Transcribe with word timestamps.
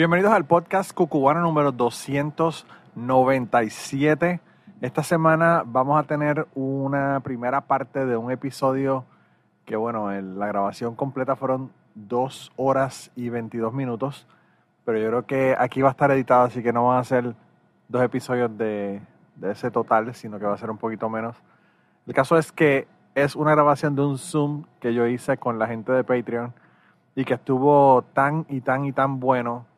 Bienvenidos 0.00 0.32
al 0.32 0.46
podcast 0.46 0.94
Cucubano 0.94 1.42
número 1.42 1.72
297. 1.72 4.40
Esta 4.80 5.02
semana 5.02 5.62
vamos 5.66 6.00
a 6.00 6.04
tener 6.04 6.46
una 6.54 7.20
primera 7.20 7.60
parte 7.60 8.06
de 8.06 8.16
un 8.16 8.30
episodio 8.30 9.04
que, 9.66 9.76
bueno, 9.76 10.10
la 10.10 10.46
grabación 10.46 10.94
completa 10.94 11.36
fueron 11.36 11.70
2 11.96 12.52
horas 12.56 13.10
y 13.14 13.28
22 13.28 13.74
minutos, 13.74 14.26
pero 14.86 14.98
yo 14.98 15.08
creo 15.08 15.26
que 15.26 15.54
aquí 15.58 15.82
va 15.82 15.88
a 15.88 15.90
estar 15.90 16.10
editado, 16.12 16.44
así 16.44 16.62
que 16.62 16.72
no 16.72 16.86
van 16.86 17.00
a 17.00 17.04
ser 17.04 17.34
dos 17.86 18.02
episodios 18.02 18.56
de, 18.56 19.02
de 19.36 19.52
ese 19.52 19.70
total, 19.70 20.14
sino 20.14 20.38
que 20.38 20.46
va 20.46 20.54
a 20.54 20.56
ser 20.56 20.70
un 20.70 20.78
poquito 20.78 21.10
menos. 21.10 21.36
El 22.06 22.14
caso 22.14 22.38
es 22.38 22.52
que 22.52 22.88
es 23.14 23.36
una 23.36 23.50
grabación 23.50 23.94
de 23.96 24.00
un 24.00 24.16
Zoom 24.16 24.64
que 24.80 24.94
yo 24.94 25.06
hice 25.06 25.36
con 25.36 25.58
la 25.58 25.66
gente 25.66 25.92
de 25.92 26.04
Patreon 26.04 26.54
y 27.14 27.26
que 27.26 27.34
estuvo 27.34 28.00
tan 28.14 28.46
y 28.48 28.62
tan 28.62 28.86
y 28.86 28.92
tan 28.92 29.20
bueno 29.20 29.68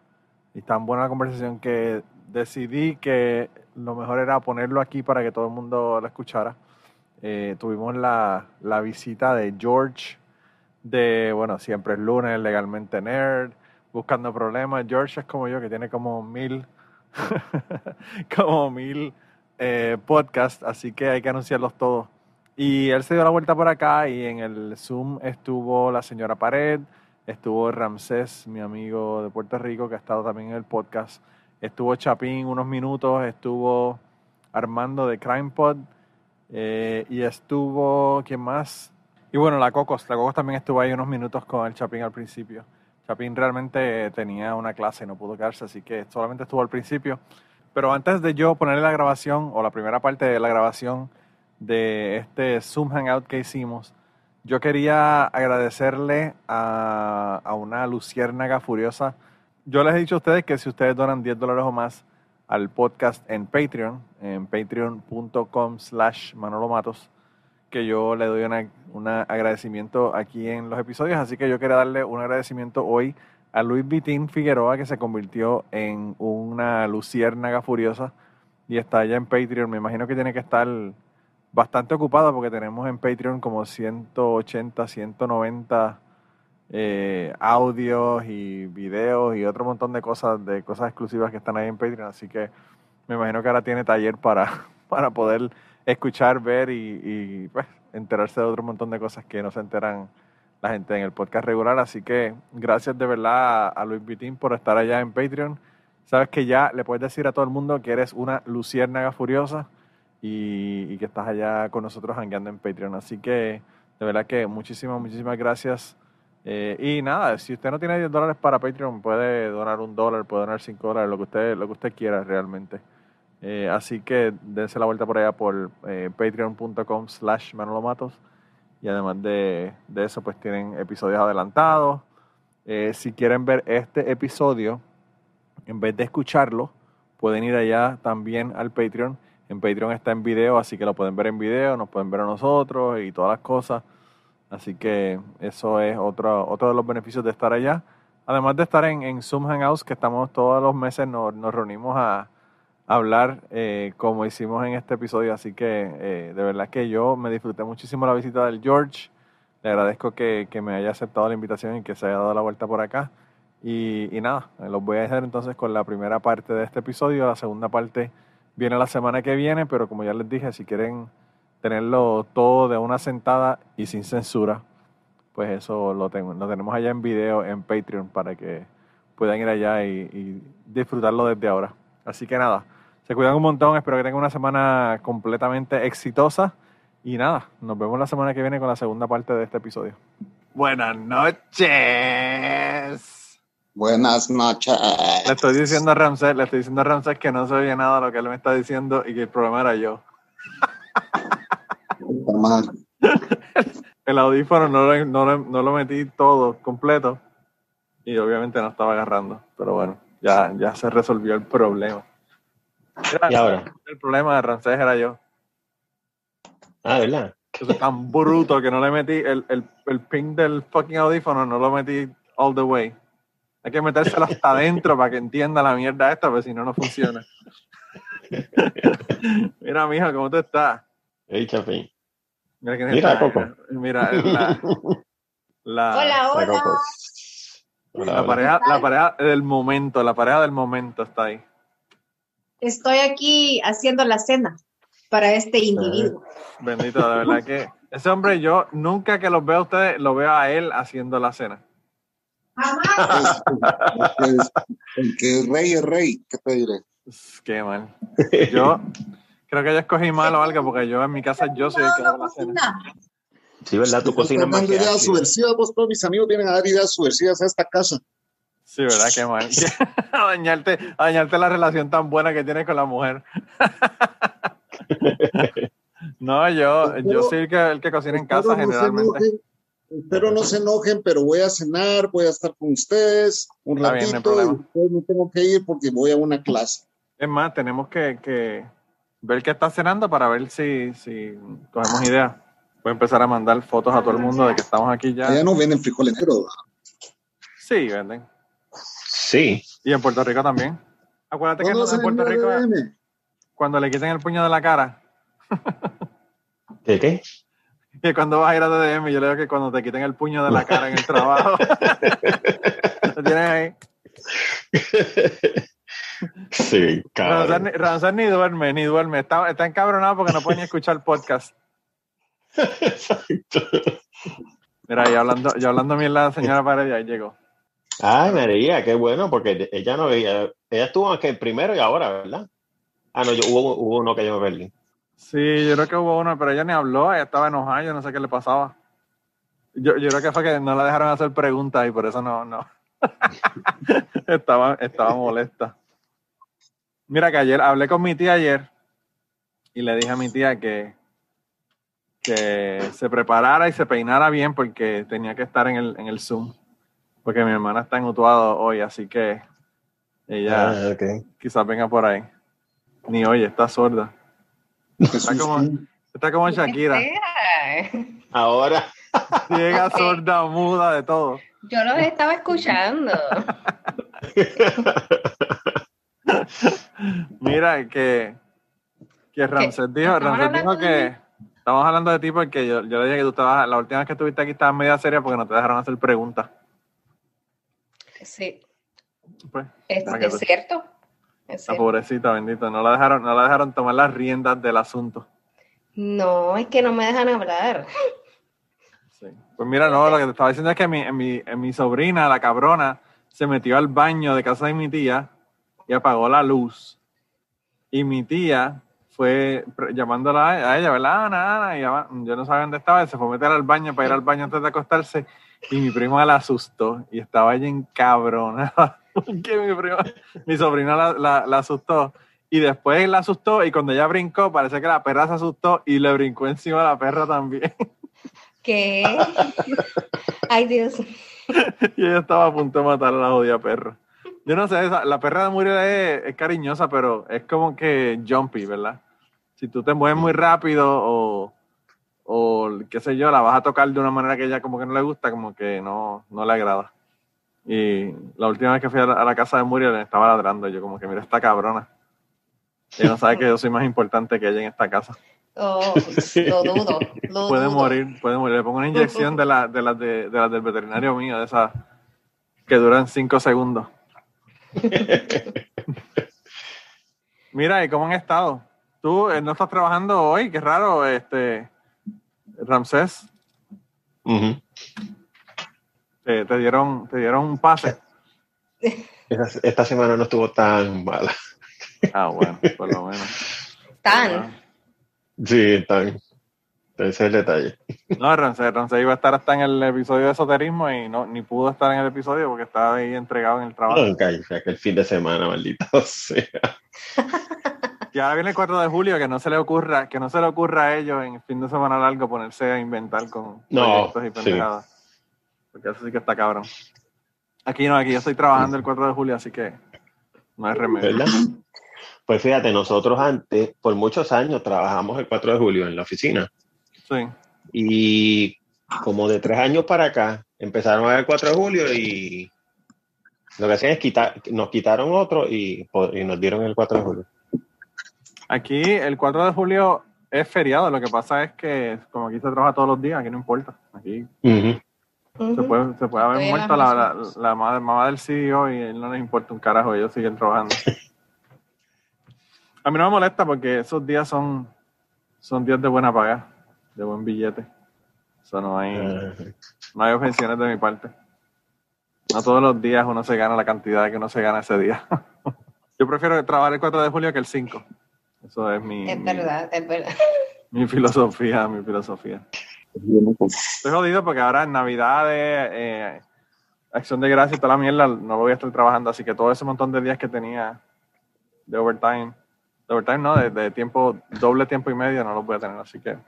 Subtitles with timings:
[0.55, 5.33] y tan buena la conversación que decidí que lo mejor era ponerlo aquí para que
[5.33, 6.57] todo el mundo lo escuchara.
[7.23, 10.17] Eh, tuvimos la, la, visita de George,
[10.83, 13.53] de, bueno, siempre es lunes, legalmente nerd,
[13.93, 14.85] buscando problemas.
[14.89, 16.67] George es como yo, que tiene como mil,
[18.37, 19.15] como mil
[19.59, 22.09] eh, podcasts, así que hay que anunciarlos todos.
[22.57, 26.35] Y él se dio la vuelta por acá y en el Zoom estuvo la señora
[26.35, 26.81] Pared,
[27.27, 31.23] estuvo Ramsés, mi amigo de Puerto Rico, que ha estado también en el podcast,
[31.61, 33.99] estuvo Chapín unos minutos, estuvo
[34.53, 35.79] Armando de Crime Pod
[36.51, 38.93] eh, y estuvo, ¿quién más?
[39.33, 42.13] Y bueno, la Cocos, la Cocos también estuvo ahí unos minutos con el Chapín al
[42.13, 42.65] principio.
[43.07, 47.19] Chapín realmente tenía una clase no pudo quedarse, así que solamente estuvo al principio.
[47.73, 51.09] Pero antes de yo ponerle la grabación, o la primera parte de la grabación
[51.59, 53.95] de este Zoom Hangout que hicimos,
[54.45, 59.15] yo quería agradecerle a, una luciérnaga furiosa.
[59.65, 62.05] Yo les he dicho a ustedes que si ustedes donan 10 dólares o más
[62.49, 67.09] al podcast en Patreon, en patreon.com slash manolomatos,
[67.71, 68.45] que yo le doy
[68.93, 71.19] un agradecimiento aquí en los episodios.
[71.19, 73.15] Así que yo quería darle un agradecimiento hoy
[73.53, 78.13] a Luis Vitín Figueroa, que se convirtió en una luciérnaga furiosa
[78.69, 79.71] y está allá en Patreon.
[79.71, 80.67] Me imagino que tiene que estar
[81.53, 85.99] bastante ocupada porque tenemos en Patreon como 180, 190
[86.71, 91.69] eh, audios y videos y otro montón de cosas, de cosas exclusivas que están ahí
[91.69, 92.09] en Patreon.
[92.09, 92.51] Así que
[93.07, 95.51] me imagino que ahora tiene taller para, para poder
[95.85, 100.09] escuchar, ver y, pues, enterarse de otro montón de cosas que no se enteran
[100.63, 101.79] la gente en el podcast regular.
[101.79, 105.59] Así que gracias de verdad a, Luis Vitín por estar allá en Patreon.
[106.07, 109.69] Sabes que ya le puedes decir a todo el mundo que eres una luciérnaga furiosa
[110.23, 112.95] y, que estás allá con nosotros hangueando en Patreon.
[112.95, 113.61] Así que
[113.99, 115.97] de verdad que muchísimas, muchísimas gracias.
[116.45, 120.25] Eh, y nada, si usted no tiene 10 dólares para Patreon, puede donar un dólar,
[120.25, 122.81] puede donar 5 dólares, lo que usted, lo que usted quiera realmente.
[123.43, 128.19] Eh, así que dense la vuelta por allá por eh, patreon.com slash manolomatos.
[128.81, 132.01] Y además de, de, eso, pues tienen episodios adelantados.
[132.93, 134.81] si quieren ver este episodio,
[135.67, 136.71] en vez de escucharlo,
[137.19, 139.17] pueden ir allá también al Patreon
[139.53, 142.21] en Patreon está en video, así que lo pueden ver en video, nos pueden ver
[142.21, 143.83] a nosotros y todas las cosas.
[144.51, 147.83] Así que eso es otro, otro de los beneficios de estar allá.
[148.27, 152.29] Además de estar en, en Zoom Hangouts, que estamos todos los meses, nos, reunimos a,
[152.87, 155.33] hablar eh, como hicimos en este episodio.
[155.33, 159.11] Así que eh, de verdad que yo me disfruté muchísimo la visita del George.
[159.63, 162.67] Le agradezco que, me haya aceptado la invitación y que se haya dado la vuelta
[162.67, 163.11] por acá.
[163.63, 167.27] Y, y nada, los voy a dejar entonces con la primera parte de este episodio.
[167.27, 168.11] La segunda parte
[168.63, 171.09] viene la semana que viene, pero como ya les dije, si quieren
[171.61, 174.63] tenerlo todo de una sentada y sin censura,
[175.35, 178.63] pues eso lo, tenemos allá en video en Patreon para que
[179.17, 181.73] puedan ir allá y, disfrutarlo desde ahora.
[182.05, 182.63] Así que nada,
[183.03, 186.55] se cuidan un montón, espero que tengan una semana completamente exitosa
[187.03, 189.95] y nada, nos vemos la semana que viene con la segunda parte de este episodio.
[190.55, 192.23] Buenas noches.
[193.75, 194.75] Buenas noches.
[195.27, 198.01] Le estoy diciendo a Ramsés, le estoy diciendo a Ramsés que no se oye nada
[198.01, 200.03] de lo que él me está diciendo y que el problema era yo.
[204.05, 207.19] el audífono no lo, no, lo, metí todo completo
[208.05, 212.05] y obviamente no estaba agarrando, pero bueno, ya, ya se resolvió el problema.
[213.31, 213.65] ¿Y ahora?
[213.87, 215.19] El problema de Ramsés era yo.
[216.85, 217.35] Ah, ¿verdad?
[217.59, 221.59] Es tan bruto que no le metí el, el, el pin del fucking audífono, no
[221.59, 222.95] lo metí all the way.
[223.65, 226.75] Hay que metérselo hasta adentro para que entienda la mierda esta, porque si no, no
[226.75, 227.25] funciona.
[229.61, 230.83] Mira, mija, ¿cómo tú estás?
[231.29, 231.89] Hey, Chapín.
[232.61, 233.45] Mira, Mira Coco.
[233.71, 234.61] Mira, la,
[235.65, 236.63] la, Hola, hola.
[237.95, 238.27] Hola, La hola.
[238.27, 241.45] pareja, la pareja del momento, la pareja del momento está ahí.
[242.61, 244.57] Estoy aquí haciendo la cena
[245.11, 246.25] para este individuo.
[246.61, 250.33] Bendito, de verdad que ese hombre yo nunca que los veo a ustedes, lo veo
[250.33, 251.63] a él haciendo la cena.
[252.63, 253.43] Jamás.
[254.97, 256.83] El que es rey es rey, ¿qué te diré?
[257.45, 257.95] Qué mal.
[258.53, 258.81] Yo
[259.49, 261.91] creo que yo escogí mal o algo porque yo en mi casa yo soy el
[261.97, 262.55] que hago la cena.
[262.55, 262.95] cocina.
[263.65, 264.03] Sí, ¿verdad?
[264.03, 267.47] Tu cocina más ideas subversivas, vos todos mis amigos vienen a dar ideas subversivas a
[267.47, 267.99] esta casa.
[268.65, 269.09] Sí, ¿verdad?
[269.15, 269.49] Qué mal.
[270.13, 273.25] a, dañarte, a dañarte la relación tan buena que tienes con la mujer.
[276.19, 279.41] no, yo, yo soy el que, el que cocina en casa generalmente.
[279.99, 283.93] Espero no se enojen, pero voy a cenar, voy a estar con ustedes un Está
[283.93, 286.87] bien, no ratito y después me tengo que ir porque voy a una clase.
[287.19, 288.65] Es más, tenemos que, que
[289.21, 291.39] ver qué está cenando para ver si, si
[291.73, 292.43] cogemos idea.
[292.83, 295.29] Voy a empezar a mandar fotos a todo el mundo de que estamos aquí ya.
[295.29, 296.47] Allá no venden frijoles negros.
[297.59, 298.27] Sí, venden.
[299.07, 299.63] Sí.
[299.85, 300.79] Y en Puerto Rico también.
[301.31, 302.97] Acuérdate que ¿Cuándo en Puerto Rico, 9M?
[303.55, 305.01] cuando le quiten el puño de la cara,
[306.85, 307.23] ¿Qué qué?
[308.11, 310.15] que cuando vas a ir a DDM, yo le digo que cuando te quiten el
[310.15, 311.57] puño de la cara en el trabajo,
[313.17, 313.75] lo tienes ahí.
[316.51, 317.65] Sí, cabrón.
[317.65, 319.21] ni, Ramsar ni duerme, ni duerme.
[319.21, 321.57] Está, está encabronado porque no puede ni escuchar podcast.
[322.57, 323.61] Exacto.
[324.89, 327.37] Mira, y hablando, y hablando mierda la señora Paredes, ahí llegó.
[328.01, 330.51] Ay, María, qué bueno, porque ella no veía.
[330.71, 332.49] Ella estuvo aquí primero y ahora, ¿verdad?
[333.13, 334.73] Ah, no, yo, hubo, hubo uno que yo me perdí.
[335.17, 338.03] Sí, yo creo que hubo uno, pero ella ni habló, ella estaba enojada, yo no
[338.03, 338.77] sé qué le pasaba.
[339.75, 342.45] Yo, yo creo que fue que no la dejaron hacer preguntas y por eso no,
[342.45, 342.67] no.
[344.27, 345.77] estaba, estaba molesta.
[347.07, 348.71] Mira que ayer hablé con mi tía ayer
[349.75, 350.95] y le dije a mi tía que,
[352.23, 356.21] que se preparara y se peinara bien porque tenía que estar en el, en el
[356.21, 356.53] Zoom.
[357.23, 359.43] Porque mi hermana está en Utuado hoy, así que
[360.27, 360.97] ella Ah,
[361.41, 362.25] quizás venga por ahí.
[363.09, 364.13] Ni oye, está sorda.
[365.03, 365.69] Está como,
[366.15, 367.01] está como Shakira.
[368.31, 368.85] Ahora,
[369.49, 369.97] Ciega, Ok.
[369.99, 371.41] sorda, muda, de todo.
[371.63, 373.13] Yo los estaba escuchando.
[377.41, 378.35] Mira, que,
[379.33, 381.17] que Ramsés dijo, ¿Estamos Ramsés dijo de que
[381.59, 384.07] estamos hablando de ti porque yo, yo le dije que tú estabas, la última vez
[384.07, 386.51] que estuviste aquí estabas media seria porque no te dejaron hacer preguntas.
[388.23, 388.61] Sí,
[389.51, 390.85] Pues, es, cierto.
[391.53, 391.83] La cierto.
[391.83, 395.27] pobrecita, bendito, no la dejaron, no la dejaron tomar las riendas del asunto.
[395.95, 397.87] No, es que no me dejan hablar.
[399.11, 399.27] Sí.
[399.57, 401.73] Pues mira, no, lo que te estaba diciendo es que mi, en mi, en mi
[401.73, 405.31] sobrina, la cabrona, se metió al baño de casa de mi tía
[405.87, 406.99] y apagó la luz.
[407.91, 411.27] Y mi tía fue llamándola a ella, ¿verdad?
[411.27, 411.83] Ana, Ana, y
[412.27, 414.21] yo no sabía dónde estaba, y se fue a meter al baño para ir al
[414.23, 415.27] baño antes de acostarse.
[415.71, 418.99] Y mi prima la asustó y estaba ella encabronada.
[419.45, 419.99] que mi prima,
[420.47, 422.13] mi sobrina la, la, la asustó.
[422.51, 425.99] Y después la asustó y cuando ella brincó, parece que la perra se asustó y
[425.99, 427.73] le brincó encima a la perra también.
[428.63, 429.05] ¿Qué?
[430.49, 431.01] Ay, Dios.
[431.97, 433.97] y ella estaba a punto de matar a la jodida perra.
[434.45, 438.21] Yo no sé, esa- la perra de Muriel es, es cariñosa, pero es como que
[438.29, 439.01] jumpy, ¿verdad?
[439.55, 441.53] Si tú te mueves muy rápido o,
[442.25, 444.87] o qué sé yo, la vas a tocar de una manera que ella como que
[444.87, 446.93] no le gusta, como que no, no le agrada.
[447.65, 450.69] Y la última vez que fui a la, a la casa de Muriel estaba ladrando,
[450.69, 451.89] yo como que mira esta cabrona.
[452.99, 455.17] Ella no sabe que yo soy más importante que ella en esta casa.
[455.55, 455.95] Oh,
[456.47, 456.99] lo dudo.
[457.29, 457.71] Lo Puede dudo.
[457.73, 458.57] morir, puede morir.
[458.57, 461.45] Le pongo una inyección de las de las de, de las del veterinario mío, de
[461.45, 461.71] esas
[462.67, 463.87] que duran cinco segundos.
[467.53, 468.63] Mira, ¿y cómo han estado?
[469.03, 471.69] Tú eh, no estás trabajando hoy, qué raro, este
[472.59, 473.29] Ramsés.
[476.25, 477.97] Te, te dieron, te dieron un pase.
[478.81, 481.33] esta, esta semana no estuvo tan mala.
[482.13, 483.79] Ah, bueno, por lo menos.
[484.03, 484.61] Tan.
[485.45, 486.19] Sí, tan.
[486.97, 487.79] Ese es el detalle.
[488.19, 491.43] No, Ramsés, Ramsés iba a estar hasta en el episodio de esoterismo y no, ni
[491.43, 494.01] pudo estar en el episodio porque estaba ahí entregado en el trabajo.
[494.01, 496.45] Nunca, o sea, que el fin de semana, maldito sea.
[498.13, 500.41] Y ahora viene el 4 de julio, que no se le ocurra, que no se
[500.41, 504.13] le ocurra a ellos en el fin de semana largo ponerse a inventar con No,
[504.13, 504.59] proyectos y sí.
[505.73, 506.65] Porque eso sí que está cabrón.
[507.65, 509.73] Aquí no, aquí yo estoy trabajando el 4 de julio, así que
[510.57, 511.17] no hay remedio.
[511.17, 511.33] ¿Verdad?
[512.27, 516.49] Pues fíjate, nosotros antes, por muchos años, trabajamos el 4 de julio en la oficina.
[517.09, 517.29] Sí.
[517.73, 518.57] Y
[519.03, 522.51] como de tres años para acá, empezaron a ver el 4 de julio y
[523.59, 527.05] lo que hacían es quitar, nos quitaron otro y, y nos dieron el 4 de
[527.05, 527.27] julio.
[528.49, 532.51] Aquí el 4 de julio es feriado, lo que pasa es que como aquí se
[532.51, 533.79] trabaja todos los días, aquí no importa.
[533.93, 534.27] Aquí
[535.37, 538.91] Se puede, se puede haber muerto la, la, la madre, mamá del CEO y a
[538.91, 540.75] él no les importa un carajo, ellos siguen trabajando.
[542.85, 544.69] A mí no me molesta porque esos días son,
[545.39, 546.49] son días de buena paga,
[546.97, 547.65] de buen billete.
[548.43, 548.97] Eso no hay,
[549.95, 551.09] no hay objeciones de mi parte.
[552.35, 555.07] No todos los días uno se gana la cantidad que uno se gana ese día.
[555.99, 557.85] Yo prefiero trabajar el 4 de julio que el 5.
[558.45, 560.13] Eso es mi, Es mi- verdad, es verdad.
[560.73, 562.43] mi filosofía, mi filosofía.
[562.95, 566.21] Estoy jodido porque ahora en Navidades, eh,
[566.93, 569.51] Acción de Gracias y toda la mierda, no voy a estar trabajando, así que todo
[569.51, 570.81] ese montón de días que tenía
[571.67, 572.33] de overtime,
[572.87, 575.79] de overtime no, de, de tiempo, doble tiempo y medio, no lo voy a tener,
[575.79, 576.19] así que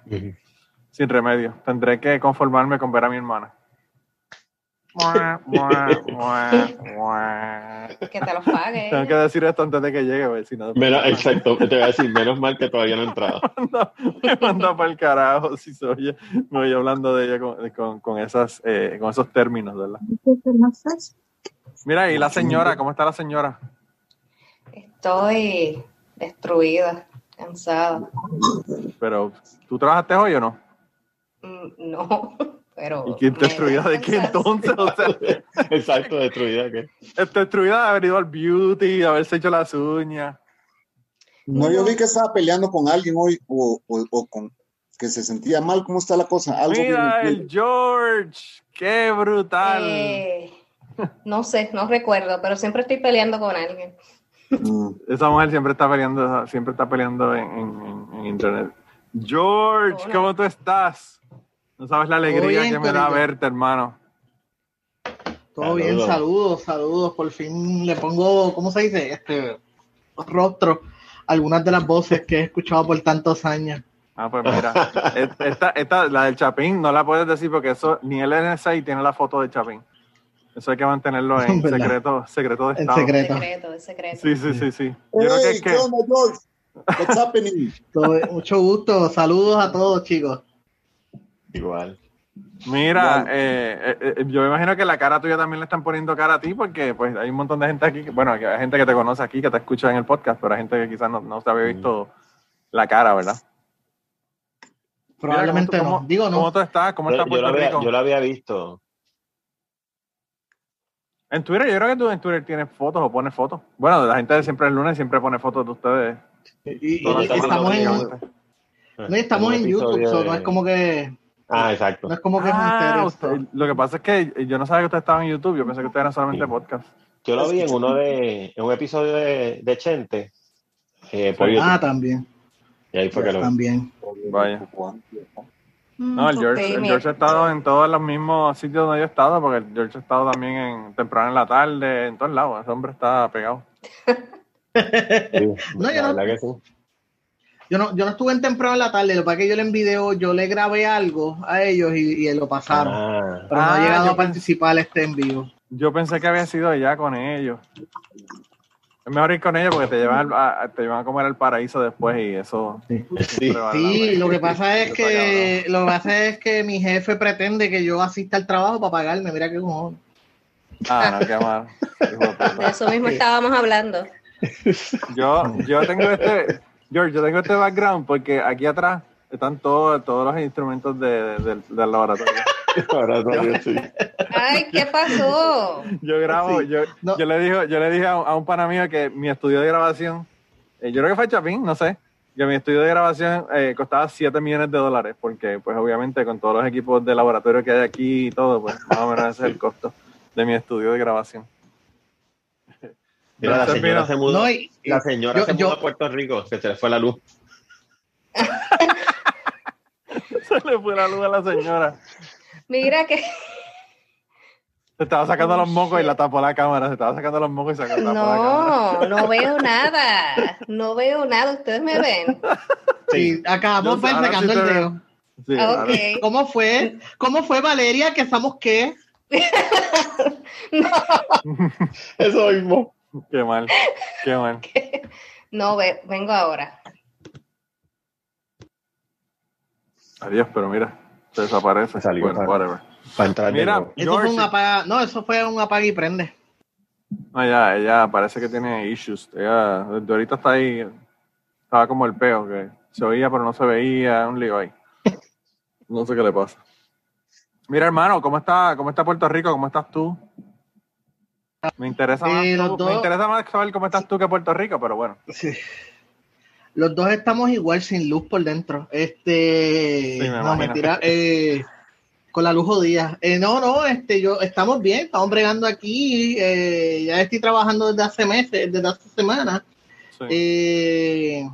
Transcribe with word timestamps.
sin 0.91 1.09
remedio. 1.09 1.55
Tendré 1.65 2.01
que 2.01 2.19
conformarme 2.21 2.79
con 2.79 2.93
ver 2.93 3.05
a 3.05 3.09
mi 3.09 3.17
hermana. 3.17 3.53
Mua, 4.95 5.41
mua, 5.47 6.03
mua, 6.07 6.69
mua. 6.95 7.89
Que 8.13 8.21
te 8.21 8.33
los 8.33 8.45
pague. 8.45 8.91
Tengo 8.91 9.07
que 9.09 9.15
decir 9.15 9.43
esto 9.43 9.63
antes 9.65 9.83
de 9.83 9.91
que 9.93 10.03
llegue, 10.05 10.45
si 10.45 10.57
no, 10.57 10.73
Menos- 10.75 11.05
exacto, 11.07 11.57
te 11.59 11.67
voy 11.67 11.83
a 11.83 11.87
decir, 11.87 12.09
menos 12.13 12.39
mal 12.39 12.57
que 12.57 12.69
todavía 12.69 12.95
no 12.95 13.03
he 13.03 13.07
entrado. 13.07 13.41
me 14.23 14.37
manda 14.41 14.77
para 14.77 14.91
el 14.91 14.97
carajo 14.97 15.57
si 15.57 15.75
se 15.75 15.87
oye, 15.87 16.17
me 16.51 16.61
voy 16.61 16.73
hablando 16.73 17.15
de 17.17 17.25
ella 17.27 17.41
con, 17.41 17.71
con, 17.71 18.01
con 18.01 18.19
esas, 18.21 18.63
eh, 18.65 18.97
con 19.01 19.11
esos 19.11 19.33
términos, 19.33 19.77
¿verdad? 19.77 19.99
Mira, 21.87 22.13
y 22.13 22.17
la 22.19 22.31
señora, 22.31 22.77
¿cómo 22.77 22.91
está 22.93 23.05
la 23.05 23.13
señora? 23.13 23.59
Estoy 24.73 25.83
destruida, 26.17 27.07
cansada. 27.37 28.09
Pero, 29.01 29.33
¿tú 29.69 29.77
trabajaste 29.79 30.15
hoy 30.15 30.35
o 30.35 30.41
no? 30.41 30.57
Mm, 31.43 31.91
No, 31.91 32.37
pero. 32.75 33.05
¿Y 33.09 33.15
quién 33.15 33.35
destruida 33.35 33.83
de 33.83 34.01
qué 34.01 34.17
entonces? 34.17 34.73
O 34.77 34.89
sea, 34.95 35.07
Exacto, 35.71 36.17
destruida. 36.17 36.71
que 36.71 36.89
está 37.17 37.41
destruida 37.41 37.83
de 37.85 37.89
haber 37.91 38.05
ido 38.07 38.17
al 38.17 38.25
beauty, 38.25 38.99
de 38.99 39.07
haberse 39.07 39.37
hecho 39.37 39.51
las 39.51 39.73
uñas. 39.75 40.37
No, 41.47 41.71
yo 41.71 41.85
vi 41.85 41.95
que 41.97 42.05
estaba 42.05 42.33
peleando 42.33 42.71
con 42.71 42.89
alguien 42.89 43.15
hoy 43.19 43.39
o, 43.47 43.81
o- 43.87 44.07
o 44.11 44.27
con 44.27 44.51
que 44.99 45.09
se 45.09 45.23
sentía 45.23 45.61
mal. 45.61 45.85
¿Cómo 45.85 45.99
está 45.99 46.17
la 46.17 46.25
cosa? 46.25 46.59
Algo 46.59 46.81
Mira, 46.81 47.21
bien- 47.23 47.35
el 47.43 47.49
George, 47.51 48.41
qué 48.73 49.11
brutal. 49.13 49.83
Eh, 49.85 50.51
no 51.25 51.43
sé, 51.45 51.69
no 51.73 51.87
recuerdo, 51.89 52.41
pero 52.41 52.57
siempre 52.57 52.83
estoy 52.83 52.99
peleando 52.99 53.39
con 53.41 53.55
alguien. 53.55 53.95
Mm. 54.51 54.91
Esa 55.09 55.29
mujer 55.31 55.51
siempre 55.51 55.73
está 55.73 55.91
peleando, 55.91 56.47
siempre 56.47 56.71
está 56.73 56.89
peleando 56.89 57.35
en, 57.35 57.45
en- 57.45 57.81
en- 57.87 58.09
en 58.21 58.27
internet. 58.27 58.71
George, 59.23 60.03
Hola. 60.05 60.13
¿cómo 60.15 60.35
tú 60.35 60.43
estás? 60.45 61.21
No 61.85 61.89
sabes 61.89 62.09
la 62.09 62.17
alegría 62.17 62.63
bien, 62.63 62.73
que 62.73 62.79
me 62.79 62.93
da 62.93 63.11
verte, 63.11 63.45
hermano. 63.45 63.99
Todo 65.55 65.75
bien, 65.75 66.01
Saludos. 66.01 66.63
saludos. 66.63 67.13
Por 67.13 67.31
fin 67.31 67.85
le 67.85 67.95
pongo, 67.97 68.55
¿cómo 68.55 68.71
se 68.71 68.85
dice? 68.85 69.13
Este 69.13 69.61
rostro 70.27 70.81
algunas 71.27 71.63
de 71.63 71.71
las 71.71 71.87
voces 71.87 72.23
que 72.27 72.39
he 72.39 72.43
escuchado 72.45 72.87
por 72.87 72.99
tantos 73.03 73.45
años. 73.45 73.83
Ah, 74.17 74.31
pues 74.31 74.45
mira, 74.45 74.73
esta, 75.39 75.71
esta, 75.71 76.09
la 76.09 76.25
del 76.25 76.37
Chapín, 76.37 76.81
no 76.81 76.91
la 76.91 77.05
puedes 77.05 77.27
decir 77.27 77.51
porque 77.51 77.73
eso 77.73 77.99
ni 78.01 78.23
el 78.23 78.31
NSA 78.31 78.83
tiene 78.83 79.03
la 79.03 79.13
foto 79.13 79.43
de 79.43 79.51
Chapín. 79.51 79.83
Eso 80.57 80.71
hay 80.71 80.79
que 80.79 80.87
mantenerlo 80.87 81.43
en 81.43 81.61
¿Verdad? 81.61 81.79
secreto, 81.81 82.25
secreto 82.27 82.69
de 82.69 82.81
Estado. 82.81 82.99
secreto. 82.99 83.35
Secreto, 83.35 83.73
es 83.75 83.85
secreto. 83.85 84.19
Sí, 84.23 84.37
sí, 84.37 84.55
sí, 84.55 84.73
sí. 84.73 84.89
Yo 84.89 85.19
creo 85.19 85.37
que 85.37 85.49
Hey, 85.49 85.57
es 85.57 85.61
que 85.61 85.71
¿qué 85.71 85.77
onda, 85.77 85.99
George? 86.07 86.39
What's 86.99 87.19
happening? 87.19 87.73
Mucho 88.33 88.59
gusto, 88.59 89.11
saludos 89.11 89.63
a 89.63 89.71
todos, 89.71 90.03
chicos. 90.05 90.41
Igual. 91.55 91.99
Mira, 92.67 93.25
eh, 93.29 93.97
eh, 94.01 94.15
eh, 94.19 94.25
yo 94.27 94.41
me 94.43 94.49
imagino 94.49 94.75
que 94.77 94.85
la 94.85 94.99
cara 94.99 95.21
tuya 95.21 95.37
también 95.37 95.61
le 95.61 95.65
están 95.65 95.83
poniendo 95.85 96.17
cara 96.17 96.35
a 96.35 96.41
ti 96.41 96.53
porque 96.53 96.93
pues 96.95 97.17
hay 97.17 97.31
un 97.31 97.37
montón 97.37 97.61
de 97.61 97.69
gente 97.69 97.87
aquí, 97.87 98.03
que- 98.05 98.11
bueno, 98.11 98.33
hay 98.33 98.41
gente 98.59 98.77
que 98.77 98.85
te 98.87 98.93
conoce 98.93 99.23
aquí, 99.23 99.41
que 99.41 99.51
te 99.51 99.57
escucha 99.59 99.91
en 99.91 99.97
el 99.97 100.05
podcast, 100.05 100.41
pero 100.41 100.55
hay 100.55 100.61
gente 100.61 100.77
que 100.83 100.89
quizás 100.91 101.09
no, 101.11 101.21
no 101.21 101.41
te 101.41 101.51
había 101.51 101.65
visto 101.67 102.09
la 102.73 102.87
cara, 102.89 103.15
¿verdad? 103.15 103.37
Mira, 104.63 104.73
Probablemente 105.21 105.79
¿cómo 105.79 105.83
tú- 105.83 105.85
no. 105.93 105.97
cómo- 105.99 106.09
Digo, 106.09 106.25
¿Cómo 106.25 106.41
no. 106.43 106.53
tú 106.53 106.59
estás? 106.61 106.93
¿Cómo 106.95 107.11
Yo, 107.11 107.15
está 107.17 107.25
yo 107.25 107.29
Puerto 107.31 107.43
lo 107.47 107.55
había, 107.55 107.67
Rico? 107.69 107.83
yo 107.83 107.91
lo 107.93 107.99
había 107.99 108.21
visto. 108.21 108.81
En 111.31 111.43
Twitter, 111.43 111.69
yo 111.69 111.77
creo 111.77 111.89
que 111.89 111.97
tú 111.97 112.11
en 112.11 112.21
Twitter 112.21 112.45
tienes 112.45 112.69
fotos 112.71 113.03
o 113.03 113.11
pones 113.11 113.35
fotos. 113.35 113.61
Bueno, 113.79 114.05
la 114.07 114.17
gente 114.17 114.35
de 114.35 114.43
siempre 114.43 114.69
el 114.69 114.75
lunes 114.75 114.97
siempre 114.97 115.21
pone 115.21 115.39
fotos 115.39 115.65
de 115.65 115.73
ustedes. 115.73 116.19
Y, 116.65 116.71
y- 116.71 117.09
y 117.09 117.25
estamos 117.33 117.75
en, 117.75 117.85
no, 117.85 119.17
y 119.17 119.21
estamos 119.21 119.55
en 119.55 119.67
YouTube, 119.67 120.07
so 120.07 120.25
no 120.25 120.35
es 120.35 120.43
como 120.43 120.63
que 120.63 121.17
Ah, 121.49 121.73
exacto. 121.73 122.09
no 122.09 122.15
es 122.15 122.21
como 122.21 122.43
que 122.43 122.49
es 122.49 122.55
Ah, 122.57 123.05
misterio 123.05 123.07
usted- 123.07 123.49
lo 123.53 123.67
que 123.67 123.75
pasa 123.75 123.97
es 123.99 124.03
que 124.03 124.47
yo 124.47 124.59
no 124.59 124.67
sabía 124.67 124.81
que 124.83 124.87
ustedes 124.87 125.03
estaban 125.03 125.25
en 125.25 125.31
YouTube, 125.31 125.57
yo 125.59 125.67
pensé 125.67 125.81
que 125.83 125.87
ustedes 125.89 126.03
eran 126.03 126.13
solamente 126.13 126.45
Sí. 126.45 126.51
podcast. 126.51 126.87
Yo 127.25 127.37
lo 127.37 127.49
vi 127.49 127.61
en 127.61 127.73
uno 127.73 127.95
de, 127.95 128.53
en 128.57 128.65
un 128.65 128.73
episodio 128.73 129.15
de, 129.15 129.61
de 129.63 129.79
Chente. 129.79 130.33
eh, 131.13 131.35
por. 131.37 131.49
Ah, 131.61 131.79
también, 131.79 132.27
y 132.93 132.99
ahí 132.99 133.11
fue 133.11 133.23
que 133.25 133.33
lo 133.33 133.39
vi. 133.41 133.45
también. 133.45 133.93
Vaya. 134.31 134.67
Mm, 135.97 136.17
No, 136.17 136.31
el 136.31 136.39
George, 136.39 136.75
el. 136.75 136.85
George 136.85 137.09
ha 137.09 137.13
estado 137.13 137.51
en 137.51 137.63
todos 137.63 137.89
los 137.89 138.01
mismos 138.01 138.59
sitios 138.59 138.87
donde 138.87 138.99
yo 139.01 139.05
he 139.05 139.07
estado, 139.09 139.41
porque 139.41 139.59
el 139.59 139.73
George 139.75 139.99
ha 139.99 140.01
estado 140.01 140.31
también 140.31 140.53
en 140.55 140.95
temprano 140.95 141.29
en 141.29 141.35
la 141.35 141.47
tarde, 141.47 142.07
en 142.09 142.19
todos 142.19 142.33
lados. 142.33 142.61
Ese 142.63 142.71
hombre 142.71 142.93
está 142.93 143.29
pegado. 143.31 143.63
Sí, 144.75 145.47
No, 145.77 145.93
yo 145.93 146.03
no- 146.03 146.15
verdad 146.17 146.25
que 146.35 146.39
sí. 146.39 146.74
Yo 147.71 147.79
no, 147.79 147.97
yo 147.97 148.05
no 148.05 148.11
estuve 148.13 148.33
en 148.33 148.41
temprano 148.41 148.75
en 148.75 148.79
la 148.81 148.93
tarde, 148.93 149.15
lo 149.15 149.23
que 149.23 149.25
pasa 149.25 149.33
es 149.35 149.39
que 149.45 149.49
yo 149.49 149.57
le 149.57 149.63
en 149.63 149.73
video, 149.73 150.13
yo 150.13 150.35
le 150.35 150.47
grabé 150.47 150.87
algo 150.87 151.39
a 151.47 151.63
ellos 151.63 151.95
y, 151.95 152.29
y 152.29 152.35
lo 152.35 152.49
pasaron. 152.49 152.93
Ah, 152.95 153.47
pero 153.49 153.63
no 153.63 153.73
Ah, 153.73 153.79
he 153.79 153.83
llegado 153.83 154.11
a 154.11 154.17
participar 154.17 154.79
este 154.79 155.03
en 155.05 155.15
vivo. 155.15 155.51
Yo 155.71 155.93
pensé 155.93 156.21
que 156.21 156.27
había 156.27 156.47
sido 156.47 156.75
ya 156.75 156.97
con 156.97 157.15
ellos. 157.15 157.59
Es 159.07 159.13
mejor 159.13 159.33
ir 159.33 159.41
con 159.41 159.57
ellos 159.57 159.73
porque 159.75 159.89
te 159.89 159.97
llevan, 159.97 160.33
al- 160.33 160.63
a, 160.63 160.69
te 160.75 160.83
llevan 160.83 161.01
a 161.01 161.05
comer 161.05 161.27
al 161.27 161.37
paraíso 161.37 161.81
después 161.83 162.17
y 162.19 162.35
eso. 162.35 162.81
sí. 162.89 163.05
Sí, 163.19 163.53
pena. 163.53 164.19
lo 164.19 164.29
que 164.31 164.39
pasa 164.39 164.79
es 164.79 164.93
que 164.93 165.65
lo 165.69 165.81
que 165.81 165.87
pasa 165.87 166.25
es 166.27 166.39
que 166.39 166.65
mi 166.65 166.81
jefe 166.81 167.17
pretende 167.17 167.69
que 167.71 167.85
yo 167.85 168.01
asista 168.01 168.37
al 168.37 168.47
trabajo 168.47 168.81
para 168.81 168.91
pagarme, 168.91 169.31
mira 169.33 169.51
qué 169.51 169.61
cojones. 169.61 169.99
Ah, 170.89 171.19
no, 171.21 171.27
qué 171.27 171.37
mal. 171.39 171.67
Hijo 172.13 172.27
de 172.27 172.33
puta. 172.33 172.65
De 172.65 172.71
eso 172.71 172.89
mismo 172.89 173.09
estábamos 173.09 173.53
hablando. 173.53 174.07
Yo, 175.17 175.45
yo 175.67 175.87
tengo 175.87 176.11
este, 176.11 176.61
George, 176.95 177.13
yo 177.13 177.23
tengo 177.25 177.39
este 177.41 177.55
background 177.55 178.07
porque 178.07 178.41
aquí 178.41 178.67
atrás 178.67 179.03
están 179.31 179.59
todos, 179.59 180.05
todos 180.05 180.33
los 180.33 180.41
instrumentos 180.43 180.99
de, 181.01 181.09
de- 181.09 181.39
del, 181.39 181.63
del 181.69 181.91
laboratorio. 181.91 182.33
Todavía 182.89 183.61
sí. 183.63 183.77
Ay, 184.35 184.67
¿qué 184.73 184.87
pasó? 184.87 185.83
Yo 186.03 186.21
grabo, 186.21 186.61
Sí. 186.61 186.69
yo, 186.69 186.83
No. 187.03 187.17
yo 187.19 187.27
le 187.27 187.39
dije, 187.41 187.69
yo 187.69 187.79
le 187.81 187.91
dije 187.91 188.07
a, 188.07 188.19
un- 188.19 188.27
a 188.29 188.35
un 188.37 188.45
pana 188.45 188.67
mío 188.69 188.89
que 188.89 189.11
mi 189.11 189.29
estudio 189.29 189.61
de 189.61 189.67
grabación, 189.69 190.27
eh, 190.81 190.93
yo 190.93 191.01
creo 191.03 191.11
que 191.11 191.17
fue 191.17 191.29
Chapín, 191.29 191.65
no 191.65 191.75
sé, 191.75 191.97
que 192.37 192.45
mi 192.47 192.55
estudio 192.57 192.81
de 192.81 192.89
grabación 192.91 193.47
eh, 193.55 193.75
costaba 193.77 194.09
7 194.09 194.41
millones 194.41 194.71
de 194.71 194.79
dólares, 194.79 195.15
porque 195.21 195.59
pues 195.63 195.77
obviamente 195.77 196.25
con 196.25 196.39
todos 196.41 196.57
los 196.57 196.67
equipos 196.67 197.05
de 197.05 197.15
laboratorio 197.15 197.63
que 197.63 197.71
hay 197.73 197.81
aquí 197.81 198.27
y 198.29 198.31
todo, 198.31 198.61
pues 198.63 198.77
más 198.89 198.99
o 199.01 199.09
menos 199.11 199.27
ese 199.37 199.47
es 199.47 199.53
el 199.53 199.59
costo 199.59 199.93
de 200.35 200.45
mi 200.45 200.55
estudio 200.55 200.93
de 200.93 200.99
grabación. 200.99 201.45
Mira, 203.51 203.67
la 203.67 203.73
señora 203.73 204.07
se 204.07 204.17
mudó. 204.17 204.39
No, 204.39 204.51
y- 204.51 204.71
la 204.85 205.01
señora 205.01 205.41
yo- 205.41 205.47
se 205.47 205.57
yo- 205.57 205.67
mudó 205.67 205.77
a 205.77 205.81
Puerto 205.81 206.09
Rico, 206.09 206.45
que 206.49 206.61
se 206.61 206.69
le 206.69 206.77
fue 206.77 206.91
la 206.91 206.99
luz. 206.99 207.17
Se 210.49 210.55
le 210.65 210.79
fue 210.79 210.95
la 210.95 211.09
luz 211.09 211.25
a 211.25 211.29
la 211.29 211.43
señora. 211.43 211.97
Mira 212.69 213.05
que 213.07 213.17
Se 214.97 215.03
estaba 215.03 215.27
sacando 215.27 215.55
Oh, 215.55 215.59
los 215.59 215.69
mocos 215.69 216.01
y 216.01 216.05
la 216.05 216.15
tapó 216.15 216.41
la 216.41 216.55
cámara, 216.55 216.87
se 216.87 216.93
estaba 216.93 217.15
sacando 217.17 217.41
los 217.41 217.51
mocos 217.51 217.75
y 217.75 217.77
sacó 217.77 217.97
tapó 217.97 218.03
la 218.03 218.15
cámara. 218.15 219.09
no, 219.09 219.19
no 219.23 219.29
veo 219.29 219.59
nada. 219.59 220.59
No 220.69 220.95
veo 220.95 221.25
nada. 221.25 221.53
¿Ustedes 221.55 221.83
me 221.83 221.99
ven? 221.99 222.41
Sí, 223.11 223.43
acabamos 223.47 224.01
pues 224.01 224.13
sí 224.13 224.19
sacando 224.25 224.53
el 224.53 224.65
dedo. 224.67 225.01
Sí, 225.49 225.57
Ah, 225.59 225.67
ahora- 225.67 225.83
Ok. 225.85 226.21
¿Cómo 226.21 226.47
fue? 226.47 226.99
¿Cómo 227.19 227.43
fue 227.43 227.61
Valeria? 227.61 228.15
¿Que 228.15 228.25
somos 228.27 228.57
qué? 228.61 228.95
Eso 232.19 232.51
mismo. 232.53 232.94
Qué 233.31 233.45
mal, 233.45 233.69
qué 234.25 234.37
mal. 234.37 234.61
No, 235.51 235.77
ve, 235.77 236.01
vengo 236.09 236.33
ahora. 236.33 236.81
Adiós, 240.21 240.49
pero 240.53 240.69
mira, 240.69 240.99
se 241.31 241.43
desaparece. 241.43 242.01
Salió, 242.01 242.25
Bueno, 242.25 242.41
whatever. 242.41 242.81
Para 243.17 243.29
entrar 243.29 243.53
de 243.53 243.59
Mira. 243.61 243.77
Eso 243.95 244.11
George, 244.11 244.27
fue 244.27 244.35
un 244.35 244.41
apaga, 244.41 244.85
no, 244.87 245.01
eso 245.01 245.23
fue 245.25 245.45
un 245.47 245.61
apaga 245.61 245.85
y 245.85 245.93
prende. 245.93 246.35
no, 247.33 247.43
ella, 247.43 247.77
ella 247.77 248.09
parece 248.11 248.41
que 248.41 248.49
tiene 248.49 248.89
issues. 248.89 249.29
Ella 249.33 249.85
desde 249.85 250.13
ahorita 250.13 250.35
está 250.37 250.51
ahí, 250.51 250.85
estaba 251.63 251.87
como 251.87 252.05
el 252.07 252.15
peo, 252.15 252.49
que 252.49 252.71
se 252.91 253.05
oía 253.05 253.31
pero 253.31 253.45
no 253.45 253.53
se 253.53 253.65
veía, 253.65 254.27
un 254.27 254.41
lío 254.41 254.59
ahí. 254.59 254.73
No 255.87 256.05
sé 256.07 256.17
qué 256.17 256.23
le 256.23 256.33
pasa. 256.33 256.59
Mira, 257.69 257.87
hermano, 257.87 258.21
¿cómo 258.21 258.39
está, 258.39 258.75
cómo 258.77 258.89
está 258.91 259.05
Puerto 259.05 259.29
Rico? 259.29 259.53
¿Cómo 259.53 259.67
estás 259.69 259.89
tú? 259.91 260.17
Me 261.77 261.87
interesa, 261.89 262.27
más, 262.27 262.45
Eh, 262.47 262.57
los 262.57 262.69
tú- 262.71 262.77
dos- 262.79 262.91
me 262.91 262.97
interesa 262.97 263.29
más 263.29 263.45
saber 263.51 263.73
cómo 263.73 263.87
estás 263.87 264.07
tú 264.09 264.19
que 264.19 264.29
Puerto 264.29 264.53
Rico, 264.55 264.79
pero 264.81 264.97
bueno. 264.97 265.17
Sí. 265.29 265.51
Los 266.75 266.95
dos 266.95 267.11
estamos 267.13 267.51
igual 267.51 267.83
sin 267.83 268.09
luz 268.09 268.25
por 268.29 268.43
dentro. 268.43 268.89
Este, 268.91 270.19
Sí, 270.21 270.29
me 270.29 270.29
no, 270.43 270.57
mentira, 270.57 270.99
eh, 271.03 271.65
con 272.33 272.43
la 272.43 272.53
luz 272.53 272.67
jodida. 272.67 273.17
Eh, 273.21 273.39
no, 273.39 273.61
no, 273.61 273.87
este, 273.87 274.21
yo, 274.21 274.41
estamos 274.41 274.83
bien, 274.83 275.01
estamos 275.07 275.31
bregando 275.31 275.67
aquí, 275.69 276.37
eh, 276.39 277.05
ya 277.07 277.21
estoy 277.21 277.41
trabajando 277.41 277.93
desde 277.93 278.03
hace 278.03 278.27
meses, 278.27 278.73
desde 278.73 278.89
hace 278.89 279.09
semanas. 279.15 279.63
Sí. 280.29 281.45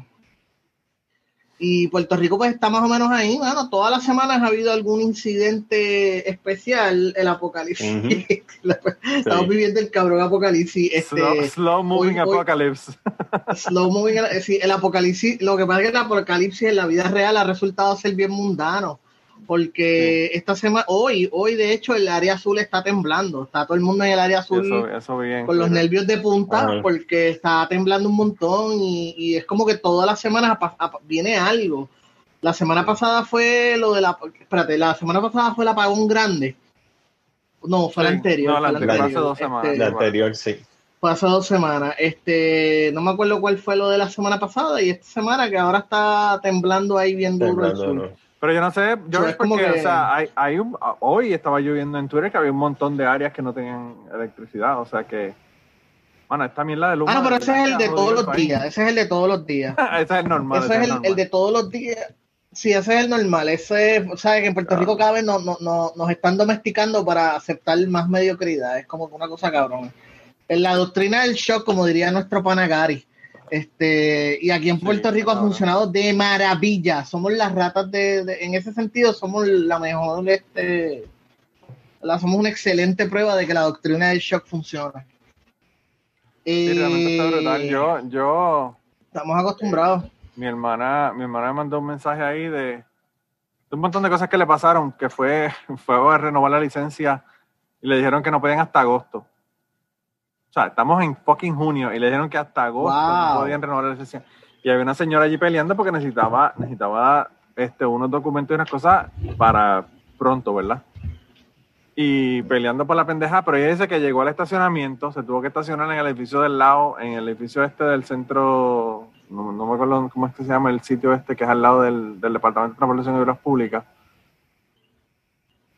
Eh, 1.60 1.66
y 1.82 1.88
Puerto 1.88 2.16
Rico 2.16 2.38
pues 2.38 2.52
está 2.54 2.70
más 2.70 2.82
o 2.82 2.88
menos 2.88 3.10
ahí, 3.10 3.38
mano. 3.38 3.68
Todas 3.68 3.90
las 3.90 4.02
semanas 4.04 4.40
ha 4.42 4.46
habido 4.46 4.72
algún 4.72 5.00
incidente 5.02 6.28
especial, 6.28 7.12
el 7.16 7.28
apocalipsis. 7.28 7.86
Estamos 8.62 9.44
Sí. 9.44 9.48
viviendo 9.48 9.80
el 9.80 9.90
cabrón 9.90 10.20
apocalipsis. 10.20 10.90
Este, 10.92 11.16
slow, 11.16 11.44
slow 11.46 11.82
moving 11.84 12.18
hoy- 12.18 12.28
hoy- 12.28 12.34
apocalypse. 12.34 12.92
Slow 13.56 13.90
moving, 13.90 14.18
eh, 14.18 14.40
sí, 14.40 14.58
el 14.60 14.70
apocalipsis, 14.70 15.40
lo 15.42 15.56
que 15.56 15.66
pasa 15.66 15.80
es 15.80 15.84
que 15.90 15.90
el 15.90 16.02
apocalipsis 16.04 16.62
en 16.68 16.76
la 16.76 16.86
vida 16.86 17.04
real 17.04 17.36
ha 17.36 17.44
resultado 17.44 17.96
ser 17.96 18.14
bien 18.14 18.30
mundano, 18.30 19.00
porque 19.50 20.26
esta 20.32 20.54
semana, 20.54 20.84
hoy, 20.86 21.28
hoy 21.32 21.56
de 21.56 21.72
hecho 21.72 21.96
el 21.96 22.06
área 22.06 22.34
azul 22.34 22.60
está 22.60 22.84
temblando, 22.84 23.42
está 23.42 23.66
todo 23.66 23.74
el 23.74 23.80
mundo 23.80 24.04
en 24.04 24.12
el 24.12 24.20
área 24.20 24.38
azul 24.38 24.64
Eso, 24.64 24.86
eso 24.88 25.18
bien. 25.18 25.44
con 25.44 25.58
los 25.58 25.68
nervios 25.68 26.06
de 26.06 26.18
punta, 26.18 26.60
Ajá. 26.68 26.80
porque 26.80 27.30
está 27.30 27.66
temblando 27.68 28.08
un 28.08 28.14
montón 28.14 28.74
y, 28.80 29.12
y 29.18 29.34
es 29.34 29.44
como 29.46 29.66
que 29.66 29.74
todas 29.76 30.06
las 30.06 30.20
semanas 30.20 30.56
viene 31.02 31.36
algo. 31.36 31.88
La 32.42 32.52
semana 32.52 32.86
pasada 32.86 33.24
fue 33.24 33.74
lo 33.76 33.92
de 33.92 34.02
la, 34.02 34.16
espérate, 34.40 34.78
la 34.78 34.94
semana 34.94 35.20
pasada 35.20 35.52
fue 35.52 35.64
el 35.64 35.68
apagón 35.70 36.06
grande. 36.06 36.54
No, 37.64 37.88
fue 37.88 38.04
la 38.04 38.10
Sí, 38.10 38.16
anterior. 38.18 38.54
no, 38.54 38.60
la 38.60 38.68
fue 38.68 38.78
anterior, 38.82 39.04
hace 39.06 39.14
dos 39.14 39.32
Este, 39.32 39.44
semanas. 39.44 39.78
La 39.78 39.86
anterior, 39.88 40.36
sí. 40.36 40.56
fue 41.00 41.10
hace 41.10 41.26
dos 41.26 41.44
semanas. 41.48 41.96
Este, 41.98 42.92
no 42.94 43.00
me 43.00 43.10
acuerdo 43.10 43.40
cuál 43.40 43.58
fue 43.58 43.74
lo 43.74 43.88
de 43.88 43.98
la 43.98 44.08
semana 44.10 44.38
pasada 44.38 44.80
y 44.80 44.90
esta 44.90 45.06
semana 45.08 45.50
que 45.50 45.58
ahora 45.58 45.78
está 45.80 46.38
temblando 46.40 46.96
ahí 46.96 47.16
bien 47.16 47.36
duro 47.36 47.66
el 47.66 47.72
Temblando, 47.72 47.84
sur. 47.84 47.94
¿no? 48.12 48.29
Pero 48.40 48.54
yo 48.54 48.60
no 48.62 48.70
sé, 48.70 48.96
yo 49.08 49.26
es 49.28 49.36
porque, 49.36 49.56
que- 49.64 49.70
o 49.80 49.82
sea, 49.82 50.14
hay, 50.14 50.30
hay 50.34 50.58
un, 50.58 50.74
hoy 51.00 51.34
estaba 51.34 51.60
yo 51.60 51.74
viendo 51.74 51.98
en 51.98 52.08
Twitter 52.08 52.32
que 52.32 52.38
había 52.38 52.50
un 52.50 52.56
montón 52.56 52.96
de 52.96 53.04
áreas 53.04 53.32
que 53.34 53.42
no 53.42 53.52
tenían 53.52 53.94
electricidad, 54.14 54.80
o 54.80 54.86
sea 54.86 55.04
que, 55.04 55.34
bueno, 56.26 56.44
esta 56.46 56.64
mierda 56.64 56.90
de 56.90 56.96
luz. 56.96 57.08
Ah, 57.10 57.14
no, 57.16 57.24
pero 57.24 57.36
ese 57.36 57.52
es 57.52 57.68
el 57.68 57.76
de 57.76 57.88
todos 57.88 58.12
los 58.24 58.32
días. 58.36 58.64
Ese 58.64 58.82
es 58.82 58.88
el 58.88 58.94
de 58.94 59.06
todos 59.06 59.28
los 59.28 59.44
días. 59.46 59.74
ese 59.94 60.02
es 60.14 60.20
el 60.20 60.28
normal. 60.28 60.62
Ese 60.64 60.74
es 60.82 60.88
el, 60.88 61.14
de 61.16 61.26
todos 61.26 61.52
los 61.52 61.70
días. 61.70 62.14
Sí, 62.52 62.72
ese 62.72 62.94
es 62.98 63.04
el 63.04 63.10
normal. 63.10 63.48
Ese, 63.48 64.08
o 64.10 64.16
sea, 64.16 64.40
que 64.40 64.46
en 64.46 64.54
Puerto 64.54 64.74
Rico 64.76 64.96
cada 64.96 65.12
vez 65.12 65.24
no, 65.24 65.38
no, 65.40 65.56
no- 65.60 65.92
nos 65.94 66.10
están 66.10 66.36
domesticando 66.36 67.04
para 67.04 67.36
aceptar 67.36 67.78
más 67.88 68.08
mediocridad. 68.08 68.78
Es 68.78 68.86
como 68.86 69.04
una 69.06 69.28
cosa 69.28 69.52
cabrón. 69.52 69.92
En 70.48 70.62
la 70.62 70.74
doctrina 70.76 71.22
del 71.22 71.34
shock, 71.34 71.64
como 71.64 71.84
diría 71.84 72.10
nuestro 72.10 72.42
panagari. 72.42 73.06
Este, 73.50 74.38
y 74.40 74.50
aquí 74.50 74.70
en 74.70 74.78
Sí, 74.78 74.84
Puerto 74.84 75.10
Rico 75.10 75.30
ha 75.32 75.40
funcionado 75.40 75.86
de 75.86 76.12
maravilla. 76.12 77.04
Somos 77.04 77.32
las 77.32 77.52
ratas 77.52 77.90
de, 77.90 78.24
de- 78.24 78.44
en 78.44 78.54
ese 78.54 78.72
sentido, 78.72 79.12
somos 79.12 79.46
la 79.46 79.78
mejor, 79.78 80.28
este, 80.28 81.04
la, 82.00 82.18
somos 82.18 82.36
una 82.38 82.48
excelente 82.48 83.06
prueba 83.08 83.34
de 83.36 83.46
que 83.46 83.54
la 83.54 83.62
doctrina 83.62 84.08
del 84.10 84.20
shock 84.20 84.46
funciona. 84.46 85.04
Sí, 86.44 86.72
realmente 86.72 87.10
está 87.16 87.24
Eh, 87.24 87.30
brutal. 87.32 87.62
Yo, 87.68 88.08
yo, 88.08 88.76
Estamos 89.06 89.38
acostumbrados. 89.40 90.04
mi 90.36 90.46
hermana, 90.46 91.12
mi 91.14 91.22
hermana 91.22 91.48
me 91.48 91.52
mandó 91.54 91.80
un 91.80 91.86
mensaje 91.86 92.22
ahí 92.22 92.42
de, 92.48 92.76
de 92.76 92.84
un 93.72 93.80
montón 93.80 94.02
de 94.04 94.10
cosas 94.10 94.28
que 94.28 94.38
le 94.38 94.46
pasaron, 94.46 94.92
que 94.92 95.08
fue, 95.10 95.50
fue 95.84 96.14
a 96.14 96.18
renovar 96.18 96.50
la 96.52 96.60
licencia 96.60 97.24
y 97.82 97.88
le 97.88 97.96
dijeron 97.96 98.22
que 98.22 98.30
no 98.30 98.40
podían 98.40 98.60
hasta 98.60 98.80
agosto. 98.80 99.26
O 100.50 100.52
sea, 100.52 100.66
estamos 100.66 101.00
en 101.02 101.14
fucking 101.16 101.54
junio 101.54 101.94
y 101.94 102.00
le 102.00 102.06
dijeron 102.06 102.28
que 102.28 102.36
hasta 102.36 102.64
agosto 102.64 103.00
no 103.00 103.40
podían 103.40 103.62
renovar 103.62 103.84
la 103.84 103.90
licencia. 103.90 104.24
Y 104.64 104.68
había 104.68 104.82
una 104.82 104.94
señora 104.94 105.24
allí 105.24 105.38
peleando 105.38 105.76
porque 105.76 105.92
necesitaba, 105.92 106.52
necesitaba 106.58 107.30
este, 107.54 107.86
unos 107.86 108.10
documentos 108.10 108.52
y 108.52 108.56
unas 108.56 108.70
cosas 108.70 109.06
para 109.38 109.86
pronto, 110.18 110.52
¿verdad? 110.52 110.82
Y 111.94 112.42
peleando 112.42 112.84
por 112.84 112.96
la 112.96 113.06
pendeja, 113.06 113.42
pero 113.42 113.58
ella 113.58 113.68
dice 113.68 113.86
que 113.86 114.00
llegó 114.00 114.22
al 114.22 114.28
estacionamiento, 114.28 115.12
se 115.12 115.22
tuvo 115.22 115.40
que 115.40 115.48
estacionar 115.48 115.90
en 115.92 115.98
el 115.98 116.06
edificio 116.08 116.40
del 116.40 116.58
lado, 116.58 116.98
en 116.98 117.12
el 117.12 117.28
edificio 117.28 117.62
este 117.62 117.84
del 117.84 118.04
centro, 118.04 119.08
no, 119.28 119.52
no 119.52 119.66
me 119.66 119.74
acuerdo 119.74 120.10
cómo 120.12 120.26
es 120.26 120.34
que 120.34 120.42
se 120.42 120.48
llama 120.48 120.70
el 120.70 120.80
sitio 120.80 121.12
este, 121.12 121.36
que 121.36 121.44
es 121.44 121.50
al 121.50 121.62
lado 121.62 121.82
del, 121.82 122.20
del 122.20 122.32
Departamento 122.32 122.74
de 122.74 122.78
Transportación 122.78 123.16
y 123.16 123.18
Obras 123.20 123.38
Públicas, 123.38 123.84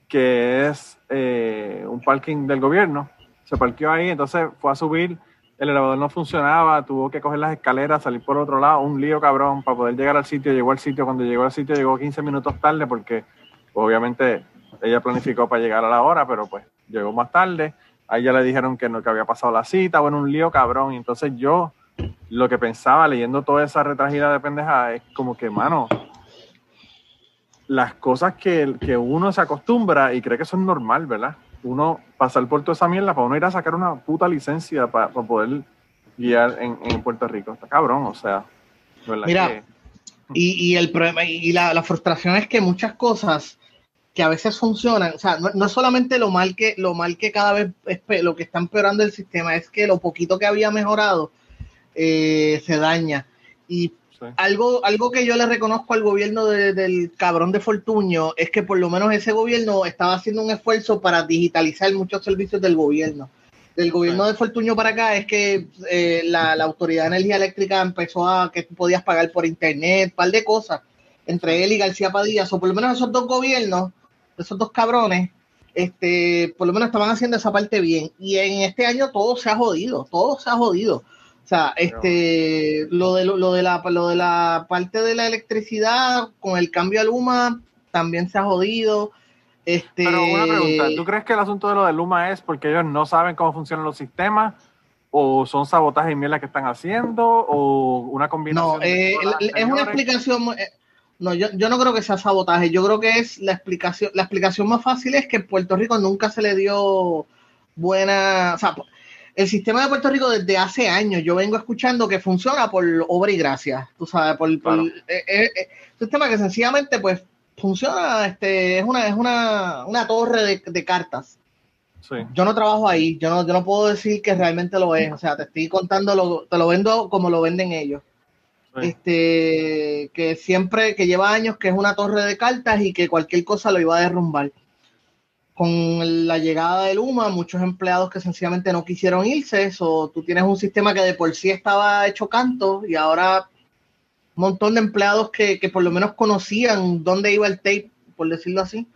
que 0.08 0.68
es 0.68 0.98
eh, 1.08 1.84
un 1.88 2.00
parking 2.00 2.46
del 2.46 2.60
gobierno. 2.60 3.10
Se 3.44 3.56
parqueó 3.56 3.90
ahí, 3.90 4.10
entonces 4.10 4.48
fue 4.60 4.72
a 4.72 4.74
subir, 4.74 5.18
el 5.62 5.68
elevador 5.68 5.96
no 5.96 6.08
funcionaba, 6.08 6.84
tuvo 6.84 7.08
que 7.08 7.20
coger 7.20 7.38
las 7.38 7.52
escaleras, 7.52 8.02
salir 8.02 8.20
por 8.24 8.36
otro 8.36 8.58
lado, 8.58 8.80
un 8.80 9.00
lío 9.00 9.20
cabrón 9.20 9.62
para 9.62 9.76
poder 9.76 9.94
llegar 9.94 10.16
al 10.16 10.24
sitio. 10.24 10.52
Llegó 10.52 10.72
al 10.72 10.80
sitio, 10.80 11.04
cuando 11.04 11.22
llegó 11.22 11.44
al 11.44 11.52
sitio 11.52 11.76
llegó 11.76 11.96
15 11.96 12.20
minutos 12.20 12.60
tarde 12.60 12.84
porque 12.86 13.24
obviamente 13.72 14.44
ella 14.82 15.00
planificó 15.00 15.48
para 15.48 15.62
llegar 15.62 15.84
a 15.84 15.88
la 15.88 16.02
hora, 16.02 16.26
pero 16.26 16.48
pues 16.48 16.64
llegó 16.88 17.12
más 17.12 17.30
tarde. 17.30 17.74
Ahí 18.08 18.24
ya 18.24 18.32
le 18.32 18.42
dijeron 18.42 18.76
que 18.76 18.88
no 18.88 19.04
que 19.04 19.10
había 19.10 19.24
pasado 19.24 19.52
la 19.52 19.62
cita, 19.62 20.00
bueno, 20.00 20.18
un 20.18 20.32
lío 20.32 20.50
cabrón. 20.50 20.94
Y 20.94 20.96
entonces 20.96 21.32
yo 21.36 21.72
lo 22.28 22.48
que 22.48 22.58
pensaba 22.58 23.06
leyendo 23.06 23.42
toda 23.42 23.62
esa 23.62 23.84
retragida 23.84 24.32
de 24.32 24.40
pendejada 24.40 24.94
es 24.94 25.02
como 25.14 25.36
que, 25.36 25.48
mano, 25.48 25.86
las 27.68 27.94
cosas 27.94 28.34
que, 28.34 28.74
que 28.80 28.96
uno 28.96 29.30
se 29.30 29.40
acostumbra 29.40 30.12
y 30.12 30.20
cree 30.20 30.38
que 30.38 30.44
son 30.44 30.66
normal, 30.66 31.06
¿verdad? 31.06 31.36
Uno 31.64 32.00
pasar 32.16 32.46
por 32.48 32.62
toda 32.62 32.72
esa 32.74 32.88
mierda 32.88 33.14
para 33.14 33.26
uno 33.26 33.36
ir 33.36 33.44
a 33.44 33.50
sacar 33.50 33.74
una 33.74 33.94
puta 33.94 34.26
licencia 34.28 34.86
para, 34.86 35.08
para 35.08 35.26
poder 35.26 35.62
guiar 36.16 36.58
en, 36.60 36.78
en 36.84 37.02
Puerto 37.02 37.26
Rico. 37.28 37.52
Está 37.52 37.66
cabrón, 37.68 38.04
o 38.04 38.14
sea, 38.14 38.44
¿verdad? 39.06 39.26
Mira, 39.26 39.48
Que- 39.48 39.62
Y, 40.34 40.72
y 40.72 40.76
el 40.76 40.90
problema 40.90 41.24
y 41.24 41.52
la, 41.52 41.74
la 41.74 41.82
frustración 41.82 42.36
es 42.36 42.48
que 42.48 42.60
muchas 42.60 42.94
cosas 42.94 43.58
que 44.14 44.22
a 44.22 44.28
veces 44.28 44.58
funcionan, 44.58 45.12
o 45.14 45.18
sea, 45.18 45.38
no, 45.38 45.50
no 45.54 45.66
es 45.66 45.72
solamente 45.72 46.18
lo 46.18 46.30
mal 46.30 46.54
que 46.54 46.74
lo 46.78 46.94
mal 46.94 47.16
que 47.16 47.32
cada 47.32 47.52
vez 47.52 47.70
lo 48.22 48.34
que 48.36 48.42
está 48.42 48.58
empeorando 48.58 49.02
el 49.02 49.12
sistema, 49.12 49.54
es 49.56 49.70
que 49.70 49.86
lo 49.86 49.98
poquito 49.98 50.38
que 50.38 50.46
había 50.46 50.70
mejorado 50.70 51.30
eh, 51.94 52.62
se 52.64 52.76
daña. 52.78 53.26
Y 53.68 53.92
sí. 54.28 54.32
algo, 54.36 54.84
algo 54.84 55.10
que 55.10 55.26
yo 55.26 55.36
le 55.36 55.46
reconozco 55.46 55.94
al 55.94 56.02
gobierno 56.02 56.46
de- 56.46 56.72
del 56.72 57.12
cabrón 57.16 57.52
de 57.52 57.60
Fortuño 57.60 58.32
es 58.36 58.50
que 58.50 58.62
por 58.62 58.78
lo 58.78 58.88
menos 58.88 59.12
ese 59.12 59.32
gobierno 59.32 59.84
estaba 59.84 60.14
haciendo 60.14 60.42
un 60.42 60.50
esfuerzo 60.50 61.00
para 61.00 61.24
digitalizar 61.24 61.92
muchos 61.94 62.24
servicios 62.24 62.60
del 62.62 62.76
gobierno. 62.76 63.28
Del 63.76 63.90
gobierno 63.90 64.24
Sí. 64.26 64.32
de 64.32 64.36
Fortuño 64.38 64.76
para 64.76 64.90
acá 64.90 65.16
es 65.16 65.26
que 65.26 65.66
eh, 65.90 66.22
la, 66.26 66.54
la 66.56 66.64
Autoridad 66.64 67.04
de 67.04 67.08
Energía 67.16 67.36
Eléctrica 67.36 67.80
empezó 67.80 68.28
a 68.28 68.50
que 68.52 68.64
tú 68.64 68.74
podías 68.74 69.02
pagar 69.02 69.32
por 69.32 69.46
internet, 69.46 70.10
un 70.10 70.16
par 70.16 70.30
de 70.30 70.44
cosas, 70.44 70.80
entre 71.26 71.64
él 71.64 71.72
y 71.72 71.78
García 71.78 72.10
Padilla, 72.10 72.46
o 72.50 72.60
por 72.60 72.68
lo 72.68 72.74
menos 72.74 72.96
esos 72.96 73.10
dos 73.12 73.26
gobiernos, 73.26 73.90
esos 74.36 74.58
dos 74.58 74.72
cabrones, 74.72 75.30
este, 75.74 76.54
por 76.58 76.66
lo 76.66 76.72
menos 76.72 76.88
estaban 76.88 77.08
haciendo 77.10 77.36
esa 77.38 77.50
parte 77.52 77.80
bien. 77.80 78.10
Y 78.18 78.36
en 78.36 78.60
este 78.62 78.84
año 78.84 79.10
todo 79.10 79.36
se 79.36 79.48
ha 79.48 79.56
jodido, 79.56 80.06
todo 80.10 80.38
se 80.38 80.50
ha 80.50 80.54
jodido. 80.54 81.02
O 81.44 81.48
sea, 81.48 81.74
este, 81.76 82.86
lo 82.90 83.14
de, 83.14 83.24
lo, 83.24 83.52
de 83.52 83.62
la, 83.62 83.82
lo 83.84 84.08
de 84.08 84.16
la 84.16 84.66
parte 84.68 85.02
de 85.02 85.14
la 85.14 85.26
electricidad 85.26 86.28
con 86.40 86.56
el 86.56 86.70
cambio 86.70 87.00
a 87.00 87.04
Luma 87.04 87.60
también 87.90 88.28
se 88.28 88.38
ha 88.38 88.44
jodido. 88.44 89.10
Este, 89.66 90.04
Pero 90.04 90.24
una 90.24 90.44
pregunta, 90.44 90.88
¿tú 90.96 91.04
crees 91.04 91.24
que 91.24 91.32
el 91.34 91.38
asunto 91.40 91.68
de 91.68 91.74
lo 91.74 91.84
de 91.84 91.92
Luma 91.92 92.30
es 92.30 92.40
porque 92.40 92.70
ellos 92.70 92.84
no 92.84 93.06
saben 93.06 93.36
cómo 93.36 93.52
funcionan 93.52 93.84
los 93.84 93.96
sistemas? 93.96 94.54
¿O 95.10 95.44
son 95.44 95.66
sabotajes 95.66 96.12
y 96.12 96.16
mierda 96.16 96.40
que 96.40 96.46
están 96.46 96.64
haciendo? 96.66 97.26
¿O 97.26 97.98
una 98.12 98.28
combinación? 98.28 98.78
No, 98.78 98.82
eh, 98.82 99.14
es 99.54 99.64
una 99.66 99.82
explicación. 99.82 100.42
eh, 100.58 100.68
No, 101.18 101.34
yo, 101.34 101.48
yo 101.52 101.68
no 101.68 101.78
creo 101.78 101.92
que 101.92 102.02
sea 102.02 102.16
sabotaje. 102.16 102.70
Yo 102.70 102.82
creo 102.84 102.98
que 102.98 103.18
es 103.18 103.38
la 103.38 103.52
explicación. 103.52 104.10
La 104.14 104.22
explicación 104.22 104.68
más 104.68 104.82
fácil 104.82 105.14
es 105.14 105.28
que 105.28 105.36
en 105.36 105.46
Puerto 105.46 105.76
Rico 105.76 105.98
nunca 105.98 106.30
se 106.30 106.40
le 106.40 106.56
dio 106.56 107.26
buena. 107.76 108.52
O 108.54 108.58
sea, 108.58 108.74
el 109.34 109.48
sistema 109.48 109.82
de 109.82 109.88
Puerto 109.88 110.10
Rico 110.10 110.28
desde 110.28 110.56
hace 110.58 110.88
años 110.88 111.22
yo 111.24 111.34
vengo 111.34 111.56
escuchando 111.56 112.06
que 112.08 112.20
funciona 112.20 112.70
por 112.70 112.84
obra 113.08 113.32
y 113.32 113.36
gracia. 113.38 113.88
Tú 113.98 114.06
sabes, 114.06 114.36
por, 114.36 114.48
por- 114.60 114.74
Claro. 114.74 114.86
eh, 115.08 115.24
eh, 115.26 115.44
eh, 115.44 115.68
un 115.94 115.98
sistema 116.00 116.28
que 116.28 116.38
sencillamente 116.38 116.98
pues 117.00 117.22
funciona. 117.56 118.26
Este, 118.26 118.78
es 118.78 118.84
una, 118.84 119.06
es 119.06 119.14
una, 119.14 119.86
una 119.86 120.06
torre 120.06 120.42
de, 120.44 120.62
de 120.66 120.84
cartas 120.84 121.38
Sí. 122.00 122.16
yo 122.34 122.44
no 122.44 122.52
trabajo 122.52 122.88
ahí, 122.88 123.16
yo 123.18 123.30
no, 123.30 123.46
yo 123.46 123.52
no 123.52 123.64
puedo 123.64 123.86
decir 123.86 124.20
que 124.22 124.34
realmente 124.34 124.76
lo 124.76 124.96
es, 124.96 125.12
o 125.12 125.16
sea, 125.16 125.36
te 125.36 125.44
estoy 125.44 125.68
contando, 125.68 126.16
lo, 126.16 126.46
te 126.50 126.58
lo 126.58 126.66
vendo 126.66 127.08
como 127.08 127.30
lo 127.30 127.40
venden 127.40 127.70
ellos. 127.70 128.02
sí. 128.74 128.88
Este, 128.88 130.10
que 130.12 130.34
siempre, 130.34 130.96
que 130.96 131.06
lleva 131.06 131.32
años 131.32 131.58
que 131.58 131.68
es 131.68 131.74
una 131.74 131.94
torre 131.94 132.24
de 132.24 132.36
cartas 132.36 132.80
y 132.80 132.92
que 132.92 133.08
cualquier 133.08 133.44
cosa 133.44 133.70
lo 133.70 133.78
iba 133.80 133.96
a 133.96 134.00
derrumbar. 134.00 134.50
Con 135.54 136.26
la 136.26 136.38
llegada 136.38 136.84
del 136.84 136.98
UMA, 136.98 137.28
muchos 137.28 137.60
empleados 137.60 138.10
que 138.10 138.20
sencillamente 138.20 138.72
no 138.72 138.84
quisieron 138.84 139.26
irse, 139.26 139.70
o 139.80 140.08
tú 140.08 140.22
tienes 140.22 140.44
un 140.44 140.56
sistema 140.56 140.94
que 140.94 141.02
de 141.02 141.14
por 141.14 141.34
sí 141.34 141.50
estaba 141.50 142.06
hecho 142.06 142.28
canto 142.28 142.82
y 142.86 142.94
ahora 142.94 143.48
un 144.34 144.40
montón 144.40 144.74
de 144.74 144.80
empleados 144.80 145.30
que, 145.30 145.60
que 145.60 145.68
por 145.68 145.82
lo 145.82 145.90
menos 145.90 146.14
conocían 146.14 147.04
dónde 147.04 147.32
iba 147.32 147.46
el 147.46 147.58
tape, 147.58 147.90
por 148.16 148.28
decirlo 148.28 148.62
así, 148.62 148.86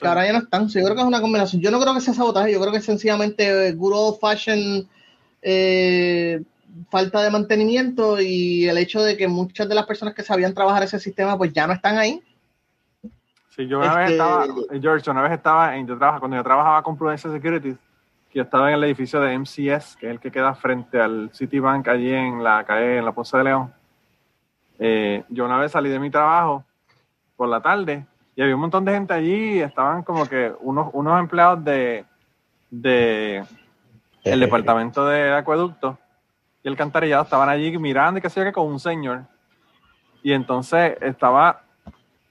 que 0.00 0.06
ahora 0.06 0.26
ya 0.26 0.32
no 0.32 0.38
están. 0.38 0.70
Sí, 0.70 0.78
yo 0.78 0.84
creo 0.84 0.96
que 0.96 1.02
es 1.02 1.08
una 1.08 1.20
combinación. 1.20 1.60
Yo 1.60 1.70
no 1.70 1.80
creo 1.80 1.94
que 1.94 2.00
sea 2.00 2.14
sabotaje, 2.14 2.52
yo 2.52 2.60
creo 2.60 2.72
que 2.72 2.78
es 2.78 2.84
sencillamente 2.84 3.72
good 3.72 3.92
old 3.92 4.18
fashion 4.20 4.88
eh, 5.42 6.42
falta 6.90 7.22
de 7.22 7.30
mantenimiento 7.30 8.20
y 8.20 8.68
el 8.68 8.78
hecho 8.78 9.02
de 9.02 9.16
que 9.16 9.28
muchas 9.28 9.68
de 9.68 9.74
las 9.74 9.86
personas 9.86 10.14
que 10.14 10.22
sabían 10.22 10.54
trabajar 10.54 10.82
ese 10.82 10.98
sistema 10.98 11.36
pues 11.36 11.52
ya 11.52 11.66
no 11.66 11.72
están 11.72 11.98
ahí. 11.98 12.22
Sí, 13.58 13.66
yo 13.66 13.80
una 13.80 13.96
vez 13.96 14.10
Este- 14.10 14.12
estaba, 14.12 14.44
eh, 14.44 14.78
George, 14.80 15.10
una 15.10 15.22
vez 15.22 15.32
estaba 15.32 15.76
en, 15.76 15.84
yo 15.84 15.98
trabajaba, 15.98 16.20
cuando 16.20 16.36
yo 16.36 16.44
trabajaba 16.44 16.82
con 16.84 16.96
Prudential 16.96 17.32
Securities, 17.32 17.76
yo 18.32 18.42
estaba 18.44 18.68
en 18.68 18.76
el 18.76 18.84
edificio 18.84 19.20
de 19.20 19.32
MCS, 19.36 19.96
que 19.96 20.06
es 20.06 20.12
el 20.12 20.20
que 20.20 20.30
queda 20.30 20.54
frente 20.54 21.00
al 21.00 21.30
Citibank 21.34 21.88
allí 21.88 22.12
en 22.14 22.44
la 22.44 22.62
calle, 22.64 22.98
en 22.98 23.04
la 23.04 23.10
Ponce 23.10 23.36
de 23.36 23.42
León. 23.42 23.74
Eh, 24.78 25.24
yo 25.28 25.44
una 25.44 25.58
vez 25.58 25.72
salí 25.72 25.88
de 25.90 25.98
mi 25.98 26.08
trabajo 26.08 26.64
por 27.36 27.48
la 27.48 27.60
tarde 27.60 28.06
y 28.36 28.42
había 28.42 28.54
un 28.54 28.60
montón 28.60 28.84
de 28.84 28.92
gente 28.92 29.12
allí 29.12 29.58
estaban 29.58 30.04
como 30.04 30.28
que 30.28 30.52
unos, 30.60 30.90
unos 30.92 31.18
empleados 31.18 31.64
de, 31.64 32.04
de 32.70 33.42
el 34.22 34.38
departamento 34.38 35.04
de 35.04 35.32
acueducto 35.34 35.98
y 36.62 36.68
el 36.68 36.76
cantarillado 36.76 37.24
estaban 37.24 37.48
allí 37.48 37.76
mirando 37.76 38.18
y 38.18 38.22
qué 38.22 38.30
sé 38.30 38.38
yo 38.38 38.46
que 38.46 38.52
con 38.52 38.68
un 38.68 38.78
señor. 38.78 39.22
Y 40.22 40.32
entonces 40.32 40.96
estaba 41.00 41.62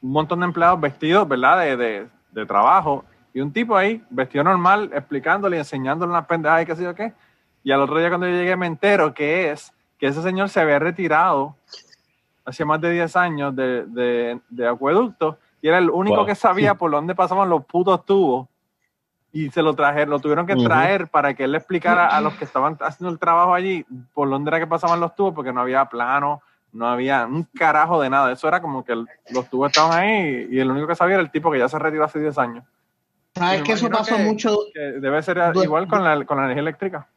un 0.01 0.11
montón 0.11 0.39
de 0.39 0.45
empleados 0.45 0.79
vestidos, 0.79 1.27
¿verdad? 1.27 1.59
De, 1.59 1.77
de, 1.77 2.07
de 2.31 2.45
trabajo. 2.45 3.03
Y 3.33 3.41
un 3.41 3.51
tipo 3.51 3.75
ahí, 3.75 4.03
vestido 4.09 4.43
normal, 4.43 4.89
explicándole 4.93 5.57
y 5.57 5.59
enseñándole 5.59 6.11
unas 6.11 6.25
pendejadas 6.25 6.63
y 6.63 6.65
qué 6.65 6.75
sé 6.75 6.83
yo 6.83 6.95
qué. 6.95 7.13
Y 7.63 7.71
al 7.71 7.81
otro 7.81 7.97
día 7.99 8.09
cuando 8.09 8.27
yo 8.27 8.33
llegué 8.33 8.55
me 8.55 8.67
entero 8.67 9.13
que 9.13 9.51
es 9.51 9.73
que 9.99 10.07
ese 10.07 10.21
señor 10.21 10.49
se 10.49 10.59
había 10.61 10.79
retirado 10.79 11.55
hace 12.45 12.63
más 12.63 12.79
de 12.79 12.91
10 12.91 13.15
años 13.15 13.55
de, 13.55 13.85
de, 13.87 14.39
de 14.49 14.67
acueducto 14.67 15.37
y 15.61 15.67
era 15.67 15.77
el 15.79 15.89
único 15.89 16.17
Wow. 16.17 16.25
que 16.27 16.35
sabía 16.35 16.75
por 16.75 16.91
dónde 16.91 17.13
pasaban 17.13 17.49
los 17.49 17.65
putos 17.65 18.05
tubos 18.05 18.47
y 19.33 19.49
se 19.49 19.61
lo 19.61 19.73
trajeron, 19.73 20.11
lo 20.11 20.19
tuvieron 20.19 20.45
que 20.47 20.55
traer 20.55 21.07
para 21.09 21.33
que 21.33 21.43
él 21.43 21.51
le 21.51 21.57
explicara 21.57 22.07
a 22.07 22.21
los 22.21 22.33
que 22.35 22.45
estaban 22.45 22.77
haciendo 22.79 23.11
el 23.11 23.19
trabajo 23.19 23.53
allí 23.53 23.85
por 24.13 24.29
dónde 24.29 24.49
era 24.49 24.59
que 24.59 24.67
pasaban 24.67 24.99
los 24.99 25.13
tubos 25.15 25.33
porque 25.33 25.51
no 25.51 25.61
había 25.61 25.83
plano, 25.85 26.41
no 26.77 26.87
había 26.87 27.25
un 27.25 27.43
carajo 27.43 27.99
de 28.01 28.09
nada. 28.09 28.31
Eso 28.31 28.47
era 28.47 28.61
como 28.61 28.85
que 28.85 28.93
el- 28.93 29.07
los 29.31 29.49
tubos 29.49 29.69
estaban 29.71 29.97
ahí 29.99 30.47
y 30.51 30.59
el 30.59 30.69
único 30.69 30.87
que 30.87 30.95
sabía 30.95 31.15
era 31.15 31.23
el 31.23 31.31
tipo 31.31 31.51
que 31.51 31.59
ya 31.59 31.67
se 31.67 31.79
retiró 31.79 32.05
hace 32.05 32.19
10 32.19 32.37
años. 32.37 32.63
Sabes 33.35 33.59
Me 33.61 33.65
que 33.65 33.73
eso 33.73 33.89
pasó 33.89 34.15
que- 34.15 34.23
mucho, 34.23 34.57
Que 34.73 34.79
debe 34.79 35.21
ser 35.23 35.37
igual 35.63 35.87
con 35.87 36.03
la, 36.03 36.23
con 36.25 36.37
la 36.37 36.43
energía 36.45 36.61
eléctrica. 36.61 37.07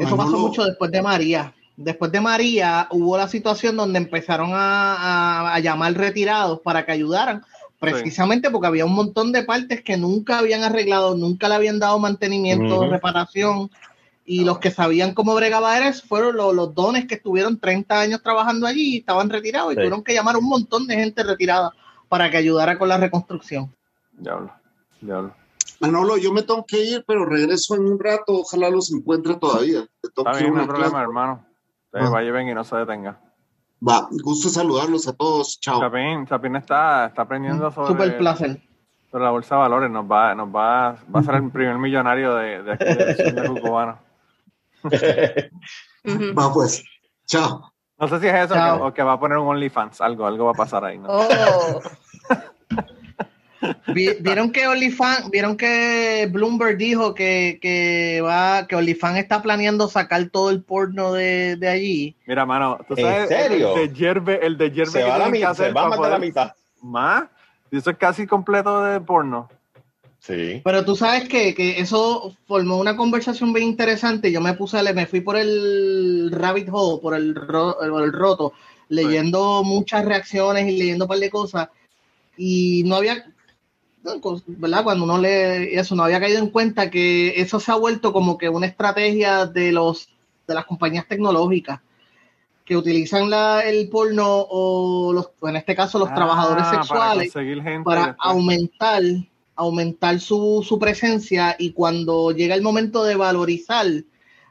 eso 0.00 0.16
pasó 0.16 0.38
mucho 0.38 0.64
después 0.64 0.90
de 0.90 1.02
María. 1.02 1.54
Después 1.76 2.10
de 2.10 2.20
María 2.20 2.88
hubo 2.90 3.16
la 3.16 3.28
situación 3.28 3.76
donde 3.76 3.98
empezaron 3.98 4.50
a, 4.52 4.94
a- 4.94 5.54
a 5.54 5.58
llamar 5.60 5.94
retirados 5.94 6.60
para 6.60 6.84
que 6.84 6.92
ayudaran, 6.92 7.42
precisamente 7.78 8.50
porque 8.50 8.66
había 8.66 8.84
un 8.84 8.94
montón 8.94 9.30
de 9.32 9.44
partes 9.44 9.82
que 9.82 9.96
nunca 9.96 10.38
habían 10.38 10.64
arreglado, 10.64 11.14
nunca 11.14 11.48
le 11.48 11.54
habían 11.54 11.78
dado 11.78 11.98
mantenimiento, 11.98 12.90
reparación, 12.90 13.70
y 14.30 14.44
los 14.44 14.58
que 14.58 14.70
sabían 14.70 15.14
cómo 15.14 15.34
bregaba 15.34 15.78
eso 15.88 16.06
fueron 16.06 16.36
los, 16.36 16.54
los 16.54 16.74
dones 16.74 17.06
que 17.06 17.14
estuvieron 17.14 17.58
30 17.58 17.98
años 17.98 18.22
trabajando 18.22 18.66
allí 18.66 18.94
y 18.94 18.98
estaban 18.98 19.30
retirados 19.30 19.68
y 19.72 19.74
Sí. 19.74 19.76
tuvieron 19.76 20.04
que 20.04 20.12
llamar 20.14 20.34
a 20.34 20.38
un 20.38 20.48
montón 20.48 20.86
de 20.86 20.96
gente 20.96 21.22
retirada 21.22 21.72
para 22.08 22.30
que 22.30 22.36
ayudara 22.36 22.78
con 22.78 22.88
la 22.88 22.98
reconstrucción. 22.98 23.74
Diablo, 24.12 24.52
diablo. 25.00 25.34
Manolo, 25.80 26.16
yo 26.16 26.32
me 26.32 26.42
tengo 26.42 26.64
que 26.66 26.82
ir, 26.84 27.04
pero 27.06 27.24
regreso 27.24 27.74
en 27.76 27.82
un 27.86 27.98
rato. 27.98 28.40
Ojalá 28.40 28.68
los 28.68 28.92
encuentre 28.92 29.36
todavía. 29.36 29.86
Está 30.02 30.32
bien, 30.38 30.52
no 30.54 30.60
hay 30.62 30.66
problema, 30.66 30.90
clase. 30.90 31.02
hermano. 31.04 31.44
Usted 31.86 32.00
Ah. 32.06 32.10
vaya 32.10 32.28
y 32.28 32.30
ven 32.32 32.48
y 32.48 32.54
no 32.54 32.64
se 32.64 32.76
detenga. 32.76 33.20
Va, 33.86 34.08
gusto 34.24 34.48
saludarlos 34.48 35.06
a 35.06 35.12
todos. 35.12 35.58
Chao. 35.60 35.80
Chapín, 35.80 36.26
Chapín 36.26 36.56
está, 36.56 37.06
está 37.06 37.22
aprendiendo 37.22 37.70
sobre, 37.70 37.88
Super 37.88 38.18
placer. 38.18 38.60
sobre 39.10 39.24
la 39.24 39.30
bolsa 39.30 39.54
de 39.54 39.60
valores. 39.60 39.90
Nos 39.90 40.04
va, 40.10 40.34
nos 40.34 40.48
va, 40.48 40.96
va 41.14 41.20
a 41.20 41.22
ser 41.22 41.36
el 41.36 41.50
primer 41.50 41.78
millonario 41.78 42.34
de, 42.34 42.62
de 42.64 42.72
aquí 42.72 42.84
de, 42.84 43.32
de 43.54 43.60
Cubano. 43.60 43.98
Va, 46.36 46.52
pues. 46.52 46.82
Chao. 47.26 47.72
No 47.98 48.06
sé 48.08 48.20
si 48.20 48.26
es 48.28 48.34
eso 48.34 48.54
Chao. 48.54 48.76
que- 48.78 48.82
o 48.84 48.94
que 48.94 49.02
va 49.02 49.14
a 49.14 49.20
poner 49.20 49.38
un 49.38 49.48
OnlyFans. 49.48 50.00
Algo, 50.00 50.26
algo 50.26 50.44
va 50.46 50.50
a 50.52 50.54
pasar 50.54 50.84
ahí. 50.84 50.98
¿no? 50.98 51.08
Oh, 51.10 51.80
Vi- 53.88 54.14
Vieron 54.20 54.52
que 54.52 54.68
OnlyFans, 54.68 55.30
vieron 55.30 55.56
que 55.56 56.28
Bloomberg 56.30 56.76
dijo 56.78 57.12
que, 57.12 57.58
que 57.60 58.20
va, 58.24 58.68
que 58.68 58.76
OnlyFans 58.76 59.18
está 59.18 59.42
planeando 59.42 59.88
sacar 59.88 60.26
todo 60.28 60.50
el 60.50 60.62
porno 60.62 61.12
de, 61.12 61.56
de 61.56 61.68
allí. 61.68 62.16
Mira, 62.26 62.46
mano, 62.46 62.78
tú 62.86 62.94
¿En 62.96 63.04
sabes 63.04 63.28
serio? 63.28 63.74
el 63.76 63.88
de 63.90 63.98
Yerbe, 63.98 64.46
el 64.46 64.56
de 64.56 64.70
Yerbe 64.70 64.90
se 64.92 64.98
que 65.00 65.04
va, 65.08 65.16
a 65.16 65.18
la 65.18 65.24
que 65.32 65.54
se 65.56 65.72
va 65.72 66.08
la 66.08 66.18
mitad. 66.20 66.52
¿Más? 66.82 67.24
Y 67.72 67.78
Eso 67.78 67.90
es 67.90 67.96
casi 67.96 68.28
completo 68.28 68.84
de 68.84 69.00
porno. 69.00 69.48
Sí. 70.20 70.60
Pero 70.64 70.84
tú 70.84 70.94
sabes 70.96 71.28
que, 71.28 71.54
que 71.54 71.80
eso 71.80 72.34
formó 72.46 72.76
una 72.78 72.96
conversación 72.96 73.52
bien 73.52 73.68
interesante. 73.68 74.30
Yo 74.32 74.40
me 74.40 74.54
puse, 74.54 74.76
a 74.78 74.82
leer- 74.82 74.94
me 74.94 75.06
fui 75.06 75.20
por 75.20 75.36
el 75.36 76.30
rabbit 76.32 76.68
hole, 76.70 77.00
por 77.00 77.14
el, 77.14 77.34
ro- 77.34 77.80
el 77.82 78.12
roto, 78.12 78.52
leyendo 78.88 79.62
muchas 79.64 80.04
reacciones 80.04 80.68
y 80.68 80.76
leyendo 80.78 81.04
un 81.04 81.08
par 81.08 81.18
de 81.18 81.30
cosas. 81.30 81.68
Y 82.36 82.82
no 82.84 82.96
había, 82.96 83.24
¿verdad? 84.46 84.84
Cuando 84.84 85.04
uno 85.04 85.18
lee 85.18 85.70
eso, 85.72 85.94
no 85.94 86.02
había 86.04 86.20
caído 86.20 86.38
en 86.40 86.50
cuenta 86.50 86.90
que 86.90 87.40
eso 87.40 87.58
se 87.60 87.70
ha 87.72 87.76
vuelto 87.76 88.12
como 88.12 88.36
que 88.38 88.48
una 88.48 88.66
estrategia 88.66 89.46
de 89.46 89.72
los 89.72 90.08
de 90.46 90.54
las 90.54 90.64
compañías 90.64 91.06
tecnológicas 91.06 91.80
que 92.64 92.74
utilizan 92.76 93.28
la, 93.28 93.60
el 93.62 93.88
porno 93.90 94.26
o 94.48 95.12
los, 95.12 95.30
en 95.42 95.56
este 95.56 95.74
caso 95.74 95.98
los 95.98 96.08
Ah, 96.10 96.14
trabajadores 96.14 96.64
Para 96.64 96.82
sexuales 96.82 97.32
conseguir 97.32 97.62
gente. 97.62 97.84
para 97.84 98.06
después. 98.08 98.18
aumentar 98.20 99.02
aumentar 99.58 100.20
su, 100.20 100.64
su 100.66 100.78
presencia 100.78 101.56
y 101.58 101.72
cuando 101.72 102.30
llega 102.32 102.54
el 102.54 102.62
momento 102.62 103.04
de 103.04 103.16
valorizar 103.16 103.86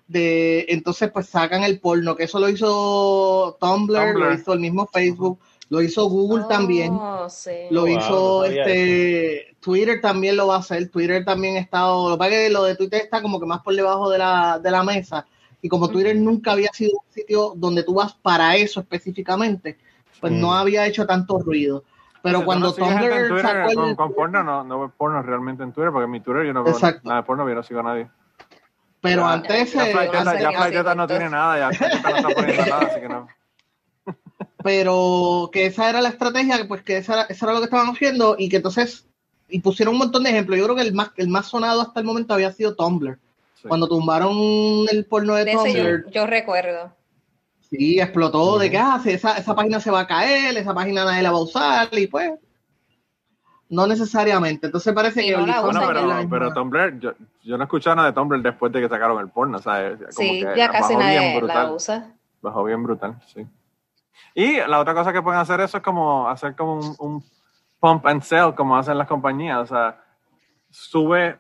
de 0.08 0.66
entonces 0.70 1.12
pues 1.12 1.28
sacan 1.28 1.64
el 1.64 1.80
porno 1.80 2.16
que 2.16 2.24
eso 2.26 2.40
lo 2.40 2.48
hizo 2.50 3.58
Tumblr, 3.60 3.98
Tumblr. 3.98 4.20
lo 4.20 4.34
hizo 4.34 4.54
el 4.54 4.60
mismo 4.60 4.88
Facebook 4.88 5.40
lo 5.70 5.82
hizo 5.82 6.08
Google 6.10 6.44
oh, 6.46 6.48
también 6.48 6.94
sí. 7.30 7.52
lo 7.72 7.82
Wow, 7.82 7.90
hizo 7.90 8.40
no 8.42 8.46
este 8.46 9.56
Twitter 9.60 10.00
también 10.02 10.38
lo 10.38 10.48
va 10.48 10.56
a 10.56 10.60
hacer 10.60 10.90
Twitter 10.90 11.26
también 11.26 11.58
ha 11.58 11.60
estado 11.60 12.10
lo 12.10 12.18
que 12.18 12.50
lo 12.50 12.64
de 12.64 12.76
Twitter 12.76 13.02
está 13.02 13.22
como 13.22 13.40
que 13.40 13.46
más 13.46 13.62
por 13.62 13.76
debajo 13.76 14.10
de 14.10 14.18
la, 14.20 14.60
de 14.64 14.72
la 14.72 14.84
mesa 14.84 15.26
y 15.62 15.68
como 15.68 15.90
Twitter 15.90 16.16
nunca 16.16 16.54
había 16.54 16.72
sido 16.74 16.92
un 16.94 17.14
sitio 17.14 17.54
donde 17.58 17.84
tú 17.84 17.96
vas 17.96 18.14
para 18.14 18.56
eso 18.56 18.80
específicamente 18.80 19.78
pues 20.20 20.32
Mm. 20.32 20.40
no 20.42 20.54
había 20.54 20.86
hecho 20.88 21.06
tanto 21.06 21.40
ruido 21.40 21.84
pero 22.34 22.46
cuando 22.46 22.68
no 22.68 22.74
Tumblr 22.74 23.28
Twitter 23.28 23.42
sacó 23.42 23.74
con, 23.74 23.90
el 23.90 23.96
con 23.96 24.14
porno, 24.14 24.44
no, 24.44 24.64
no 24.64 24.80
veo 24.80 24.94
porno 24.96 25.22
realmente 25.22 25.64
en 25.64 25.72
Twitter, 25.74 25.92
porque 25.92 26.06
en 26.06 26.12
mi 26.12 26.20
Twitter 26.22 26.46
yo 26.46 26.54
no 26.54 26.64
veo 26.64 26.74
Exacto. 26.74 27.02
nada 27.08 27.22
de 27.22 27.26
porno, 27.28 27.48
yo 27.48 27.56
no 27.56 27.64
sigo 27.64 27.80
a 27.80 27.84
nadie. 27.84 28.10
Pero 29.02 29.22
Ya- 29.24 29.34
antes, 29.34 29.74
Ya 29.74 29.88
eh, 29.88 29.92
Fly 29.92 30.06
Teta- 30.08 30.20
antes- 30.22 30.42
ya 30.42 30.48
antes- 30.50 30.64
Fly 30.64 30.72
Teta 30.78 30.96
no 30.96 31.08
tiene 31.08 31.30
nada, 31.30 31.58
ya 31.72 31.80
no 31.80 32.16
está 32.18 32.30
poniendo 32.36 32.66
nada, 32.66 32.82
así 32.88 33.00
que 33.02 33.10
no. 33.10 33.28
pero 34.64 35.50
que 35.52 35.66
esa 35.68 35.90
era 35.90 36.02
la 36.02 36.10
estrategia, 36.10 36.68
pues 36.68 36.82
que 36.84 36.98
esa, 36.98 37.24
esa 37.24 37.46
era 37.46 37.54
lo 37.54 37.60
que 37.60 37.66
estaban 37.66 37.90
haciendo 37.90 38.36
y 38.38 38.50
que 38.50 38.58
entonces, 38.58 39.08
y 39.50 39.60
pusieron 39.62 39.94
un 39.96 40.00
montón 40.00 40.24
de 40.24 40.30
ejemplos. 40.32 40.58
Yo 40.58 40.66
creo 40.66 40.76
que 40.76 40.82
el 40.82 40.94
más, 40.94 41.12
el 41.18 41.30
más 41.30 41.46
sonado 41.48 41.82
hasta 41.82 42.00
el 42.00 42.06
momento 42.06 42.34
había 42.34 42.52
sido 42.52 42.76
Tumblr. 42.76 43.18
Sí. 43.62 43.68
Cuando 43.68 43.88
tumbaron 43.88 44.36
el 44.92 45.06
porno 45.06 45.36
de, 45.36 45.46
De 45.46 45.52
ese 45.54 45.74
Tumblr, 45.74 46.06
yo, 46.06 46.12
yo 46.12 46.28
recuerdo. 46.28 46.94
Sí, 47.70 48.00
explotó 48.00 48.58
de 48.60 48.68
Ujú. 48.68 48.72
que 48.72 48.78
ah, 48.78 49.02
esa, 49.06 49.38
esa 49.38 49.56
página 49.56 49.80
se 49.80 49.92
va 49.92 50.02
a 50.02 50.08
caer, 50.08 50.58
esa 50.58 50.74
página 50.74 51.06
nadie 51.06 51.22
la 51.24 51.32
va 51.32 51.38
a 51.38 51.42
usar, 51.42 51.90
y 51.92 52.08
pues, 52.08 52.32
no 53.70 53.86
necesariamente. 53.88 54.68
Entonces 54.68 54.94
parece 54.94 55.22
Sí, 55.22 55.28
que 55.28 55.38
no 55.38 55.46
Bueno, 55.64 55.82
pero, 55.88 56.30
pero 56.30 56.54
Tumblr, 56.54 57.00
yo, 57.00 57.12
yo 57.44 57.58
no 57.58 57.64
escuchaba 57.66 57.96
nada 57.98 58.08
de 58.10 58.14
Tumblr 58.14 58.42
después 58.42 58.72
de 58.72 58.82
que 58.82 58.90
sacaron 58.90 59.20
el 59.20 59.30
porno, 59.30 59.60
¿sabes? 59.60 59.98
Como 60.16 60.32
Sí, 60.34 60.40
que 60.40 60.54
ya 60.56 60.70
casi 60.72 60.96
nadie 60.96 61.38
brutal. 61.38 61.66
la 61.68 61.74
usa. 61.74 62.12
Bajó 62.42 62.64
bien 62.64 62.82
brutal, 62.84 63.20
sí. 63.28 63.46
Y 64.34 64.58
la 64.58 64.80
otra 64.80 64.94
cosa 64.94 65.12
que 65.12 65.22
pueden 65.22 65.40
hacer 65.40 65.60
eso 65.62 65.78
es 65.78 65.84
como 65.84 66.30
hacer 66.30 66.56
como 66.56 66.76
un, 66.76 66.96
un 67.00 67.24
pump 67.80 68.06
and 68.08 68.22
sell, 68.22 68.54
como 68.56 68.78
hacen 68.78 68.98
las 68.98 69.08
compañías. 69.08 69.58
O 69.60 69.66
sea, 69.66 70.02
sube 70.70 71.38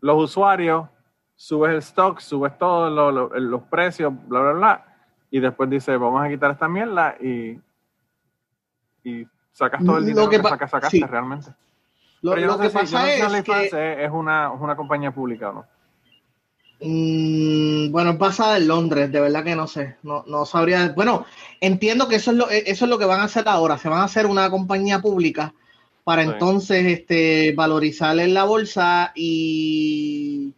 los 0.00 0.24
usuarios, 0.24 0.88
subes 1.36 1.72
el 1.72 1.78
stock, 1.78 2.20
subes 2.20 2.56
todos 2.58 2.90
lo- 2.92 3.10
lo- 3.12 3.28
los 3.38 3.62
precios, 3.64 4.12
bla, 4.28 4.40
bla, 4.40 4.52
bla. 4.52 4.89
Y 5.30 5.40
después 5.40 5.70
dice, 5.70 5.96
vamos 5.96 6.24
a 6.24 6.28
quitar 6.28 6.50
esta 6.50 6.68
mierda 6.68 7.16
y, 7.20 7.60
y 9.04 9.26
sacas 9.52 9.84
todo 9.84 9.98
el 9.98 10.02
Lo 10.04 10.08
dinero 10.08 10.28
que 10.30 10.58
que, 10.58 10.68
sacaste 10.68 10.98
sí. 10.98 11.02
realmente. 11.04 11.50
Lo, 12.22 12.32
Pero 12.32 12.40
yo 12.42 12.46
lo 12.48 12.56
no 12.56 12.62
que 12.62 12.70
sé 12.70 12.86
si, 12.86 12.92
yo 12.92 12.98
no 12.98 13.04
pasa 13.04 13.28
sé 13.30 13.30
si 13.30 13.36
es 13.52 13.70
que 13.70 14.04
es, 14.04 14.10
una, 14.10 14.52
es 14.54 14.60
una 14.60 14.76
compañía 14.76 15.10
pública 15.12 15.50
o 15.50 15.52
no. 15.54 15.66
Mm, 16.82 17.92
bueno, 17.92 18.16
basada 18.16 18.56
en 18.56 18.66
Londres, 18.68 19.12
de 19.12 19.20
verdad 19.20 19.44
que 19.44 19.54
no 19.54 19.66
sé, 19.66 19.96
no, 20.02 20.24
no 20.26 20.46
sabría. 20.46 20.88
Bueno, 20.94 21.26
entiendo 21.60 22.08
que 22.08 22.16
eso 22.16 22.30
es 22.30 22.36
lo, 22.38 22.48
eso 22.48 22.84
es 22.84 22.88
lo 22.90 22.98
que 22.98 23.04
van 23.04 23.20
a 23.20 23.24
hacer 23.24 23.46
ahora. 23.48 23.78
Se 23.78 23.88
van 23.88 24.00
a 24.00 24.04
hacer 24.04 24.26
una 24.26 24.50
compañía 24.50 25.00
pública 25.00 25.52
para 26.04 26.24
Sí. 26.24 26.30
entonces 26.30 26.86
este, 26.86 27.52
valorizar 27.54 28.18
en 28.18 28.32
la 28.34 28.44
bolsa 28.44 29.12
y, 29.14 30.54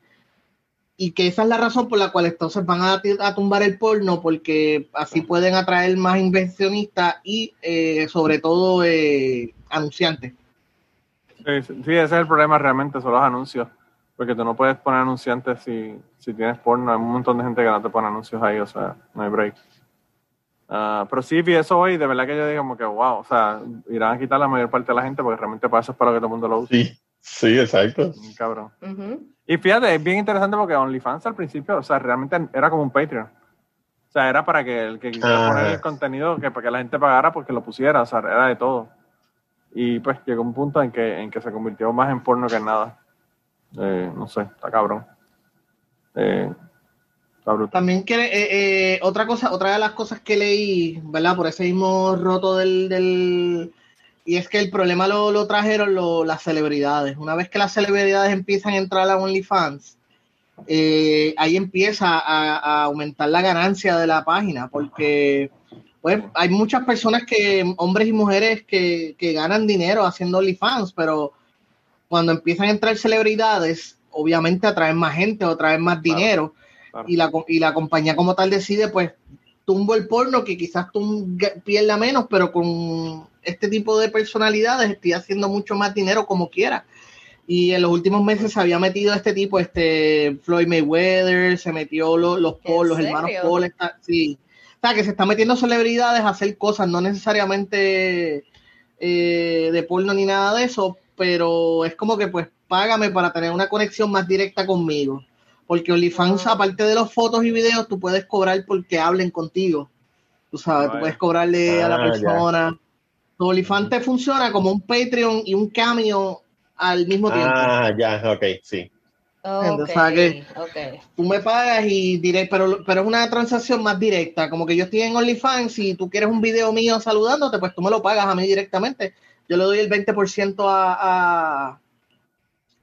y 1.05 1.11
que 1.11 1.27
esa 1.27 1.43
es 1.43 1.49
la 1.49 1.57
razón 1.57 1.89
por 1.89 1.99
la 1.99 2.13
cual 2.13 2.27
entonces 2.27 2.65
van 2.65 2.81
a, 2.81 3.35
tumbar 3.35 3.65
el 3.65 3.77
porno 3.77 4.23
porque 4.23 4.89
así 4.93 5.23
pueden 5.23 5.57
atraer 5.57 5.97
más 5.97 6.21
inversionistas 6.21 7.17
y 7.25 7.53
eh, 7.61 8.07
sobre 8.07 8.39
todo 8.39 8.85
eh, 8.85 9.53
anunciantes. 9.69 10.33
Sí, 11.39 11.63
sí, 11.63 11.93
ese 11.93 12.05
es 12.05 12.13
el 12.13 12.29
problema 12.29 12.57
realmente, 12.57 13.01
son 13.01 13.11
los 13.11 13.21
anuncios. 13.21 13.67
Porque 14.17 14.37
tú 14.37 14.45
no 14.45 14.55
puedes 14.55 14.77
poner 14.77 15.01
anunciantes 15.01 15.61
si, 15.65 15.93
si 16.19 16.33
tienes 16.35 16.57
porno. 16.61 16.93
Hay 16.93 16.99
un 16.99 17.11
montón 17.11 17.37
de 17.39 17.43
gente 17.43 17.65
que 17.65 17.69
no 17.69 17.83
te 17.83 17.91
pone 17.91 18.07
anuncios 18.07 18.41
ahí, 18.41 18.61
o 18.61 18.67
sea, 18.67 18.95
no 19.13 19.25
hay 19.25 19.29
break. 19.29 19.57
Ah, 20.69 21.05
pero 21.11 21.21
sí 21.21 21.43
vi 21.43 21.55
eso 21.55 21.81
hoy, 21.81 21.97
de 21.97 22.07
verdad 22.07 22.29
que 22.29 22.37
yo 22.37 22.47
digo 22.47 22.63
como 22.63 22.77
que 22.77 22.85
wow, 22.85 23.19
o 23.19 23.25
sea, 23.25 23.61
irán 23.91 24.15
a 24.15 24.19
quitar 24.21 24.39
la 24.39 24.47
mayor 24.47 24.71
parte 24.71 24.93
de 24.93 24.95
la 24.95 25.03
gente 25.03 25.21
porque 25.21 25.41
realmente 25.41 25.69
para 25.69 25.81
eso 25.81 25.91
es 25.91 25.99
para 25.99 26.13
lo 26.13 26.15
que 26.15 26.21
todo 26.21 26.29
el 26.29 26.31
mundo 26.31 26.47
lo 26.47 26.61
usa. 26.61 26.77
Sí, 26.77 26.97
sí, 27.19 27.59
exacto. 27.59 28.13
Un 28.17 28.35
Cabrón. 28.35 28.71
Ujú. 28.81 29.32
Y 29.47 29.57
fíjate, 29.59 29.95
es 29.95 30.03
bien 30.03 30.19
interesante 30.19 30.57
porque 30.57 30.75
OnlyFans 30.77 31.27
al 31.27 31.35
principio, 31.35 31.79
o 31.79 31.83
sea, 31.83 31.99
realmente 31.99 32.41
era 32.53 32.71
como 32.71 32.83
un 32.83 32.91
Patreon. 32.91 33.25
O 33.27 34.13
sea, 34.13 34.29
era 34.29 34.45
para 34.45 34.63
que 34.63 34.85
el 34.87 34.99
que 34.99 35.11
quisiera 35.11 35.47
Ah. 35.47 35.49
poner 35.49 35.67
el 35.73 35.81
contenido, 35.81 36.37
que 36.39 36.51
para 36.51 36.65
que 36.65 36.71
la 36.71 36.79
gente 36.79 36.99
pagara 36.99 37.33
porque 37.33 37.53
lo 37.53 37.63
pusiera, 37.63 38.03
o 38.03 38.07
sea, 38.07 38.21
era 38.21 38.47
de 38.47 38.57
todo. 38.57 38.89
Y 39.75 40.01
pues 40.01 40.19
llegó 40.27 40.43
un 40.43 40.53
punto 40.53 40.83
en 40.83 40.93
que, 40.93 41.19
en 41.21 41.31
que 41.31 41.41
se 41.41 41.51
convirtió 41.51 41.93
más 41.93 42.11
en 42.11 42.23
porno 42.23 42.47
que 42.47 42.57
en 42.57 42.65
nada. 42.67 42.99
Eh, 43.79 44.13
no 44.15 44.29
sé, 44.29 44.43
está 44.43 44.71
cabrón. 44.71 45.05
Eh, 46.15 46.53
está 47.39 47.53
brutal. 47.53 47.73
También 47.73 48.05
que 48.05 48.15
eh, 48.23 48.95
eh, 48.95 49.01
otra 49.03 49.27
cosa, 49.27 49.51
otra 49.51 49.73
de 49.73 49.79
las 49.79 49.93
cosas 49.93 50.21
que 50.21 50.37
leí, 50.37 51.01
¿verdad? 51.05 51.35
Por 51.35 51.47
ese 51.47 51.65
mismo 51.65 52.15
roto 52.17 52.59
del, 52.59 52.89
del 52.91 53.73
y 54.25 54.37
es 54.37 54.49
que 54.49 54.59
el 54.59 54.71
problema 54.71 55.09
lo, 55.09 55.31
lo 55.33 55.47
trajeron 55.47 55.95
lo- 55.95 56.25
las 56.25 56.43
celebridades. 56.43 57.17
Una 57.17 57.35
vez 57.35 57.49
que 57.49 57.59
las 57.59 57.73
celebridades 57.73 58.33
empiezan 58.33 58.75
a 58.75 58.79
entrar 58.79 59.09
a 59.11 59.17
OnlyFans, 59.17 59.97
eh, 60.67 61.35
ahí 61.39 61.57
empieza 61.57 62.19
a, 62.19 62.57
a 62.59 62.85
aumentar 62.85 63.29
la 63.29 63.43
ganancia 63.43 63.97
de 63.99 64.07
la 64.07 64.25
página, 64.25 64.69
porque 64.69 65.51
pues 66.01 66.23
hay 66.35 66.49
muchas 66.49 66.85
personas 66.85 67.25
que, 67.25 67.65
hombres 67.79 68.09
y 68.09 68.13
mujeres, 68.13 68.65
que, 68.65 69.15
que 69.19 69.33
ganan 69.33 69.67
dinero 69.67 70.05
haciendo 70.05 70.39
OnlyFans, 70.39 70.93
pero 70.93 71.33
cuando 72.09 72.33
empiezan 72.33 72.67
a 72.67 72.71
entrar 72.73 72.97
celebridades, 72.97 73.99
obviamente 74.11 74.67
atraen 74.67 74.97
más 74.97 75.15
gente 75.15 75.45
o 75.45 75.51
atraen 75.51 75.81
más 75.83 76.01
Claro. 76.01 76.19
dinero 76.19 76.55
Claro. 76.91 77.09
y 77.09 77.17
la, 77.17 77.31
y 77.49 77.59
la 77.59 77.73
compañía 77.73 78.15
como 78.17 78.35
tal 78.35 78.51
decide, 78.51 78.89
pues, 78.89 79.13
tumbo 79.65 79.95
el 79.95 80.07
porno 80.09 80.45
que 80.45 80.57
quizás 80.57 80.87
tú 80.93 81.29
pierda 81.65 81.97
menos, 81.97 82.27
pero 82.29 82.53
con 82.53 83.27
este 83.43 83.69
tipo 83.69 83.99
de 83.99 84.09
personalidades 84.09 84.91
estoy 84.91 85.13
haciendo 85.13 85.49
mucho 85.49 85.75
más 85.75 85.95
dinero 85.95 86.27
como 86.27 86.49
quiera. 86.51 86.85
Y 87.47 87.73
en 87.73 87.83
los 87.83 87.91
últimos 87.91 88.23
meses 88.23 88.53
se 88.53 88.61
había 88.61 88.79
metido 88.79 89.15
este 89.15 89.33
tipo, 89.33 89.59
este 89.59 90.39
Floyd 90.43 90.69
Mayweather, 90.69 91.59
se 91.59 91.73
metió 91.73 92.17
lo- 92.17 92.37
los 92.39 92.55
¿En 92.55 92.61
Paul, 92.63 92.89
los 92.89 92.99
hermanos? 93.01 93.31
Paul, 93.43 93.65
está- 93.65 93.99
sí. 94.01 94.39
O 94.77 94.87
sea, 94.87 94.95
que 94.95 95.05
se 95.05 95.11
está 95.11 95.27
metiendo 95.27 95.57
celebridades 95.57 96.23
a 96.23 96.29
hacer 96.31 96.57
cosas, 96.57 96.89
no 96.89 97.01
necesariamente 97.01 98.45
eh, 99.05 99.71
de 99.73 99.83
porno 99.83 100.15
ni 100.15 100.25
nada 100.25 100.55
de 100.57 100.65
eso, 100.65 100.97
pero 101.17 101.85
es 101.85 101.97
como 101.97 102.17
que 102.17 102.29
pues 102.29 102.47
págame 102.69 103.11
para 103.11 103.33
tener 103.33 103.51
una 103.51 103.69
conexión 103.69 104.11
más 104.13 104.29
directa 104.29 104.65
conmigo. 104.65 105.25
Porque 105.73 105.91
OnlyFans, 105.91 106.47
Ah. 106.47 106.53
aparte 106.53 106.85
de 106.85 106.95
las 106.95 107.11
fotos 107.15 107.43
y 107.47 107.51
videos, 107.51 107.89
tú 107.89 107.99
puedes 107.99 108.27
cobrar 108.27 108.63
porque 108.67 108.99
hablen 108.99 109.31
contigo. 109.31 109.89
Tú 110.51 110.59
sabes, 110.59 110.93
tú 110.93 110.99
puedes 110.99 111.17
cobrarle 111.17 111.83
a 111.83 111.89
la 111.89 111.95
Ah, 111.95 112.11
persona. 112.11 112.79
Tu 113.39 113.49
OnlyFans 113.49 113.89
te 113.89 114.01
funciona 114.03 114.53
como 114.53 114.71
un 114.71 114.83
Patreon 114.83 115.41
y 115.47 115.55
un 115.55 115.71
Cameo 115.71 116.43
al 116.77 117.07
mismo 117.07 117.33
tiempo. 117.33 117.51
Ah, 117.55 117.91
ya, 117.99 118.23
ok, 118.33 118.45
sí. 118.63 118.91
Entonces, 119.43 119.89
Ok, 119.89 119.95
¿sabes 119.95 120.15
qué? 120.15 120.45
ok. 120.61 121.01
Tú 121.17 121.23
me 121.25 121.41
pagas 121.41 121.87
y 121.89 122.19
diré, 122.19 122.47
pero, 122.51 122.85
pero 122.85 123.01
es 123.01 123.07
una 123.07 123.31
transacción 123.31 123.83
más 123.83 123.99
directa. 123.99 124.51
Como 124.51 124.67
que 124.67 124.77
yo 124.77 124.85
estoy 124.85 125.01
en 125.01 125.17
OnlyFans 125.17 125.79
y 125.79 125.95
tú 125.95 126.11
quieres 126.11 126.29
un 126.29 126.43
video 126.43 126.71
mío 126.75 127.01
saludándote, 127.01 127.59
pues 127.59 127.75
tú 127.75 127.81
me 127.81 127.89
lo 127.91 128.03
pagas 128.03 128.27
a 128.27 128.35
mí 128.35 128.43
directamente. 128.47 129.15
Yo 129.49 129.57
le 129.57 129.65
doy 129.65 129.79
el 129.79 129.89
20% 129.89 130.69
a, 130.69 130.97
a, 131.71 131.81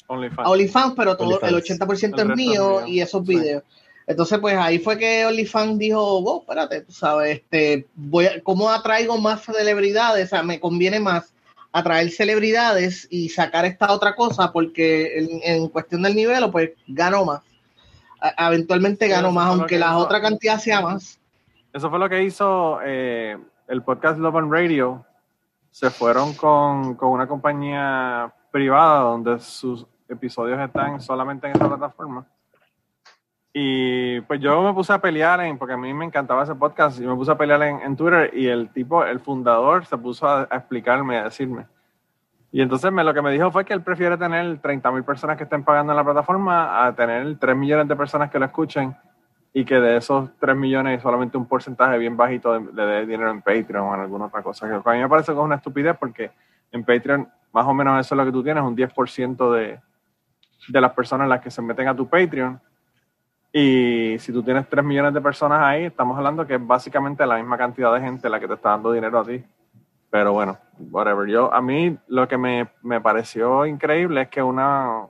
OnlyFans. 0.10 0.48
a 0.48 0.52
OnlyFans, 0.52 0.94
pero 0.96 1.16
todo 1.16 1.28
OnlyFans. 1.38 1.52
el 1.54 1.78
80% 1.80 2.22
El 2.22 2.32
es 2.32 2.36
mío 2.36 2.86
y 2.86 3.00
esos 3.02 3.26
Sí. 3.26 3.36
videos. 3.36 3.64
Entonces, 4.08 4.40
pues 4.40 4.58
ahí 4.58 4.80
fue 4.80 4.98
que 4.98 5.26
OnlyFans 5.26 5.78
dijo, 5.78 6.22
wow, 6.22 6.40
espérate, 6.42 6.82
tú 6.82 6.92
sabes, 6.92 7.38
este, 7.38 7.88
voy 7.96 8.26
a, 8.26 8.42
¿cómo 8.42 8.70
atraigo 8.70 9.18
más 9.20 9.44
celebridades? 9.44 10.26
O 10.26 10.30
sea, 10.30 10.44
me 10.44 10.60
conviene 10.60 11.00
más 11.00 11.32
atraer 11.72 12.10
celebridades 12.10 13.08
y 13.12 13.30
sacar 13.30 13.66
esta 13.66 13.92
otra 13.94 14.16
cosa 14.16 14.52
porque 14.52 15.20
en, 15.20 15.40
en 15.44 15.68
cuestión 15.70 16.02
del 16.02 16.16
nivel, 16.16 16.50
pues 16.52 16.72
gano 16.88 17.24
más. 17.26 17.42
A- 18.20 18.48
eventualmente 18.48 19.08
gano 19.08 19.28
eso 19.28 19.32
más, 19.36 19.44
fue 19.46 19.56
lo 19.56 19.62
aunque 19.62 19.76
que 19.76 19.80
la 19.80 19.88
hizo. 19.90 19.98
otra 20.00 20.22
cantidad 20.22 20.58
sea 20.60 20.82
más. 20.82 21.20
Eso 21.72 21.90
fue 21.92 22.00
lo 22.00 22.10
que 22.10 22.24
hizo 22.24 22.80
eh, 22.84 23.38
el 23.68 23.84
podcast 23.84 24.18
Love 24.20 24.38
and 24.38 24.52
Radio. 24.52 25.06
Se 25.70 25.92
fueron 25.92 26.34
con, 26.34 26.96
con 26.96 27.10
una 27.10 27.28
compañía 27.28 28.34
privada 28.52 29.02
donde 29.02 29.40
sus 29.40 29.86
episodios 30.10 30.60
están 30.60 31.00
solamente 31.00 31.48
en 31.48 31.56
esa 31.56 31.68
plataforma. 31.68 32.26
Y 33.54 34.22
pues 34.22 34.40
yo 34.40 34.62
me 34.62 34.74
puse 34.74 34.94
a 34.94 35.00
pelear, 35.00 35.42
en, 35.42 35.58
porque 35.58 35.74
a 35.74 35.78
mí 35.78 35.94
me 35.94 36.06
encantaba 36.06 36.44
ese 36.44 36.56
podcast, 36.56 37.00
y 37.00 37.06
me 37.06 37.16
puse 37.16 37.32
a 37.32 37.38
pelear 37.38 37.62
en, 37.64 37.82
en 37.82 37.96
Twitter 37.96 38.32
y 38.34 38.48
el 38.48 38.70
tipo, 38.70 39.04
el 39.04 39.20
fundador, 39.20 39.86
se 39.86 39.98
puso 39.98 40.28
a, 40.28 40.48
a 40.50 40.58
explicarme, 40.58 41.18
a 41.18 41.26
decirme. 41.26 41.66
Y 42.52 42.62
entonces 42.62 42.92
me, 42.92 43.04
lo 43.04 43.14
que 43.14 43.22
me 43.22 43.32
dijo 43.32 43.52
fue 43.52 43.64
que 43.64 43.74
él 43.74 43.82
prefiere 43.82 44.18
tener 44.18 44.60
30 44.60 44.92
mil 44.92 45.04
personas 45.04 45.38
que 45.38 45.44
estén 45.44 45.64
pagando 45.64 45.94
en 45.94 45.98
la 45.98 46.04
plataforma 46.04 46.86
a 46.86 46.96
tener 46.96 47.38
3 47.38 47.56
millones 47.56 47.88
de 47.88 47.96
personas 47.96 48.32
que 48.32 48.40
lo 48.40 48.46
escuchen 48.46 48.96
y 49.54 49.66
que 49.66 49.80
de 49.80 49.98
esos 49.98 50.32
3 50.40 50.56
millones 50.56 51.02
solamente 51.02 51.38
un 51.38 51.46
porcentaje 51.46 51.98
bien 51.98 52.18
bajito 52.18 52.60
le 52.60 52.86
dé 52.86 53.06
dinero 53.06 53.30
en 53.30 53.42
Patreon 53.42 53.88
o 53.88 53.96
en 53.96 54.02
alguna 54.02 54.26
otra 54.26 54.42
cosa. 54.42 54.68
Que 54.68 54.76
a 54.90 54.94
mí 54.94 55.00
me 55.00 55.10
parece 55.10 55.32
que 55.32 55.38
es 55.38 55.44
una 55.44 55.56
estupidez 55.56 55.96
porque 55.98 56.32
en 56.72 56.84
Patreon 56.84 57.28
más 57.52 57.66
o 57.66 57.74
menos 57.74 58.00
eso 58.00 58.16
es 58.16 58.18
lo 58.18 58.26
que 58.26 58.32
tú 58.32 58.44
tienes, 58.44 58.64
un 58.64 58.76
10% 58.76 59.54
de, 59.54 59.80
de 60.68 60.82
las 60.82 60.94
personas 60.94 61.28
las 61.28 61.42
que 61.42 61.52
se 61.52 61.62
meten 61.62 61.88
a 61.88 61.96
tu 61.96 62.08
Patreon. 62.08 62.60
Y 63.52 64.18
si 64.20 64.32
tú 64.32 64.44
tienes 64.44 64.68
3 64.70 64.84
millones 64.84 65.14
de 65.14 65.22
personas 65.22 65.62
ahí, 65.62 65.86
estamos 65.86 66.18
hablando 66.18 66.46
que 66.46 66.56
es 66.56 66.68
básicamente 66.68 67.26
la 67.26 67.38
misma 67.38 67.58
cantidad 67.58 67.94
de 67.94 68.02
gente 68.02 68.30
la 68.30 68.40
que 68.40 68.48
te 68.48 68.54
está 68.54 68.70
dando 68.70 68.92
dinero 68.92 69.20
a 69.20 69.26
ti. 69.26 69.44
Pero 70.12 70.34
bueno, 70.34 70.58
whatever. 70.92 71.28
Yo, 71.28 71.54
a 71.54 71.62
mí 71.62 71.98
lo 72.08 72.28
que 72.28 72.38
me, 72.38 72.70
me 72.82 73.02
pareció 73.02 73.66
increíble 73.66 74.22
es 74.22 74.30
que 74.30 74.42
una, 74.42 75.08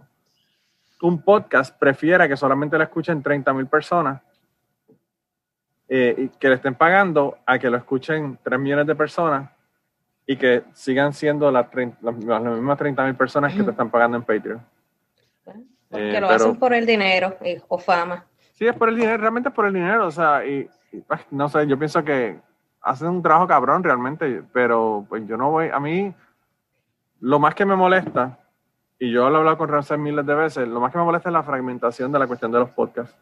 un 1.02 1.22
podcast 1.22 1.78
prefiera 1.78 2.28
que 2.28 2.38
solamente 2.38 2.78
lo 2.78 2.84
escuchen 2.84 3.24
30 3.24 3.54
mil 3.54 3.68
personas 3.68 4.22
eh, 5.88 6.16
y 6.18 6.28
que 6.30 6.50
le 6.50 6.56
estén 6.56 6.76
pagando 6.76 7.38
a 7.46 7.58
que 7.58 7.70
lo 7.70 7.78
escuchen 7.78 8.38
3 8.44 8.60
millones 8.60 8.88
de 8.88 8.96
personas 8.96 9.50
y 10.28 10.36
que 10.36 10.64
sigan 10.74 11.14
siendo 11.14 11.50
las, 11.52 11.70
30 11.72 11.98
las, 12.02 12.24
las 12.24 12.44
mismas 12.44 12.78
30 12.78 13.04
mil 13.06 13.16
personas 13.16 13.54
que 13.54 13.64
te 13.64 13.72
están 13.72 13.90
pagando 13.90 14.18
en 14.18 14.24
Patreon. 14.24 14.62
Porque 15.90 16.18
Eh, 16.18 16.22
lo 16.22 16.28
pero- 16.28 16.36
hacen 16.44 16.56
por 16.58 16.74
el 16.74 16.86
dinero 16.86 17.36
y- 17.44 17.58
o 17.68 17.78
fama. 17.80 18.26
Sí, 18.54 18.68
es 18.68 18.76
por 18.76 18.90
el 18.90 18.96
dinero, 18.96 19.18
realmente 19.18 19.50
es 19.50 19.56
por 19.56 19.66
el 19.66 19.74
dinero, 19.74 20.06
o 20.08 20.12
sea, 20.12 20.46
y, 20.46 20.70
y, 20.92 21.00
pues, 21.02 21.22
no 21.32 21.48
sé, 21.50 21.66
yo 21.66 21.78
pienso 21.78 22.04
que 22.04 22.40
hacen 22.82 23.08
un 23.10 23.22
trabajo 23.24 23.48
cabrón 23.48 23.84
realmente, 23.84 24.44
pero 24.54 25.06
pues 25.10 25.26
yo 25.28 25.38
no 25.38 25.50
voy, 25.52 25.70
a 25.70 25.80
mí, 25.80 26.14
lo 27.22 27.40
más 27.40 27.56
que 27.56 27.66
me 27.66 27.76
molesta, 27.76 28.38
y 29.00 29.12
yo 29.12 29.30
lo 29.30 29.36
he 29.36 29.40
hablado 29.40 29.58
con 29.58 29.70
Ramsey 29.70 29.98
miles 29.98 30.26
de 30.26 30.36
veces, 30.36 30.68
lo 30.68 30.80
más 30.80 30.92
que 30.92 30.98
me 30.98 31.04
molesta 31.06 31.30
es 31.30 31.34
la 31.34 31.44
fragmentación 31.44 32.12
de 32.12 32.20
la 32.20 32.28
cuestión 32.28 32.52
de 32.52 32.60
los 32.60 32.70
podcasts. 32.70 33.16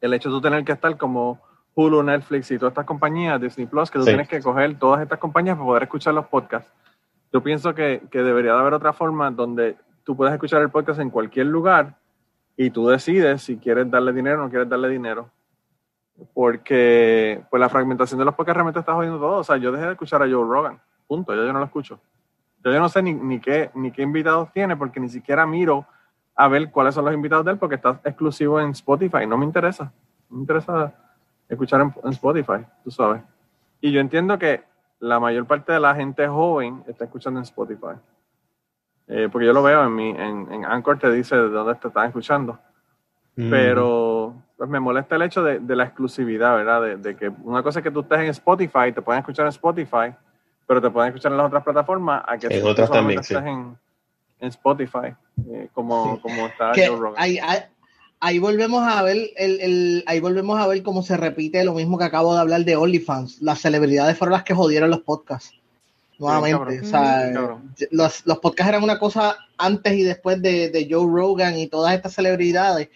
El 0.00 0.14
hecho 0.14 0.30
de 0.30 0.34
tú 0.36 0.40
tener 0.40 0.64
que 0.64 0.72
estar 0.72 0.96
como 0.96 1.40
Hulu, 1.74 2.02
Netflix 2.02 2.50
y 2.50 2.58
todas 2.58 2.72
estas 2.72 2.86
compañías, 2.86 3.40
Disney 3.40 3.66
Plus, 3.66 3.90
que 3.90 3.98
tú 3.98 4.04
Sí. 4.04 4.10
tienes 4.10 4.28
que 4.28 4.40
coger 4.42 4.78
todas 4.78 5.02
estas 5.02 5.18
compañías 5.18 5.56
para 5.56 5.66
poder 5.66 5.82
escuchar 5.84 6.14
los 6.14 6.26
podcasts. 6.26 6.72
Yo 7.32 7.42
pienso 7.42 7.74
que, 7.74 8.02
que 8.10 8.22
debería 8.22 8.54
de 8.54 8.60
haber 8.60 8.72
otra 8.74 8.92
forma 8.92 9.30
donde 9.30 9.76
tú 10.08 10.16
puedes 10.16 10.32
escuchar 10.32 10.62
el 10.62 10.70
podcast 10.70 11.00
en 11.00 11.10
cualquier 11.10 11.48
lugar 11.48 11.94
y 12.56 12.70
tú 12.70 12.88
decides 12.88 13.42
si 13.42 13.58
quieres 13.58 13.90
darle 13.90 14.14
dinero 14.14 14.40
o 14.40 14.44
no 14.44 14.48
quieres 14.48 14.66
darle 14.66 14.88
dinero. 14.88 15.28
Porque 16.32 17.44
pues 17.50 17.60
la 17.60 17.68
fragmentación 17.68 18.18
de 18.18 18.24
los 18.24 18.34
podcasts 18.34 18.56
realmente 18.56 18.80
está 18.80 18.94
jodiendo 18.94 19.18
todo. 19.18 19.40
O 19.40 19.44
sea, 19.44 19.58
yo 19.58 19.70
dejé 19.70 19.84
de 19.84 19.92
escuchar 19.92 20.22
a 20.22 20.24
Joe 20.24 20.48
Rogan. 20.48 20.80
Punto. 21.06 21.34
Yo, 21.34 21.44
yo 21.44 21.52
no 21.52 21.58
lo 21.58 21.66
escucho. 21.66 22.00
Yo, 22.64 22.72
yo 22.72 22.80
no 22.80 22.88
sé 22.88 23.02
ni, 23.02 23.38
qué, 23.38 23.70
ni 23.74 23.90
qué 23.90 24.00
invitados 24.00 24.50
tiene 24.50 24.78
porque 24.78 24.98
ni 24.98 25.10
siquiera 25.10 25.44
miro 25.46 25.84
a 26.34 26.48
ver 26.48 26.70
cuáles 26.70 26.94
son 26.94 27.04
los 27.04 27.12
invitados 27.12 27.44
de 27.44 27.50
él 27.50 27.58
porque 27.58 27.74
está 27.74 28.00
exclusivo 28.02 28.58
en 28.62 28.70
Spotify. 28.70 29.26
No 29.26 29.36
me 29.36 29.44
interesa. 29.44 29.92
No 30.30 30.36
me 30.36 30.40
interesa 30.40 30.94
escuchar 31.50 31.82
en 31.82 32.10
Spotify, 32.12 32.64
tú 32.82 32.90
sabes. 32.90 33.20
Y 33.82 33.92
yo 33.92 34.00
entiendo 34.00 34.38
que 34.38 34.64
la 35.00 35.20
mayor 35.20 35.44
parte 35.44 35.70
de 35.70 35.80
la 35.80 35.94
gente 35.94 36.26
joven 36.26 36.82
está 36.86 37.04
escuchando 37.04 37.40
en 37.40 37.44
Spotify. 37.44 37.98
Eh, 39.08 39.28
porque 39.32 39.46
yo 39.46 39.52
lo 39.52 39.62
veo 39.62 39.84
en 39.84 39.94
mi, 39.94 40.10
en, 40.10 40.46
en 40.52 40.64
Anchor 40.66 40.98
te 40.98 41.10
dice 41.10 41.34
de 41.36 41.48
dónde 41.48 41.74
te 41.76 41.88
están 41.88 42.06
escuchando. 42.08 42.58
Mm. 43.36 43.50
Pero 43.50 44.34
pues 44.56 44.68
me 44.68 44.80
molesta 44.80 45.16
el 45.16 45.22
hecho 45.22 45.42
de, 45.42 45.60
de 45.60 45.76
la 45.76 45.84
exclusividad, 45.84 46.56
¿verdad? 46.56 46.82
De, 46.82 46.96
de 46.96 47.16
que 47.16 47.28
una 47.44 47.62
cosa 47.62 47.78
es 47.78 47.84
que 47.84 47.90
tú 47.90 48.00
estés 48.00 48.18
en 48.18 48.26
Spotify, 48.26 48.92
te 48.94 49.00
pueden 49.02 49.20
escuchar 49.20 49.46
en 49.46 49.50
Spotify, 49.50 50.12
pero 50.66 50.82
te 50.82 50.90
pueden 50.90 51.08
escuchar 51.08 51.32
en 51.32 51.38
las 51.38 51.46
otras 51.46 51.62
plataformas, 51.64 52.22
a 52.26 52.36
que 52.36 52.48
En 52.48 52.60
tú 52.62 52.68
otras 52.68 52.90
también, 52.90 53.22
sí. 53.22 53.34
estés 53.34 53.48
en, 53.48 53.78
en 54.40 54.48
Spotify, 54.48 55.14
eh, 55.50 55.68
como, 55.72 56.16
Sí. 56.16 56.22
como 56.22 56.46
está 56.48 56.72
que 56.72 56.88
Joe 56.88 56.96
Rogan. 56.98 57.14
ahí, 57.22 57.38
ahí- 57.38 57.60
ahí 58.20 58.38
volvemos 58.40 58.82
a 58.86 59.00
ver 59.04 59.16
el, 59.36 59.60
el- 59.60 60.04
ahí 60.08 60.18
volvemos 60.20 60.58
a 60.60 60.66
ver 60.66 60.82
cómo 60.82 61.02
se 61.02 61.16
repite 61.16 61.64
lo 61.64 61.72
mismo 61.72 61.96
que 61.96 62.04
acabo 62.04 62.34
de 62.34 62.40
hablar 62.40 62.64
de 62.64 62.76
OnlyFans. 62.76 63.40
Las 63.40 63.60
celebridades 63.60 64.18
fueron 64.18 64.32
las 64.32 64.42
que 64.42 64.54
jodieron 64.54 64.90
los 64.90 65.00
podcasts. 65.00 65.54
Nuevamente. 66.18 66.80
O 66.80 66.84
sea, 66.84 67.30
Cabrón. 67.32 67.74
los, 67.90 68.26
los 68.26 68.38
podcasts 68.38 68.68
eran 68.70 68.82
una 68.82 68.98
cosa 68.98 69.36
antes 69.56 69.92
y 69.94 70.02
después 70.02 70.40
de, 70.42 70.70
de 70.70 70.86
Joe 70.90 71.06
Rogan 71.10 71.56
y 71.58 71.66
todas 71.68 71.94
estas 71.94 72.14
celebridades. 72.14 72.88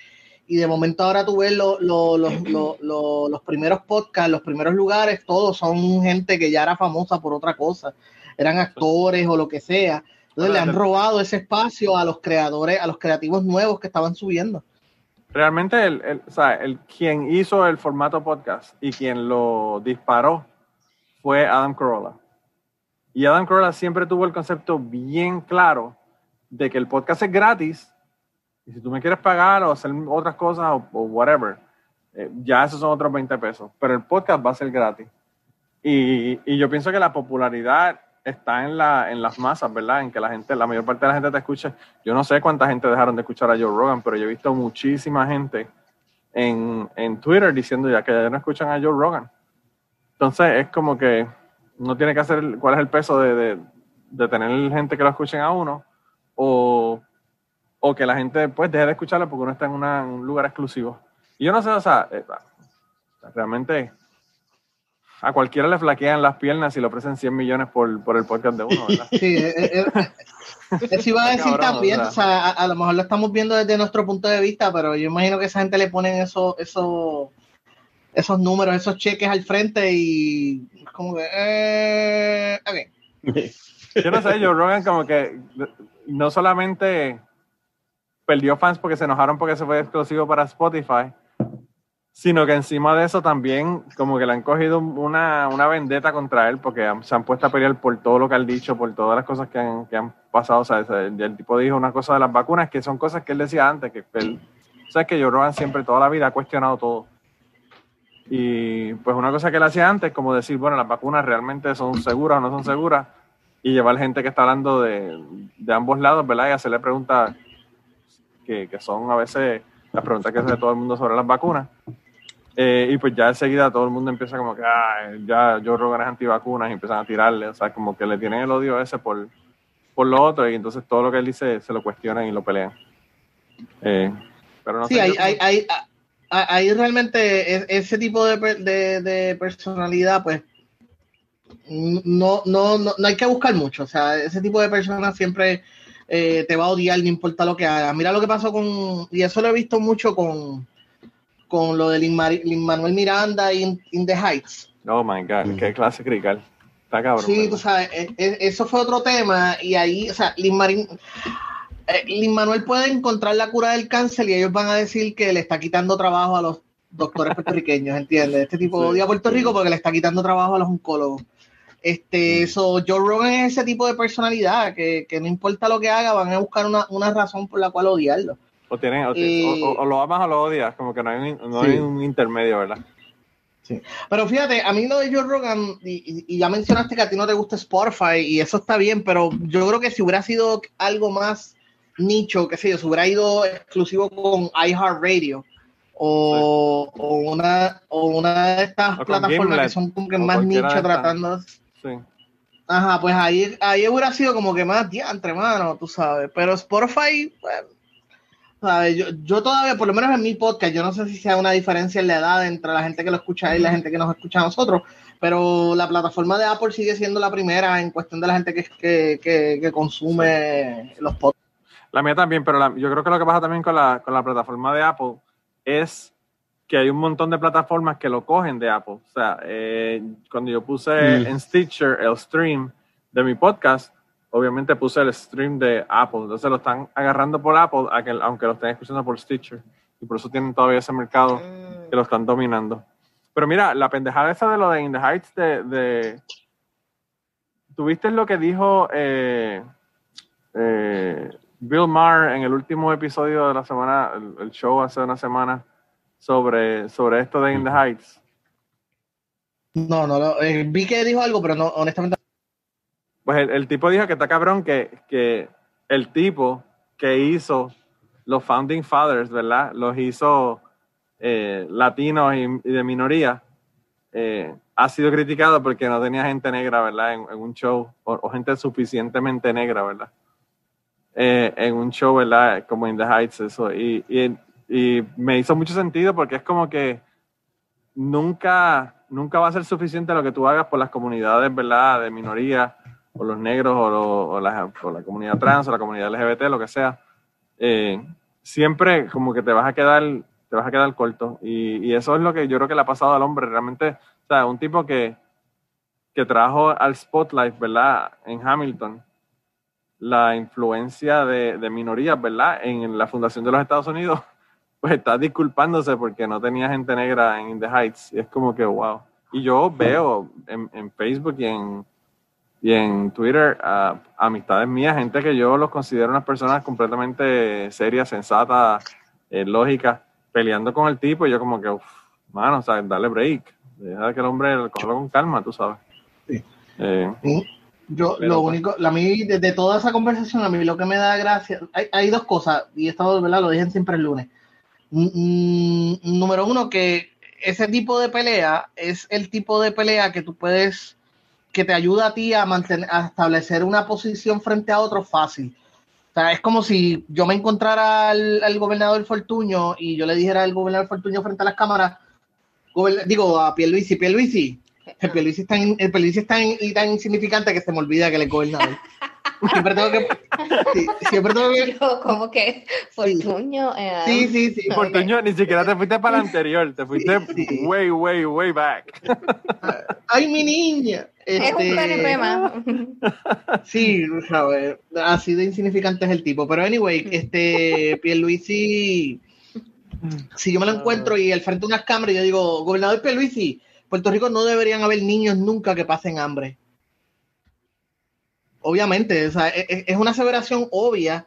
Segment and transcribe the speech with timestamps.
[0.46, 4.42] Y de momento ahora tú ves lo- lo- los- lo- lo- los primeros podcasts, los
[4.42, 7.94] primeros lugares, todos son gente que ya era famosa por otra cosa.
[8.36, 10.02] Eran actores o lo que sea.
[10.30, 14.14] Entonces le han robado ese espacio a los creadores, a los creativos nuevos que estaban
[14.14, 14.64] subiendo.
[15.28, 20.44] Realmente, el, el, o sea, el, quien hizo el formato podcast y quien lo disparó
[21.22, 22.12] fue Adam Carolla.
[23.14, 25.96] Y Adam Carolla siempre tuvo el concepto bien claro
[26.48, 27.92] de que el podcast es gratis
[28.64, 31.58] y si tú me quieres pagar o hacer otras cosas o, whatever,
[32.14, 33.70] eh, ya esos son otros 20 pesos.
[33.78, 35.08] Pero el podcast va a ser gratis.
[35.82, 40.02] Y, y yo pienso que la popularidad está en, la, en las masas, ¿verdad?
[40.02, 41.72] En que la gente, la mayor parte de la gente te escuche.
[42.04, 44.54] Yo no sé cuánta gente dejaron de escuchar a Joe Rogan, pero yo he visto
[44.54, 45.66] muchísima gente
[46.32, 49.28] en, en Twitter diciendo ya que ya no escuchan a Joe Rogan.
[50.12, 51.26] Entonces es como que
[51.82, 53.58] no tiene que hacer cuál es el peso de, de,
[54.10, 55.84] de tener gente que lo escuchen a uno
[56.34, 57.00] o,
[57.80, 60.26] o que la gente pues deje de escucharlo porque uno está en, una- en un
[60.26, 60.98] lugar exclusivo.
[61.38, 62.24] Y yo no sé, o sea, eh,
[63.34, 63.92] realmente
[65.20, 68.56] a cualquiera le flaquean las piernas y le ofrecen 100 millones por, por el podcast
[68.56, 69.06] de uno, ¿verdad?
[69.10, 72.10] Sí, eh, eh, eh, eso iba a decir Cabrón, también, o sea.
[72.10, 74.96] o sea, a, a lo mejor lo estamos viendo desde nuestro punto de vista, pero
[74.96, 77.30] yo imagino que esa gente le ponen eso, eso,
[78.12, 82.60] esos números, esos cheques al frente y como que, eh.
[83.94, 85.38] Yo no sé, Joe Rogan como que
[86.06, 87.20] no solamente
[88.26, 91.12] perdió fans porque se enojaron porque se fue exclusivo para Spotify,
[92.12, 96.48] sino que encima de eso también como que le han cogido una, una vendetta contra
[96.48, 99.16] él porque se han puesto a pelear por todo lo que han dicho, por todas
[99.16, 100.60] las cosas que han, que han pasado.
[100.60, 103.38] O sea, el, tipo dijo una cosa de las vacunas que son cosas que él
[103.38, 104.38] decía antes, que él,
[104.90, 107.06] sabes que Joe Rogan siempre toda la vida ha cuestionado todo.
[108.30, 112.00] Y pues una cosa que él hacía antes, como decir, bueno, las vacunas realmente son
[112.02, 113.06] seguras o no son seguras,
[113.62, 115.22] y llevar gente que está hablando de,
[115.58, 116.48] de ambos lados, ¿verdad?
[116.48, 117.34] Y hacerle preguntas
[118.46, 121.68] que, que son a veces las preguntas que hace todo el mundo sobre las vacunas.
[122.56, 126.02] Eh, y pues ya enseguida todo el mundo empieza como que, ah, ya Joe Rogan
[126.02, 128.98] es antivacunas y empiezan a tirarle, o sea, como que le tienen el odio ese
[128.98, 129.28] por,
[129.94, 132.42] por lo otro y entonces todo lo que él dice se lo cuestionan y lo
[132.42, 132.72] pelean.
[133.80, 134.12] Eh,
[134.64, 135.66] pero no Sí, sé, hay, yo- hay, hay,
[136.32, 140.42] hay realmente e- ese tipo de, de, de personalidad, pues
[141.68, 143.84] no, no, no, no hay que buscar mucho.
[143.84, 145.62] O sea, ese tipo de personas siempre
[146.08, 147.94] eh, te va a odiar, no importa lo que hagas.
[147.94, 150.66] Mira lo que pasó con, y eso lo he visto mucho con,
[151.48, 154.70] con lo de Lin Manuel Miranda y in, In the Heights.
[154.86, 156.42] Oh my God, qué clase crical.
[156.84, 157.24] Está cabrón.
[157.24, 160.88] Sí, tú sabes, e- e- eso fue otro tema y ahí, o sea, Lin, eh,
[162.06, 165.40] Lin Manuel puede encontrar la cura del cáncer y ellos van a decir que le
[165.40, 168.42] está quitando trabajo a los doctores puertorriqueños, ¿entiendes?
[168.42, 168.88] Este tipo Sí.
[168.90, 171.22] odia a Puerto Rico porque le está quitando trabajo a los oncólogos.
[171.82, 175.90] Este, eso, Joe Rogan es ese tipo de personalidad que, que no importa lo que
[175.90, 178.38] haga, van a buscar una, una razón por la cual odiarlo.
[178.68, 181.32] O, tienen, o, Eh, o- o lo amas o lo odias, como que no hay,
[181.32, 181.70] un- no Sí.
[181.70, 182.78] hay un intermedio, ¿verdad?
[184.10, 187.26] Pero fíjate, a mí lo de Joe Rogan, y ya mencionaste que a ti no
[187.26, 191.10] te gusta Spotify, y eso está bien, pero yo creo que si hubiera sido algo
[191.10, 191.56] más
[191.98, 195.44] nicho, qué sé yo, si hubiera ido exclusivo con iHeartRadio
[195.94, 200.82] o, o una, o una de estas O plataformas que son como que más nicho
[200.82, 201.40] tratando.
[201.40, 201.90] Sí.
[202.66, 206.30] Ajá, pues ahí, ahí hubiera sido como que más diantre, mano, tú sabes.
[206.34, 207.68] Pero Spotify, bueno,
[208.60, 208.96] ¿sabes?
[208.96, 211.50] Yo, yo todavía, por lo menos en mi podcast, yo no sé si sea una
[211.50, 214.14] diferencia en la edad entre la gente que lo escucha y la gente que nos
[214.14, 214.82] escucha a nosotros,
[215.20, 218.64] pero la plataforma de Apple sigue siendo la primera en cuestión de la gente que,
[218.64, 221.41] que, que, que consume los podcasts.
[221.92, 224.12] La mía también, pero la- yo creo que lo que pasa también con la, con
[224.14, 225.14] la plataforma de Apple
[225.64, 226.12] es
[226.66, 228.94] que hay un montón de plataformas que lo cogen de Apple.
[228.94, 231.26] O sea, eh, cuando yo puse Mm.
[231.26, 232.70] en Stitcher el stream
[233.12, 233.94] de mi podcast,
[234.30, 236.20] obviamente puse el stream de Apple.
[236.22, 239.60] Entonces lo están agarrando por Apple, a que- aunque lo estén escuchando por Stitcher.
[240.00, 241.40] Y por eso tienen todavía ese mercado
[241.90, 242.82] que lo están dominando.
[243.34, 245.62] Pero mira, la pendejada esa de lo de In the Heights de...
[245.64, 246.20] de
[247.76, 249.62] ¿Tuviste lo que dijo eh,
[250.54, 251.30] eh,
[251.64, 255.64] Bill Maher en el último episodio de la semana, el, el show hace una semana,
[256.18, 258.20] sobre, sobre esto de In the Heights?
[259.74, 262.16] No, no, lo- eh, vi que dijo algo, pero no, honestamente.
[263.24, 265.48] Pues el, el tipo dijo que está cabrón que, que
[265.88, 266.64] el tipo
[266.96, 267.70] que hizo
[268.24, 269.70] los Founding Fathers, ¿verdad?
[269.72, 270.60] Los hizo
[271.20, 273.40] eh, latinos y, y de minoría.
[274.12, 277.14] eh, ha sido criticado porque no tenía gente negra, ¿verdad?
[277.14, 280.10] En, en un show, o, o gente suficientemente negra, ¿verdad?
[281.14, 282.64] Eh, en un show, ¿verdad?
[282.66, 283.72] Como In the Heights, eso.
[283.72, 284.36] Y, y,
[284.68, 287.00] y me hizo mucho sentido porque es como que
[287.94, 292.00] nunca, nunca va a ser suficiente lo que tú hagas por las comunidades, ¿verdad?
[292.02, 292.76] De minoría
[293.12, 294.70] o los negros o, lo- o la,
[295.04, 296.98] comunidad trans o la comunidad LGBT, lo que sea,
[297.58, 298.02] eh,
[298.42, 300.02] siempre como que te vas a quedar,
[300.48, 301.38] te vas a quedar corto.
[301.42, 303.46] Y, y eso es lo que yo creo que le ha pasado al hombre.
[303.46, 305.14] Realmente, o sea, un tipo que,
[306.14, 308.12] que trajo al spotlight, ¿verdad?
[308.24, 309.02] En Hamilton,
[310.02, 312.58] la influencia de, de minorías, ¿verdad?
[312.64, 314.20] En la fundación de los Estados Unidos,
[314.80, 318.12] pues está disculpándose porque no tenía gente negra en In the Heights.
[318.12, 319.00] Y es como que, wow.
[319.30, 321.86] Y yo veo en, en Facebook y en,
[322.60, 328.08] y en Twitter a amistades mías, gente que yo los considero unas personas completamente serias,
[328.08, 328.84] sensatas,
[329.30, 330.00] eh, lógicas,
[330.32, 331.28] peleando con el tipo.
[331.28, 331.84] Y yo como que, uff,
[332.32, 333.54] mano, o sea, dale break.
[333.76, 335.78] Deja que el hombre cogerlo con calma, tú sabes.
[336.26, 336.42] Sí.
[336.78, 337.12] Eh,
[337.88, 338.54] Yo, Pero, lo pues.
[338.54, 341.60] único, a mí, de, de toda esa conversación, a mí lo que me da gracia,
[341.72, 343.42] hay, hay dos cosas, y esto, ¿verdad?
[343.42, 344.28] Lo dije siempre el lunes.
[344.90, 347.12] Mm, número uno, que
[347.42, 350.96] ese tipo de pelea es el tipo de pelea que tú puedes,
[351.52, 355.56] que te ayuda a ti a mantener, a establecer una posición frente a otro fácil.
[356.10, 360.14] O sea, es como si yo me encontrara al, al gobernador Fortuño y yo le
[360.14, 361.98] dijera al gobernador Fortuño frente a las cámaras,
[363.06, 364.60] digo a Pierluisi, Pierluisi,
[365.00, 368.10] el Pierluisi es tan, el Pierluisi es tan, y tan insignificante que se me olvida
[368.10, 368.76] que él es gobernador.
[369.52, 370.06] Siempre tengo que,
[370.72, 373.72] sí, siempre tengo que, Yo como que Fortuño.
[373.76, 374.68] eh, sí, sí, sí.
[374.70, 374.74] Ok.
[374.76, 377.58] Porteño, ni siquiera te fuiste para el anterior, te fuiste Sí.
[377.66, 378.92] way, way, way back.
[380.06, 381.08] Ay, mi niña.
[381.26, 382.52] Es un Este, PNP más.
[383.64, 386.46] Sí, sabes, así de insignificante es el tipo.
[386.46, 389.20] Pero anyway, este Pierluisi,
[390.36, 393.60] si yo me lo encuentro y al frente de unas cámaras, yo digo, gobernador Pierluisi,
[393.92, 396.56] Puerto Rico no deberían haber niños nunca que pasen hambre.
[398.62, 401.26] Obviamente, o sea, e- e- es una aseveración obvia,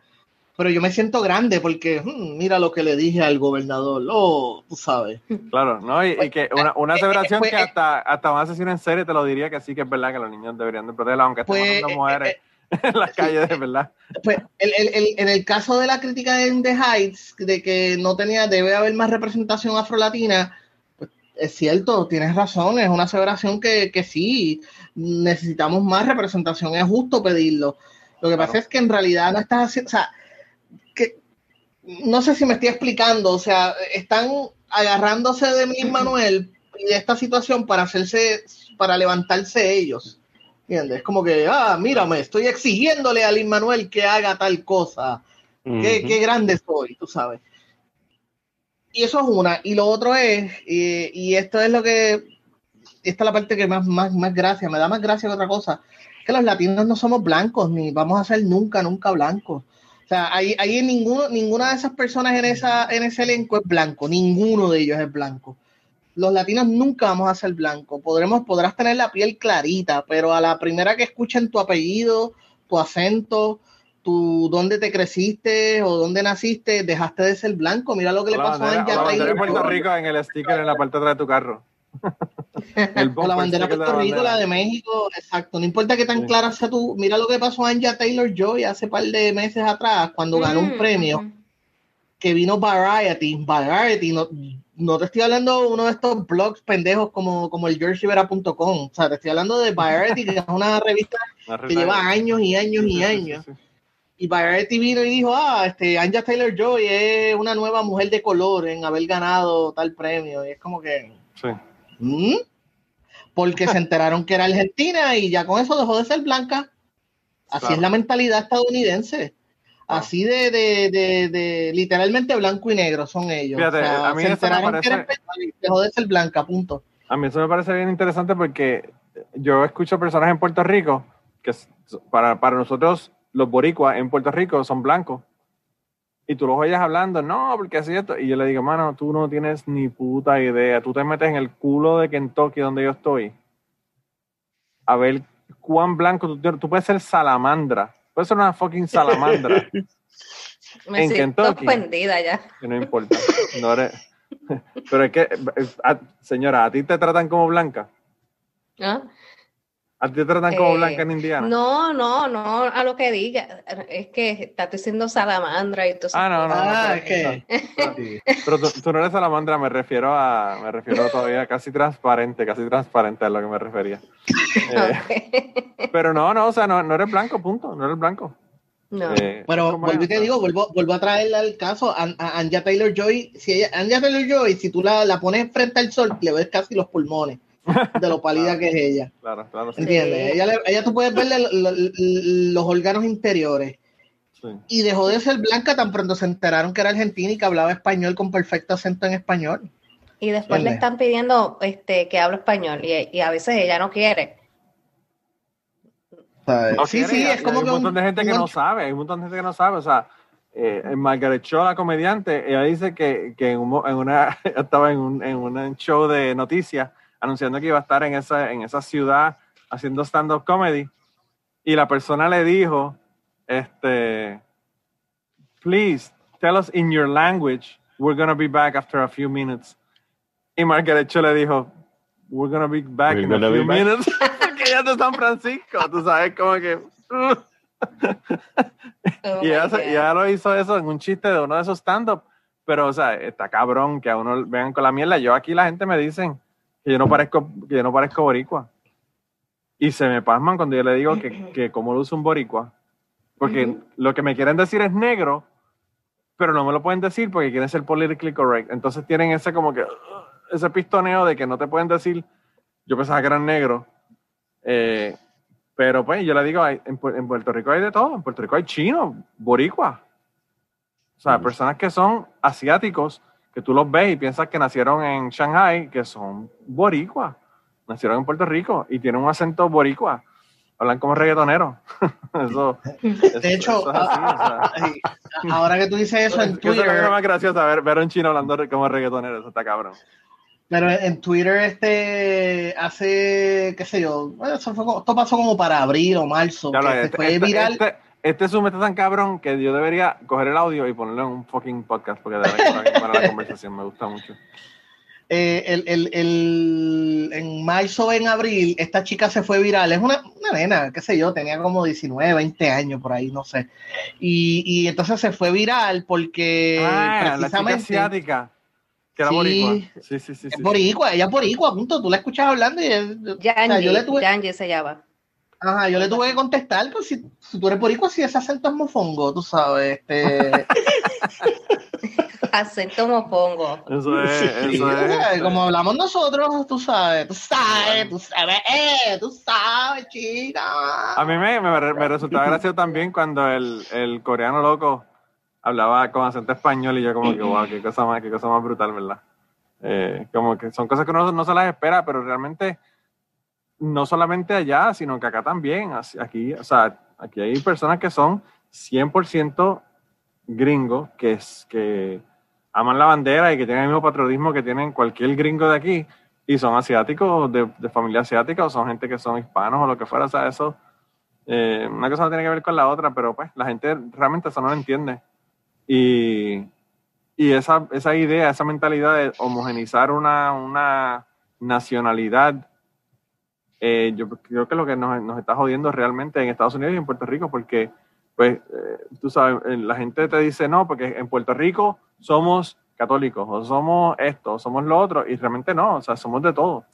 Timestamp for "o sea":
29.89-30.11, 33.31-33.75, 60.05-60.33, 98.87-99.09, 123.77-124.07, 176.47-176.67, 209.77-210.07, 242.87-243.15, 271.17-271.37, 284.19-284.71, 323.27-323.67, 356.53-356.99, 370.25-370.47, 395.97-396.15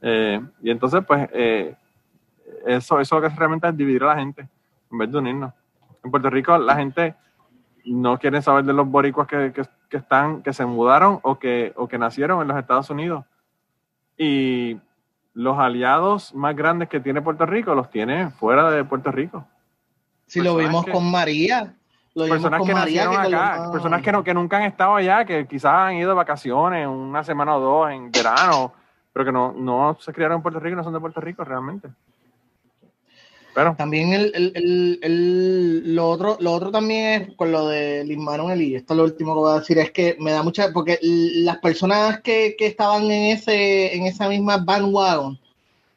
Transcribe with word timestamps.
Eh, 0.00 0.40
y 0.62 0.70
entonces, 0.70 1.04
pues, 1.06 1.28
eh, 1.32 1.76
eso, 2.66 2.98
eso 3.00 3.16
lo 3.20 3.22
que 3.28 3.34
realmente 3.36 3.68
es 3.68 3.76
dividir 3.76 4.02
a 4.04 4.14
la 4.14 4.16
gente, 4.16 4.48
en 4.90 4.98
vez 4.98 5.10
de 5.12 5.18
unirnos. 5.18 5.52
En 6.02 6.10
Puerto 6.10 6.30
Rico 6.30 6.56
la 6.56 6.76
gente 6.76 7.14
no 7.84 8.18
quiere 8.18 8.40
saber 8.42 8.64
de 8.64 8.72
los 8.72 8.88
boricuas 8.88 9.26
que, 9.26 9.52
que- 9.52 9.64
que 9.88 9.96
están, 9.96 10.42
que 10.42 10.52
se 10.52 10.66
mudaron 10.66 11.18
o 11.22 11.38
que, 11.38 11.72
o 11.76 11.88
que 11.88 11.96
nacieron 11.98 12.42
en 12.42 12.48
los 12.48 12.58
Estados 12.58 12.90
Unidos. 12.90 13.24
Y 14.16 14.78
los 15.38 15.56
aliados 15.56 16.34
más 16.34 16.56
grandes 16.56 16.88
que 16.88 16.98
tiene 16.98 17.22
Puerto 17.22 17.46
Rico 17.46 17.72
los 17.72 17.88
tiene 17.90 18.30
fuera 18.30 18.72
de 18.72 18.82
Puerto 18.82 19.12
Rico. 19.12 19.44
Si 20.26 20.40
lo 20.40 20.56
vimos 20.56 20.84
que- 20.84 20.90
con 20.90 21.08
María, 21.08 21.74
lo 22.16 22.24
vimos 22.24 22.38
Personas 22.38 22.58
con 22.58 22.66
que 22.66 22.74
María. 22.74 23.04
nacieron 23.04 23.30
que 23.30 23.36
acá, 23.36 23.70
personas 23.70 24.02
que, 24.02 24.10
no, 24.12 24.24
que 24.24 24.34
nunca 24.34 24.56
han 24.56 24.64
estado 24.64 24.96
allá, 24.96 25.24
que 25.24 25.46
quizás 25.46 25.72
han 25.72 25.94
ido 25.94 26.08
de 26.10 26.16
vacaciones 26.16 26.88
una 26.88 27.22
semana 27.22 27.54
o 27.56 27.60
dos 27.60 27.90
en 27.92 28.10
verano, 28.10 28.72
pero 29.12 29.24
que 29.26 29.30
no, 29.32 29.52
no 29.52 29.96
se 30.00 30.12
criaron 30.12 30.38
en 30.38 30.42
Puerto 30.42 30.58
Rico 30.58 30.72
y 30.74 30.76
no 30.76 30.82
son 30.82 30.92
de 30.94 30.98
Puerto 31.00 31.20
Rico 31.20 31.44
realmente. 31.44 31.88
Pero, 33.58 33.74
También 33.76 34.12
el, 34.12 34.30
el, 34.36 34.52
el, 34.54 34.98
el- 35.02 35.94
lo 35.96 36.08
otro, 36.10 36.36
lo 36.40 36.52
otro 36.52 36.70
también 36.70 37.22
es 37.22 37.36
con 37.36 37.50
lo 37.50 37.66
de 37.66 38.04
Lin 38.04 38.22
Manuel, 38.22 38.62
y 38.62 38.76
esto 38.76 38.94
es 38.94 38.98
lo 38.98 39.02
último 39.04 39.34
que 39.34 39.40
voy 39.40 39.52
a 39.56 39.58
decir, 39.58 39.78
es 39.78 39.90
que 39.90 40.16
me 40.20 40.30
da 40.30 40.44
mucha, 40.44 40.70
porque 40.72 40.98
las 41.02 41.58
personas 41.58 42.20
que, 42.20 42.54
que 42.56 42.66
estaban 42.66 43.04
en 43.10 43.36
ese, 43.36 43.96
en 43.96 44.06
esa 44.06 44.28
misma 44.28 44.58
bandwagon, 44.58 45.40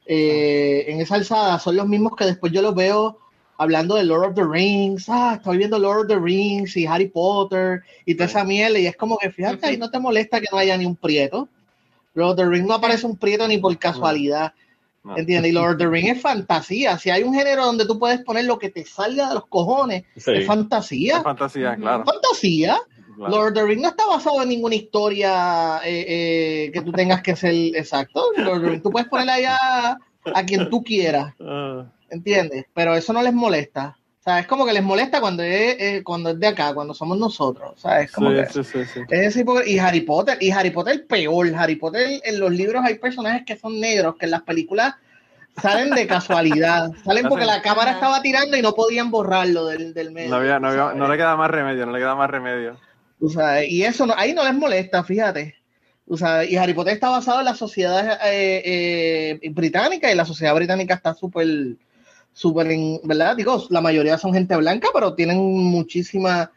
eh, 0.06 0.84
en 0.88 1.00
esa 1.00 1.16
alzada, 1.16 1.58
son 1.60 1.76
los 1.76 1.86
mismos 1.88 2.16
que 2.16 2.24
después 2.26 2.52
yo 2.52 2.62
los 2.62 2.74
veo 2.74 3.18
hablando 3.58 3.94
de 3.96 4.04
Lord 4.04 4.30
of 4.30 4.34
the 4.34 4.44
Rings, 4.44 5.06
ah, 5.08 5.34
estoy 5.36 5.58
viendo 5.58 5.78
Lord 5.78 6.00
of 6.02 6.08
the 6.08 6.18
Rings 6.18 6.76
y 6.76 6.86
Harry 6.86 7.08
Potter 7.08 7.82
y 8.06 8.14
toda 8.16 8.26
esa 8.26 8.44
miel, 8.44 8.76
y 8.78 8.86
es 8.86 8.96
como 8.96 9.18
que 9.18 9.30
fíjate, 9.30 9.66
ahí 9.66 9.76
no 9.76 9.90
te 9.90 10.00
molesta 10.00 10.40
que 10.40 10.48
no 10.50 10.58
haya 10.58 10.76
ni 10.76 10.86
un 10.86 10.96
prieto. 10.96 11.48
Lord 12.14 12.30
of 12.32 12.36
the 12.36 12.46
Rings 12.46 12.66
no 12.66 12.74
aparece 12.74 13.06
un 13.06 13.16
prieto 13.16 13.46
ni 13.48 13.58
por 13.58 13.78
casualidad. 13.78 14.52
No. 15.04 15.16
¿Entiendes? 15.16 15.50
Y 15.50 15.54
Lord 15.54 15.72
of 15.72 15.78
the 15.78 15.86
Rings 15.88 16.16
es 16.16 16.22
fantasía. 16.22 16.96
Si 16.98 17.10
hay 17.10 17.22
un 17.22 17.34
género 17.34 17.64
donde 17.66 17.86
tú 17.86 17.98
puedes 17.98 18.20
poner 18.22 18.44
lo 18.44 18.58
que 18.58 18.70
te 18.70 18.84
salga 18.84 19.28
de 19.28 19.34
los 19.34 19.46
cojones, 19.46 20.04
Sí. 20.16 20.30
es 20.34 20.46
fantasía. 20.46 21.16
es 21.18 21.22
fantasía, 21.22 21.76
claro. 21.76 22.04
Fantasía. 22.04 22.78
claro. 23.16 23.30
Lord 23.36 23.48
of 23.48 23.54
the 23.54 23.62
Rings 23.64 23.82
no 23.82 23.88
está 23.88 24.06
basado 24.06 24.42
en 24.42 24.48
ninguna 24.48 24.74
historia 24.74 25.80
eh, 25.84 26.04
eh, 26.66 26.70
que 26.72 26.80
tú 26.82 26.92
tengas 26.92 27.20
que 27.22 27.34
ser 27.36 27.52
exacto. 27.76 28.22
Lord 28.36 28.56
of 28.56 28.62
the 28.62 28.68
Rings, 28.70 28.82
tú 28.82 28.90
puedes 28.90 29.08
ponerle 29.08 29.32
allá 29.32 29.98
a 30.34 30.44
quien 30.44 30.70
tú 30.70 30.82
quieras, 30.84 31.34
Ah, 31.40 31.84
¿entiendes? 32.10 32.66
Pero 32.72 32.94
eso 32.94 33.12
no 33.12 33.22
les 33.22 33.34
molesta. 33.34 33.96
O 34.22 34.24
sea, 34.24 34.38
es 34.38 34.46
como 34.46 34.64
que 34.64 34.72
les 34.72 34.84
molesta 34.84 35.20
cuando 35.20 35.42
es, 35.42 35.76
eh, 35.80 36.02
cuando 36.04 36.30
es 36.30 36.38
de 36.38 36.46
acá, 36.46 36.72
cuando 36.74 36.94
somos 36.94 37.18
nosotros. 37.18 37.72
O 37.74 37.76
sea, 37.76 38.02
es 38.02 38.12
como 38.12 38.30
Sí, 38.30 38.36
que 38.36 38.46
sí, 38.46 38.84
sí, 38.84 39.00
es 39.10 39.36
y 39.66 39.78
Harry 39.80 40.02
Potter, 40.02 40.38
y 40.40 40.52
Harry 40.52 40.70
Potter 40.70 41.04
peor. 41.08 41.52
Harry 41.56 41.74
Potter, 41.74 42.20
en 42.22 42.38
los 42.38 42.52
libros 42.52 42.84
hay 42.84 42.98
personajes 42.98 43.42
que 43.44 43.56
son 43.56 43.80
negros, 43.80 44.14
que 44.16 44.26
en 44.26 44.30
las 44.30 44.42
películas 44.42 44.94
salen 45.60 45.90
de 45.90 46.06
casualidad. 46.06 46.92
Salen 47.04 47.26
porque 47.28 47.44
la 47.44 47.62
cámara 47.62 47.90
estaba 47.90 48.22
tirando 48.22 48.56
y 48.56 48.62
no 48.62 48.74
podían 48.74 49.10
borrarlo 49.10 49.66
del, 49.66 49.92
del 49.92 50.12
medio. 50.12 50.30
No, 50.30 50.36
había, 50.36 50.60
no, 50.60 50.68
había- 50.68 50.94
no 50.94 51.08
le 51.08 51.16
queda 51.16 51.34
más 51.34 51.50
remedio, 51.50 51.84
no 51.84 51.90
le 51.92 51.98
queda 51.98 52.14
más 52.14 52.30
remedio. 52.30 52.78
Tú 53.18 53.28
sabes, 53.28 53.68
y 53.68 53.82
eso 53.82 54.06
no, 54.06 54.14
ahí 54.16 54.32
no 54.34 54.44
les 54.44 54.54
molesta, 54.54 55.02
fíjate. 55.02 55.56
Tú 56.06 56.16
sabes, 56.16 56.48
y 56.48 56.56
Harry 56.56 56.74
Potter 56.74 56.94
está 56.94 57.10
basado 57.10 57.40
en 57.40 57.46
la 57.46 57.54
sociedad 57.54 58.20
eh, 58.24 58.62
eh, 59.42 59.50
británica 59.50 60.12
y 60.12 60.14
la 60.14 60.24
sociedad 60.24 60.54
británica 60.54 60.94
está 60.94 61.12
súper, 61.12 61.46
súper, 62.32 62.68
¿verdad? 63.04 63.36
Digo, 63.36 63.64
la 63.70 63.80
mayoría 63.80 64.18
son 64.18 64.32
gente 64.34 64.56
blanca, 64.56 64.88
pero 64.94 65.14
tienen 65.14 65.38
muchísima 65.38 66.50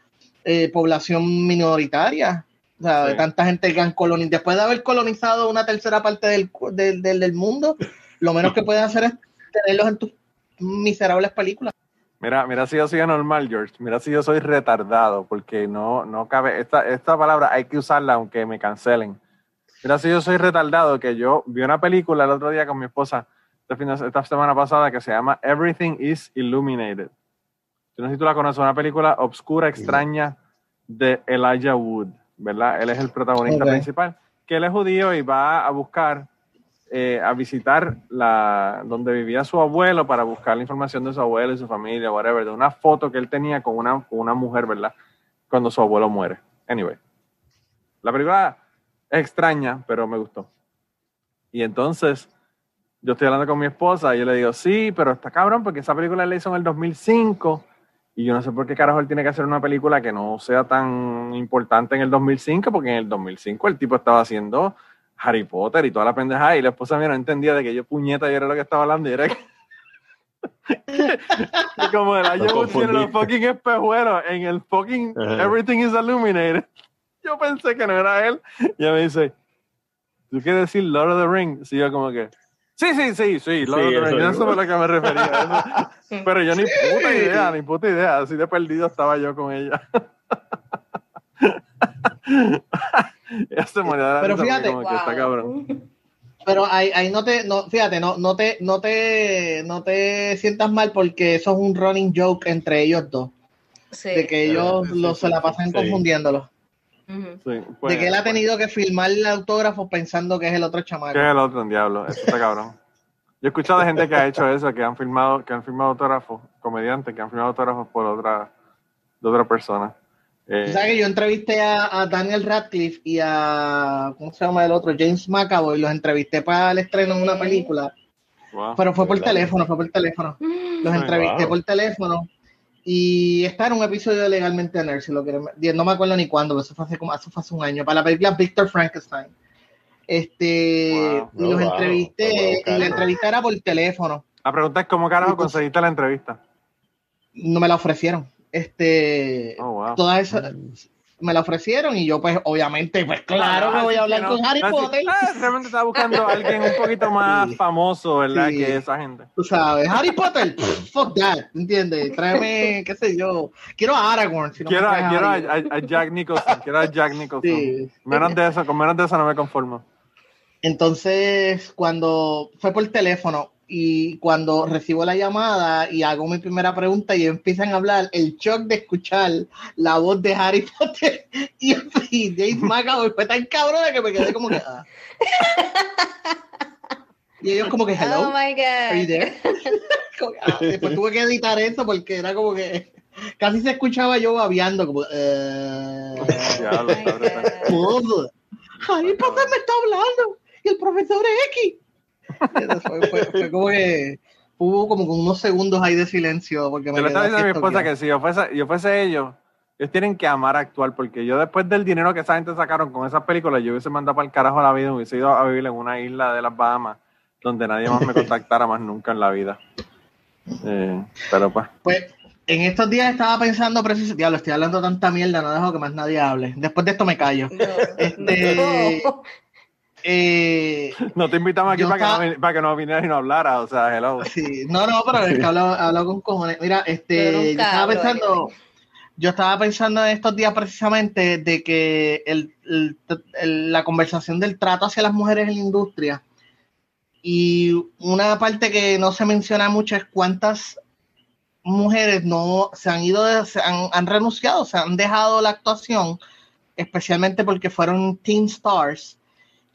eh, 0.44 0.70
población 0.72 1.46
minoritaria. 1.46 2.44
O 2.78 2.82
sea, 2.82 3.10
Sí. 3.10 3.16
tanta 3.16 3.44
gente 3.46 3.72
que 3.72 3.80
han 3.80 3.92
colonizado. 3.92 4.30
Después 4.30 4.56
de 4.56 4.62
haber 4.62 4.82
colonizado 4.82 5.48
una 5.50 5.64
tercera 5.66 6.02
parte 6.02 6.26
del, 6.28 6.50
del, 6.72 7.00
del- 7.02 7.20
del 7.20 7.32
mundo, 7.32 7.76
lo 8.20 8.32
menos 8.34 8.52
que 8.52 8.62
pueden 8.62 8.84
hacer 8.84 9.04
es 9.04 9.12
tenerlos 9.52 9.88
en 9.88 9.96
tus 9.96 10.12
miserables 10.60 11.32
películas. 11.32 11.72
Mira, 12.20 12.46
mira 12.46 12.66
si 12.66 12.76
yo 12.76 12.86
soy 12.88 13.00
anormal, 13.00 13.48
George. 13.48 13.74
Mira 13.78 13.98
si 14.00 14.10
yo 14.10 14.22
soy 14.22 14.38
retardado, 14.40 15.26
porque 15.26 15.66
no, 15.68 16.04
no 16.04 16.28
cabe. 16.28 16.60
Esta, 16.60 16.86
esta 16.88 17.16
palabra 17.16 17.50
hay 17.52 17.64
que 17.66 17.78
usarla 17.78 18.14
aunque 18.14 18.46
me 18.46 18.58
cancelen. 18.58 19.20
Mira 19.82 19.98
si 19.98 20.08
yo 20.08 20.20
soy 20.20 20.36
retardado, 20.36 20.98
que 21.00 21.16
yo 21.16 21.44
vi 21.46 21.62
una 21.62 21.80
película 21.80 22.24
el 22.24 22.30
otro 22.30 22.50
día 22.50 22.66
con 22.66 22.78
mi 22.78 22.86
esposa, 22.86 23.26
esta 23.68 24.24
semana 24.24 24.54
pasada, 24.54 24.90
que 24.90 25.00
se 25.00 25.10
llama 25.10 25.38
Everything 25.42 25.96
is 25.98 26.30
Illuminated. 26.34 27.10
Yo 27.96 28.04
no 28.04 28.08
sé 28.08 28.14
si 28.14 28.18
tú 28.18 28.24
la 28.24 28.34
conoces, 28.34 28.58
una 28.58 28.74
película 28.74 29.16
obscura, 29.18 29.68
extraña 29.68 30.36
de 30.86 31.20
Elijah 31.26 31.74
Wood, 31.74 32.08
¿verdad? 32.36 32.82
Él 32.82 32.90
es 32.90 32.98
el 32.98 33.10
protagonista 33.10 33.64
Ok. 33.64 33.70
principal, 33.70 34.16
que 34.46 34.56
él 34.56 34.64
es 34.64 34.70
judío 34.70 35.14
y 35.14 35.22
va 35.22 35.66
a 35.66 35.70
buscar, 35.70 36.28
eh, 36.90 37.20
a 37.24 37.32
visitar 37.32 37.96
la, 38.10 38.82
donde 38.84 39.12
vivía 39.12 39.42
su 39.44 39.60
abuelo 39.60 40.06
para 40.06 40.22
buscar 40.22 40.56
la 40.56 40.62
información 40.62 41.04
de 41.04 41.12
su 41.12 41.20
abuelo 41.20 41.54
y 41.54 41.58
su 41.58 41.66
familia, 41.66 42.12
whatever, 42.12 42.44
de 42.44 42.50
una 42.50 42.70
foto 42.70 43.10
que 43.10 43.18
él 43.18 43.28
tenía 43.28 43.62
con 43.62 43.76
una, 43.76 44.00
con 44.04 44.18
una 44.20 44.34
mujer, 44.34 44.66
¿verdad? 44.66 44.94
Cuando 45.48 45.70
su 45.70 45.80
abuelo 45.80 46.08
muere. 46.08 46.38
Anyway, 46.68 46.96
la 48.02 48.12
película 48.12 48.58
es 49.10 49.20
extraña, 49.20 49.82
pero 49.86 50.06
me 50.06 50.18
gustó. 50.18 50.46
Y 51.50 51.62
entonces, 51.62 52.28
yo 53.06 53.12
estoy 53.12 53.26
hablando 53.26 53.46
con 53.46 53.56
mi 53.60 53.66
esposa 53.66 54.16
y 54.16 54.18
yo 54.18 54.24
le 54.24 54.34
digo, 54.34 54.52
sí, 54.52 54.90
pero 54.90 55.12
está 55.12 55.30
cabrón 55.30 55.62
porque 55.62 55.78
esa 55.78 55.94
película 55.94 56.26
la 56.26 56.34
hizo 56.34 56.48
en 56.50 56.56
el 56.56 56.64
2005 56.64 57.64
y 58.16 58.24
yo 58.24 58.34
no 58.34 58.42
sé 58.42 58.50
por 58.50 58.66
qué 58.66 58.74
carajo 58.74 58.98
él 58.98 59.06
tiene 59.06 59.22
que 59.22 59.28
hacer 59.28 59.44
una 59.44 59.60
película 59.60 60.00
que 60.00 60.10
no 60.10 60.40
sea 60.40 60.64
tan 60.64 61.32
importante 61.32 61.94
en 61.94 62.02
el 62.02 62.10
2005 62.10 62.72
porque 62.72 62.90
en 62.90 62.96
el 62.96 63.08
2005 63.08 63.68
el 63.68 63.78
tipo 63.78 63.94
estaba 63.94 64.22
haciendo 64.22 64.74
Harry 65.18 65.44
Potter 65.44 65.84
y 65.84 65.92
toda 65.92 66.04
la 66.04 66.16
pendejada 66.16 66.56
y 66.56 66.62
la 66.62 66.70
esposa 66.70 66.98
mía 66.98 67.06
no 67.06 67.14
entendía 67.14 67.54
de 67.54 67.62
que 67.62 67.72
yo 67.72 67.84
puñeta 67.84 68.28
y 68.28 68.34
era 68.34 68.48
lo 68.48 68.54
que 68.54 68.62
estaba 68.62 68.82
hablando 68.82 69.08
y 69.08 69.12
era 69.12 69.28
que... 69.28 69.36
y 71.76 71.90
como 71.92 72.16
el 72.16 72.26
año 72.26 72.66
tiene 72.66 72.92
los 72.92 73.10
fucking 73.12 73.44
espejuelos 73.44 74.24
en 74.28 74.42
el 74.42 74.60
fucking. 74.62 75.14
Everything 75.16 75.78
is 75.78 75.92
Illuminated. 75.92 76.64
Yo 77.22 77.38
pensé 77.38 77.76
que 77.76 77.86
no 77.86 77.92
era 77.92 78.26
él. 78.26 78.40
Y 78.58 78.82
ella 78.82 78.92
me 78.92 79.02
dice, 79.02 79.32
¿tú 80.28 80.40
quieres 80.40 80.62
decir 80.62 80.82
Lord 80.82 81.12
of 81.12 81.22
the 81.22 81.28
Rings? 81.28 81.72
Y 81.72 81.78
yo 81.78 81.90
como 81.90 82.10
que, 82.10 82.30
sí, 82.76 82.94
sí, 82.94 83.14
sí, 83.14 83.40
sí, 83.40 83.66
Lord 83.66 83.88
Sí, 83.88 83.94
eso 83.96 84.18
es 84.30 84.40
a 84.40 84.44
lo 84.44 84.56
que 84.56 84.66
me 84.66 84.86
refería. 84.86 85.24
Eso- 85.24 85.90
Pero 86.24 86.42
yo 86.42 86.54
ni 86.54 86.62
puta 86.62 87.14
idea, 87.14 87.50
ni 87.50 87.62
puta 87.62 87.88
idea. 87.88 88.18
Así 88.18 88.36
de 88.36 88.46
perdido 88.46 88.86
estaba 88.86 89.16
yo 89.16 89.34
con 89.34 89.52
ella. 89.52 89.88
ella 93.50 93.66
se 93.66 93.82
moría 93.82 94.06
de 94.06 94.14
la 94.14 94.20
Pero 94.22 94.36
fíjate, 94.38 94.68
como 94.68 94.88
que 94.88 94.94
está 94.94 95.06
Wow. 95.10 95.16
Cabrón. 95.16 95.90
Pero 96.44 96.64
ahí, 96.64 96.92
ahí 96.94 97.10
no 97.10 97.24
te, 97.24 97.42
no, 97.44 97.68
fíjate, 97.68 97.98
no, 97.98 98.16
no 98.18 98.36
te, 98.36 98.56
no 98.60 98.80
te, 98.80 99.64
no 99.64 99.82
te 99.82 100.36
sientas 100.36 100.70
mal 100.70 100.92
porque 100.92 101.34
eso 101.34 101.50
es 101.52 101.58
un 101.58 101.74
running 101.74 102.12
joke 102.14 102.46
entre 102.48 102.82
ellos 102.82 103.10
dos, 103.10 103.30
Sí. 103.90 104.10
de 104.10 104.26
que 104.28 104.44
ellos 104.50 104.86
Sí, 104.86 104.92
sí, 104.94 105.00
lo, 105.00 105.14
sí, 105.14 105.20
se 105.22 105.28
la 105.28 105.38
sí, 105.38 105.42
pasan 105.42 105.72
sí. 105.72 105.78
Sí, 107.06 107.62
pues, 107.80 107.92
de 107.92 107.98
que 108.00 108.08
él 108.08 108.14
ha 108.14 108.22
pues, 108.22 108.34
tenido 108.34 108.58
que 108.58 108.66
firmar 108.66 109.10
el 109.10 109.24
autógrafo 109.26 109.88
pensando 109.88 110.38
que 110.38 110.48
es 110.48 110.54
el 110.54 110.64
otro 110.64 110.80
chamaco. 110.82 111.12
¿Qué 111.12 111.24
es 111.24 111.30
el 111.30 111.38
otro 111.38 111.62
en 111.62 111.68
diablo? 111.68 112.06
Eso 112.06 112.20
está 112.26 112.38
cabrón. 112.38 112.72
Yo 113.40 113.48
he 113.48 113.48
escuchado 113.48 113.80
de 113.80 113.86
gente 113.86 114.08
que 114.08 114.14
ha 114.14 114.26
hecho 114.26 114.48
eso, 114.48 114.72
que 114.74 114.82
han 114.82 114.96
firmado, 114.96 115.44
que 115.44 115.52
han 115.52 115.62
firmado 115.62 115.90
autógrafos, 115.90 116.40
comediantes 116.58 117.14
que 117.14 117.20
han 117.20 117.28
firmado 117.28 117.50
autógrafos 117.50 117.86
por 117.88 118.06
otra, 118.06 118.50
de 119.20 119.28
otra 119.28 119.44
persona. 119.44 119.94
Eh, 120.48 120.72
sabes 120.72 120.88
que 120.88 120.98
yo 120.98 121.06
entrevisté 121.06 121.60
a, 121.60 122.00
a 122.00 122.06
Daniel 122.06 122.42
Radcliffe 122.42 123.00
y 123.04 123.18
a, 123.22 124.14
¿cómo 124.16 124.32
se 124.32 124.44
llama 124.44 124.64
el 124.64 124.72
otro? 124.72 124.94
James 124.98 125.28
McAvoy, 125.28 125.78
los 125.78 125.90
entrevisté 125.90 126.42
para 126.42 126.72
el 126.72 126.78
estreno 126.78 127.16
de 127.16 127.22
una 127.22 127.38
película, 127.38 127.92
wow. 128.52 128.74
pero 128.76 128.92
fue 128.92 129.06
por 129.06 129.18
¿Verdad? 129.18 129.32
teléfono, 129.32 129.66
fue 129.66 129.76
por 129.76 129.88
teléfono. 129.90 130.36
Los 130.40 130.92
Ay, 130.92 131.00
entrevisté 131.00 131.44
wow. 131.44 131.48
por 131.48 131.62
teléfono 131.62 132.28
y 132.88 133.44
está 133.44 133.66
en 133.66 133.72
un 133.72 133.82
episodio 133.82 134.22
de 134.22 134.28
Legalmente 134.28 134.82
Nerd, 134.84 135.00
si 135.00 135.10
lo 135.10 135.24
quieren. 135.24 135.42
No 135.74 135.84
me 135.84 135.90
acuerdo 135.92 136.16
ni 136.16 136.28
cuándo, 136.28 136.54
pero 136.54 136.62
eso 136.62 136.72
fue 136.72 136.84
hace, 136.84 136.96
como, 136.96 137.12
eso 137.12 137.28
fue 137.32 137.40
hace 137.40 137.52
un 137.52 137.64
año, 137.64 137.84
para 137.84 137.96
la 137.96 138.04
película 138.04 138.30
Victor 138.30 138.68
Frankenstein. 138.68 139.26
Este, 140.06 140.92
Wow. 140.94 141.30
y 141.36 141.50
los 141.50 141.60
wow. 141.60 141.72
entrevisté, 141.72 142.62
a 142.64 142.76
y 142.76 142.78
la 142.78 142.86
entrevista 142.86 143.26
era 143.28 143.42
por 143.42 143.58
teléfono, 143.58 144.24
La 144.44 144.52
pregunta 144.52 144.80
es, 144.82 144.86
¿cómo 144.86 145.08
carajo 145.08 145.32
Entonces- 145.32 145.52
conseguiste 145.54 145.80
la 145.80 145.88
entrevista? 145.88 146.40
no 147.34 147.58
me 147.60 147.66
la 147.68 147.74
ofrecieron. 147.74 148.30
Este, 148.52 149.56
Oh, 149.58 149.72
wow. 149.72 149.94
todas 149.96 150.20
esas 150.20 150.54
me 151.18 151.32
la 151.32 151.40
ofrecieron 151.40 151.96
y 151.96 152.04
yo 152.04 152.20
pues 152.20 152.38
obviamente 152.44 153.04
pues 153.06 153.22
claro 153.22 153.72
que 153.72 153.78
Ah, 153.78 153.82
voy 153.84 153.94
a 153.94 154.02
hablar 154.02 154.22
no. 154.22 154.28
con 154.28 154.44
Harry 154.44 154.60
Ah. 154.62 154.70
Potter. 154.70 155.02
Ah, 155.08 155.32
realmente 155.40 155.68
estaba 155.68 155.84
buscando 155.84 156.26
a 156.28 156.32
alguien 156.32 156.62
un 156.62 156.72
poquito 156.76 157.10
más 157.10 157.48
Sí. 157.48 157.56
famoso, 157.56 158.18
¿verdad? 158.18 158.48
Sí. 158.50 158.58
Que 158.58 158.76
esa 158.76 158.98
gente. 158.98 159.24
Tú 159.34 159.42
sabes, 159.42 159.88
Harry 159.88 160.12
Potter, 160.12 160.54
pff, 160.54 160.90
fuck 160.92 161.14
that, 161.18 161.38
¿entiendes? 161.54 162.12
Tráeme, 162.16 162.84
qué 162.84 162.94
sé 162.94 163.16
yo, 163.16 163.50
quiero 163.76 163.94
a 163.96 164.12
Aragorn. 164.12 164.52
Si 164.52 164.62
no 164.62 164.70
me 164.70 164.76
quiero 164.76 164.90
a, 164.90 165.08
quiero 165.08 165.72
a 165.74 165.78
Jack 165.80 166.12
Nicholson. 166.12 166.60
Quiero 166.62 166.78
a 166.80 166.84
Jack 166.84 167.14
Nicholson. 167.14 167.50
Sí. 167.50 167.90
Menos 168.04 168.34
de 168.34 168.46
eso, 168.48 168.66
con 168.66 168.76
menos 168.76 168.96
de 168.96 169.04
eso 169.04 169.16
no 169.16 169.24
me 169.26 169.34
conformo. 169.34 169.82
Entonces, 170.62 171.72
cuando 171.74 172.50
fue 172.58 172.72
por 172.72 172.86
teléfono 172.88 173.52
y 173.68 174.18
cuando 174.18 174.66
recibo 174.66 175.04
la 175.04 175.16
llamada 175.16 175.90
y 175.90 176.02
hago 176.02 176.26
mi 176.28 176.38
primera 176.38 176.74
pregunta 176.74 177.16
y 177.16 177.26
empiezan 177.26 177.70
a 177.72 177.76
hablar, 177.76 178.08
el 178.12 178.36
shock 178.36 178.62
de 178.62 178.76
escuchar 178.76 179.32
la 179.76 179.98
voz 179.98 180.22
de 180.22 180.34
Harry 180.34 180.66
Potter 180.78 181.28
y, 181.58 181.74
y 182.10 182.34
James 182.36 182.58
McAvoy 182.62 183.10
fue 183.10 183.26
tan 183.26 183.44
cabrón 183.46 183.80
que 183.92 184.00
me 184.00 184.12
quedé 184.12 184.32
como 184.32 184.48
que... 184.48 184.56
ah. 184.56 184.84
Y 187.42 187.52
ellos 187.52 187.68
como 187.68 187.84
que, 187.86 187.92
hello, 187.92 188.28
Oh 188.28 188.30
my 188.30 188.60
are 188.60 189.00
you 189.00 189.02
God. 189.02 189.08
there? 189.08 189.32
Como 190.18 190.32
que, 190.32 190.38
ah, 190.42 190.56
después 190.60 190.94
tuve 190.94 191.12
que 191.12 191.20
editar 191.20 191.58
eso 191.58 191.84
porque 191.84 192.16
era 192.16 192.34
como 192.34 192.54
que 192.54 192.90
casi 193.38 193.60
se 193.60 193.72
escuchaba 193.72 194.16
yo 194.16 194.32
babeando 194.32 194.86
como... 194.86 195.04
eh, 195.12 196.14
Oh. 197.70 198.26
Harry 198.88 199.14
Potter 199.14 199.44
me 199.50 199.56
está 199.58 199.72
hablando 199.82 200.38
y 200.64 200.68
el 200.70 200.76
profesor 200.78 201.22
X. 201.54 201.74
Fue, 202.82 203.08
fue- 203.08 203.24
fue 203.26 203.50
como 203.50 203.68
que 203.68 204.18
hubo 204.58 204.88
como 204.88 205.04
unos 205.04 205.38
segundos 205.40 205.82
ahí 205.82 205.94
de 205.94 206.06
silencio 206.06 206.70
porque 206.70 206.90
me 206.90 206.96
Yo 206.98 207.02
le 207.02 207.08
estaba 207.08 207.26
diciendo 207.26 207.42
a 207.48 207.52
mi 207.52 207.56
esposa 207.58 207.82
que 207.84 207.96
si 207.96 208.06
yo 208.06 208.20
fuese, 208.20 208.56
yo 208.56 208.66
fuese 208.66 209.02
ellos, 209.02 209.34
ellos 209.78 209.92
tienen 209.92 210.16
que 210.16 210.26
amar 210.26 210.56
actuar, 210.56 210.94
porque 210.94 211.26
yo 211.26 211.38
después 211.38 211.68
del 211.68 211.84
dinero 211.84 212.14
que 212.14 212.20
esa 212.20 212.36
gente 212.36 212.54
sacaron 212.54 212.90
con 212.92 213.06
esas 213.06 213.24
películas, 213.24 213.62
yo 213.62 213.72
hubiese 213.72 213.90
mandado 213.90 214.16
para 214.16 214.24
el 214.26 214.32
carajo 214.32 214.62
la 214.62 214.72
vida, 214.72 214.92
hubiese 214.92 215.16
ido 215.18 215.28
a 215.34 215.44
vivir 215.46 215.66
en 215.66 215.72
una 215.72 216.00
isla 216.00 216.32
de 216.32 216.40
las 216.42 216.56
Bahamas, 216.56 216.96
donde 217.42 217.68
nadie 217.68 217.90
más 217.90 218.00
me 218.00 218.14
contactara 218.14 218.66
más 218.66 218.80
nunca 218.80 219.12
en 219.12 219.20
la 219.20 219.30
vida. 219.30 219.58
Eh, 220.64 221.04
pero 221.30 221.50
pues, 221.52 221.66
Pues 221.82 222.14
en 222.46 222.62
estos 222.62 222.88
días 222.88 223.10
estaba 223.10 223.38
pensando 223.38 223.82
precisamente, 223.82 224.18
diablo, 224.18 224.36
estoy 224.38 224.52
hablando 224.52 224.80
tanta 224.80 225.10
mierda, 225.10 225.42
no 225.42 225.50
dejo 225.52 225.72
que 225.72 225.78
más 225.78 225.92
nadie 225.92 226.20
hable. 226.20 226.54
Después 226.56 226.84
de 226.86 226.92
esto 226.92 227.04
me 227.04 227.16
callo. 227.18 227.48
No, 227.50 227.64
Este- 227.98 229.02
no. 229.02 229.22
Eh, 230.08 230.92
no 231.16 231.28
te 231.28 231.36
invitamos 231.38 231.72
aquí 231.74 231.82
para, 231.82 231.96
estaba- 231.96 232.24
que 232.24 232.30
no, 232.36 232.40
para 232.40 232.54
que 232.54 232.62
no 232.62 232.76
vinieras 232.76 233.04
y 233.04 233.08
no 233.08 233.16
hablaras, 233.16 233.58
o 233.60 233.66
sea, 233.66 233.96
hello. 233.96 234.24
Sí, 234.24 234.64
no, 234.68 234.86
no, 234.86 235.02
pero 235.04 235.26
es 235.26 235.36
que 235.38 235.44
hablo, 235.44 235.60
hablo 235.64 236.06
con 236.06 236.20
cojones. 236.20 236.58
Mira, 236.60 236.84
este, 236.86 237.32
yo 237.56 237.62
estaba 237.62 237.86
pensando, 237.88 238.48
yo 239.16 239.30
estaba 239.30 239.58
pensando 239.58 240.04
en 240.06 240.12
estos 240.12 240.36
días 240.36 240.52
precisamente 240.54 241.38
de 241.38 241.62
que 241.64 242.22
el, 242.24 242.54
el- 242.64 242.96
el- 243.40 243.72
la 243.72 243.82
conversación 243.82 244.38
del 244.38 244.58
trato 244.60 244.86
hacia 244.86 245.02
las 245.02 245.12
mujeres 245.12 245.48
en 245.48 245.54
la 245.56 245.60
industria 245.60 246.22
y 247.20 247.72
una 247.98 248.38
parte 248.38 248.70
que 248.70 248.98
no 249.00 249.10
se 249.10 249.24
menciona 249.24 249.68
mucho 249.68 249.96
es 249.96 250.04
cuántas 250.04 250.78
mujeres 251.64 252.22
no 252.24 252.70
se 252.74 252.90
han 252.90 253.02
ido, 253.02 253.24
de- 253.24 253.44
se 253.44 253.60
han, 253.60 253.88
han 253.92 254.06
renunciado, 254.06 254.64
se 254.64 254.78
han 254.78 254.96
dejado 254.96 255.40
la 255.40 255.50
actuación, 255.50 256.20
especialmente 256.76 257.42
porque 257.42 257.70
fueron 257.70 258.16
teen 258.18 258.44
stars 258.44 259.18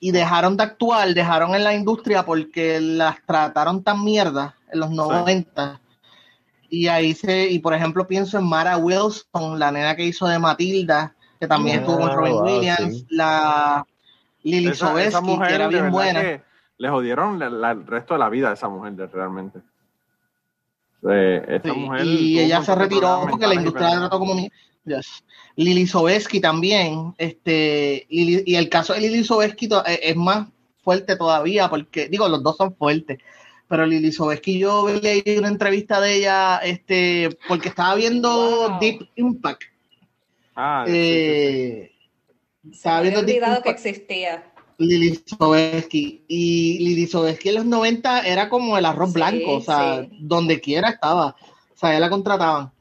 y 0.04 0.12
dejaron 0.12 0.58
de 0.58 0.64
actuar, 0.64 1.14
dejaron 1.14 1.54
en 1.56 1.64
la 1.64 1.74
industria 1.76 2.26
porque 2.26 2.82
las 2.82 3.24
trataron 3.26 3.84
tan 3.84 4.04
mierda 4.04 4.56
en 4.74 4.80
los 4.82 4.90
90 4.90 5.80
Y 6.70 6.88
ahí 6.88 7.14
se, 7.14 7.48
y 7.50 7.60
por 7.60 7.74
ejemplo 7.74 8.08
pienso 8.08 8.38
en 8.40 8.46
Mara 8.50 8.78
Wilson, 8.78 9.60
la 9.60 9.72
nena 9.72 9.96
que 9.96 10.06
hizo 10.06 10.26
de 10.28 10.40
Matilda, 10.40 11.14
que 11.40 11.48
también 11.48 11.78
Ah, 11.78 11.80
estuvo 11.82 12.00
con 12.00 12.12
Robin 12.18 12.34
wow, 12.34 12.44
Williams, 12.46 12.98
sí. 12.98 13.06
la 13.12 13.86
Lily 14.44 14.70
Esa, 14.70 14.86
esa 15.04 15.22
Sobieski, 15.22 15.22
mujer, 15.22 15.48
que 15.50 15.54
era 15.56 15.68
bien 15.68 15.92
buena. 15.92 16.22
que 16.22 16.44
le 16.80 16.90
jodieron 16.90 17.38
la- 17.38 17.50
la- 17.50 17.72
el 17.72 17.86
resto 17.86 18.16
de 18.16 18.20
la 18.20 18.30
vida 18.30 18.50
a 18.50 18.54
esa 18.54 18.68
mujer, 18.70 18.96
realmente. 19.14 19.60
Eh, 21.10 21.46
esa 21.48 21.74
Sí, 21.74 21.80
mujer 21.80 22.06
y 22.06 22.40
ella 22.40 22.64
se 22.64 22.76
retiró 22.76 23.28
porque 23.30 23.48
la 23.48 23.56
industria 23.56 23.90
trató 24.00 24.18
como 24.20 24.34
mi- 24.36 24.52
Yes. 24.86 25.24
Lili 25.56 25.86
Sobieski 25.86 26.40
también, 26.42 27.14
este, 27.18 28.08
Lili- 28.10 28.44
y 28.46 28.56
el 28.56 28.68
caso 28.70 28.94
de 28.94 29.02
Lili 29.02 29.24
Sobieski 29.24 29.68
to- 29.68 29.86
eh, 29.86 30.00
es 30.04 30.16
más 30.16 30.48
fuerte 30.84 31.16
todavía 31.16 31.70
porque, 31.70 32.08
digo, 32.10 32.28
los 32.28 32.42
dos 32.42 32.58
son 32.58 32.76
fuertes, 32.76 33.20
pero 33.68 33.86
Lili 33.86 34.12
Sobieski 34.12 34.58
yo 34.58 34.88
leí 34.90 35.24
una 35.38 35.50
entrevista 35.50 36.02
de 36.02 36.16
ella, 36.16 36.58
este, 36.58 37.30
porque 37.48 37.70
estaba 37.70 37.94
viendo 37.96 38.70
Wow. 38.70 38.80
Deep 38.80 39.08
Impact, 39.18 39.62
Ah, 40.56 40.84
sí, 40.88 40.92
sí, 40.92 40.98
sí. 40.98 41.04
eh, 41.04 41.92
Se 42.64 42.70
estaba 42.72 42.96
me 42.96 43.00
había 43.08 43.12
viendo 43.12 43.26
Deep 43.28 43.44
olvidado 43.44 43.62
que 43.64 43.70
existía. 43.70 44.44
Lili 44.80 45.22
Sobieski, 45.28 46.24
y 46.28 46.80
Lili 46.80 47.06
Sobieski 47.06 47.50
en 47.50 47.56
los 47.56 47.66
90 47.66 48.22
era 48.22 48.50
como 48.50 48.80
el 48.80 48.86
arroz 48.86 49.10
Sí, 49.10 49.14
blanco, 49.14 49.58
o 49.58 49.62
sea, 49.62 50.02
sí. 50.10 50.18
donde 50.22 50.60
quiera 50.60 50.90
estaba, 50.90 51.36
o 51.72 51.78
sea, 51.78 51.92
ella 51.92 52.00
la 52.00 52.10
contrataban. 52.10 52.72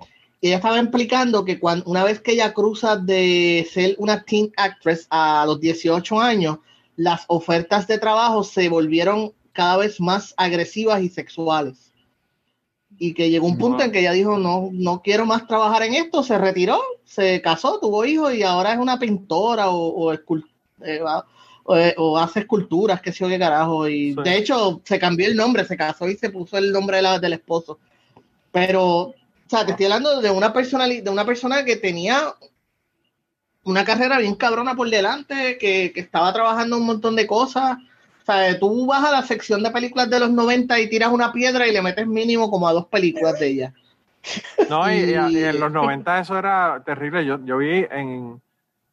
Ella 0.43 0.57
estaba 0.57 0.78
explicando 0.80 1.45
que 1.45 1.59
cuando, 1.59 1.84
una 1.91 2.03
vez 2.05 2.20
que 2.20 2.32
ella 2.32 2.55
cruza 2.55 2.97
de 2.97 3.68
ser 3.70 3.95
una 3.99 4.22
teen 4.24 4.51
actress 4.57 5.07
a 5.11 5.45
los 5.47 5.61
18 5.61 6.18
años, 6.18 6.59
las 6.97 7.24
ofertas 7.28 7.86
de 7.86 7.99
trabajo 7.99 8.43
se 8.43 8.68
volvieron 8.68 9.32
cada 9.53 9.76
vez 9.78 10.01
más 10.01 10.32
agresivas 10.36 11.03
y 11.03 11.09
sexuales. 11.11 11.93
Y 12.99 13.14
que 13.14 13.30
llegó 13.30 13.47
un 13.47 13.59
punto 13.59 13.78
Wow. 13.78 13.86
en 13.86 13.93
que 13.93 14.01
ella 14.01 14.12
dijo, 14.12 14.38
no, 14.38 14.70
no 14.72 15.01
quiero 15.03 15.24
más 15.26 15.47
trabajar 15.47 15.82
en 15.82 15.95
esto, 15.95 16.22
se 16.22 16.36
retiró, 16.38 16.80
se 17.05 17.41
casó, 17.43 17.78
tuvo 17.78 18.05
hijos 18.05 18.34
y 18.34 18.43
ahora 18.43 18.72
es 18.72 18.78
una 18.78 18.99
pintora 18.99 19.70
o, 19.70 19.88
o, 20.11 20.12
eh, 20.12 20.20
o, 21.64 21.76
eh, 21.76 21.95
o 21.99 22.18
hace 22.18 22.41
esculturas, 22.41 23.01
qué 23.01 23.12
sé 23.12 23.20
yo 23.20 23.28
qué 23.28 23.38
carajo. 23.38 23.88
Y 23.88 24.14
Sí. 24.14 24.20
de 24.24 24.36
hecho 24.38 24.80
se 24.84 24.99
cambió 24.99 25.26
el 25.26 25.36
nombre, 25.36 25.64
se 25.64 25.76
casó 25.76 26.09
y 26.09 26.16
se 26.16 26.30
puso 26.30 26.57
el 26.59 26.72
nombre 26.72 26.97
de 26.97 27.03
la- 27.03 27.18
del 27.18 27.34
esposo. 27.34 27.78
Pero, 28.53 29.14
o 29.51 29.57
sea, 29.57 29.64
te 29.66 29.72
estoy 29.72 29.86
hablando 29.86 30.20
de 30.20 30.30
una 30.30 30.53
persona, 30.53 30.86
de 30.86 31.11
una 31.11 31.24
persona 31.24 31.64
que 31.64 31.74
tenía 31.74 32.34
una 33.64 33.84
carrera 33.84 34.18
bien 34.18 34.36
cabrona 34.36 34.76
por 34.76 34.88
delante, 34.88 35.59
que, 35.59 35.90
que 35.92 36.01
estaba 36.01 36.32
trabajando 36.32 36.76
un 36.76 36.86
montón 36.86 37.16
de 37.16 37.26
cosas. 37.26 37.76
O 38.22 38.24
sea, 38.24 38.57
tú 38.61 38.86
vas 38.86 39.05
a 39.05 39.11
la 39.11 39.22
sección 39.22 39.62
de 39.64 39.72
películas 39.72 40.09
de 40.09 40.20
los 40.20 40.30
90 40.30 40.78
y 40.78 40.88
tiras 40.88 41.11
una 41.11 41.32
piedra 41.32 41.66
y 41.66 41.72
le 41.72 41.82
metes 41.82 42.07
mínimo 42.07 42.48
como 42.48 42.68
a 42.68 42.72
dos 42.72 42.86
películas 42.86 43.40
de 43.40 43.46
ella. 43.48 43.74
No, 44.68 44.88
y, 44.92 44.98
y- 44.98 45.38
y 45.38 45.44
en 45.44 45.59
los 45.59 45.72
90 45.72 46.20
eso 46.20 46.38
era 46.38 46.80
terrible. 46.86 47.24
Yo, 47.26 47.44
yo 47.44 47.59
vi 47.59 47.86
en 47.90 48.40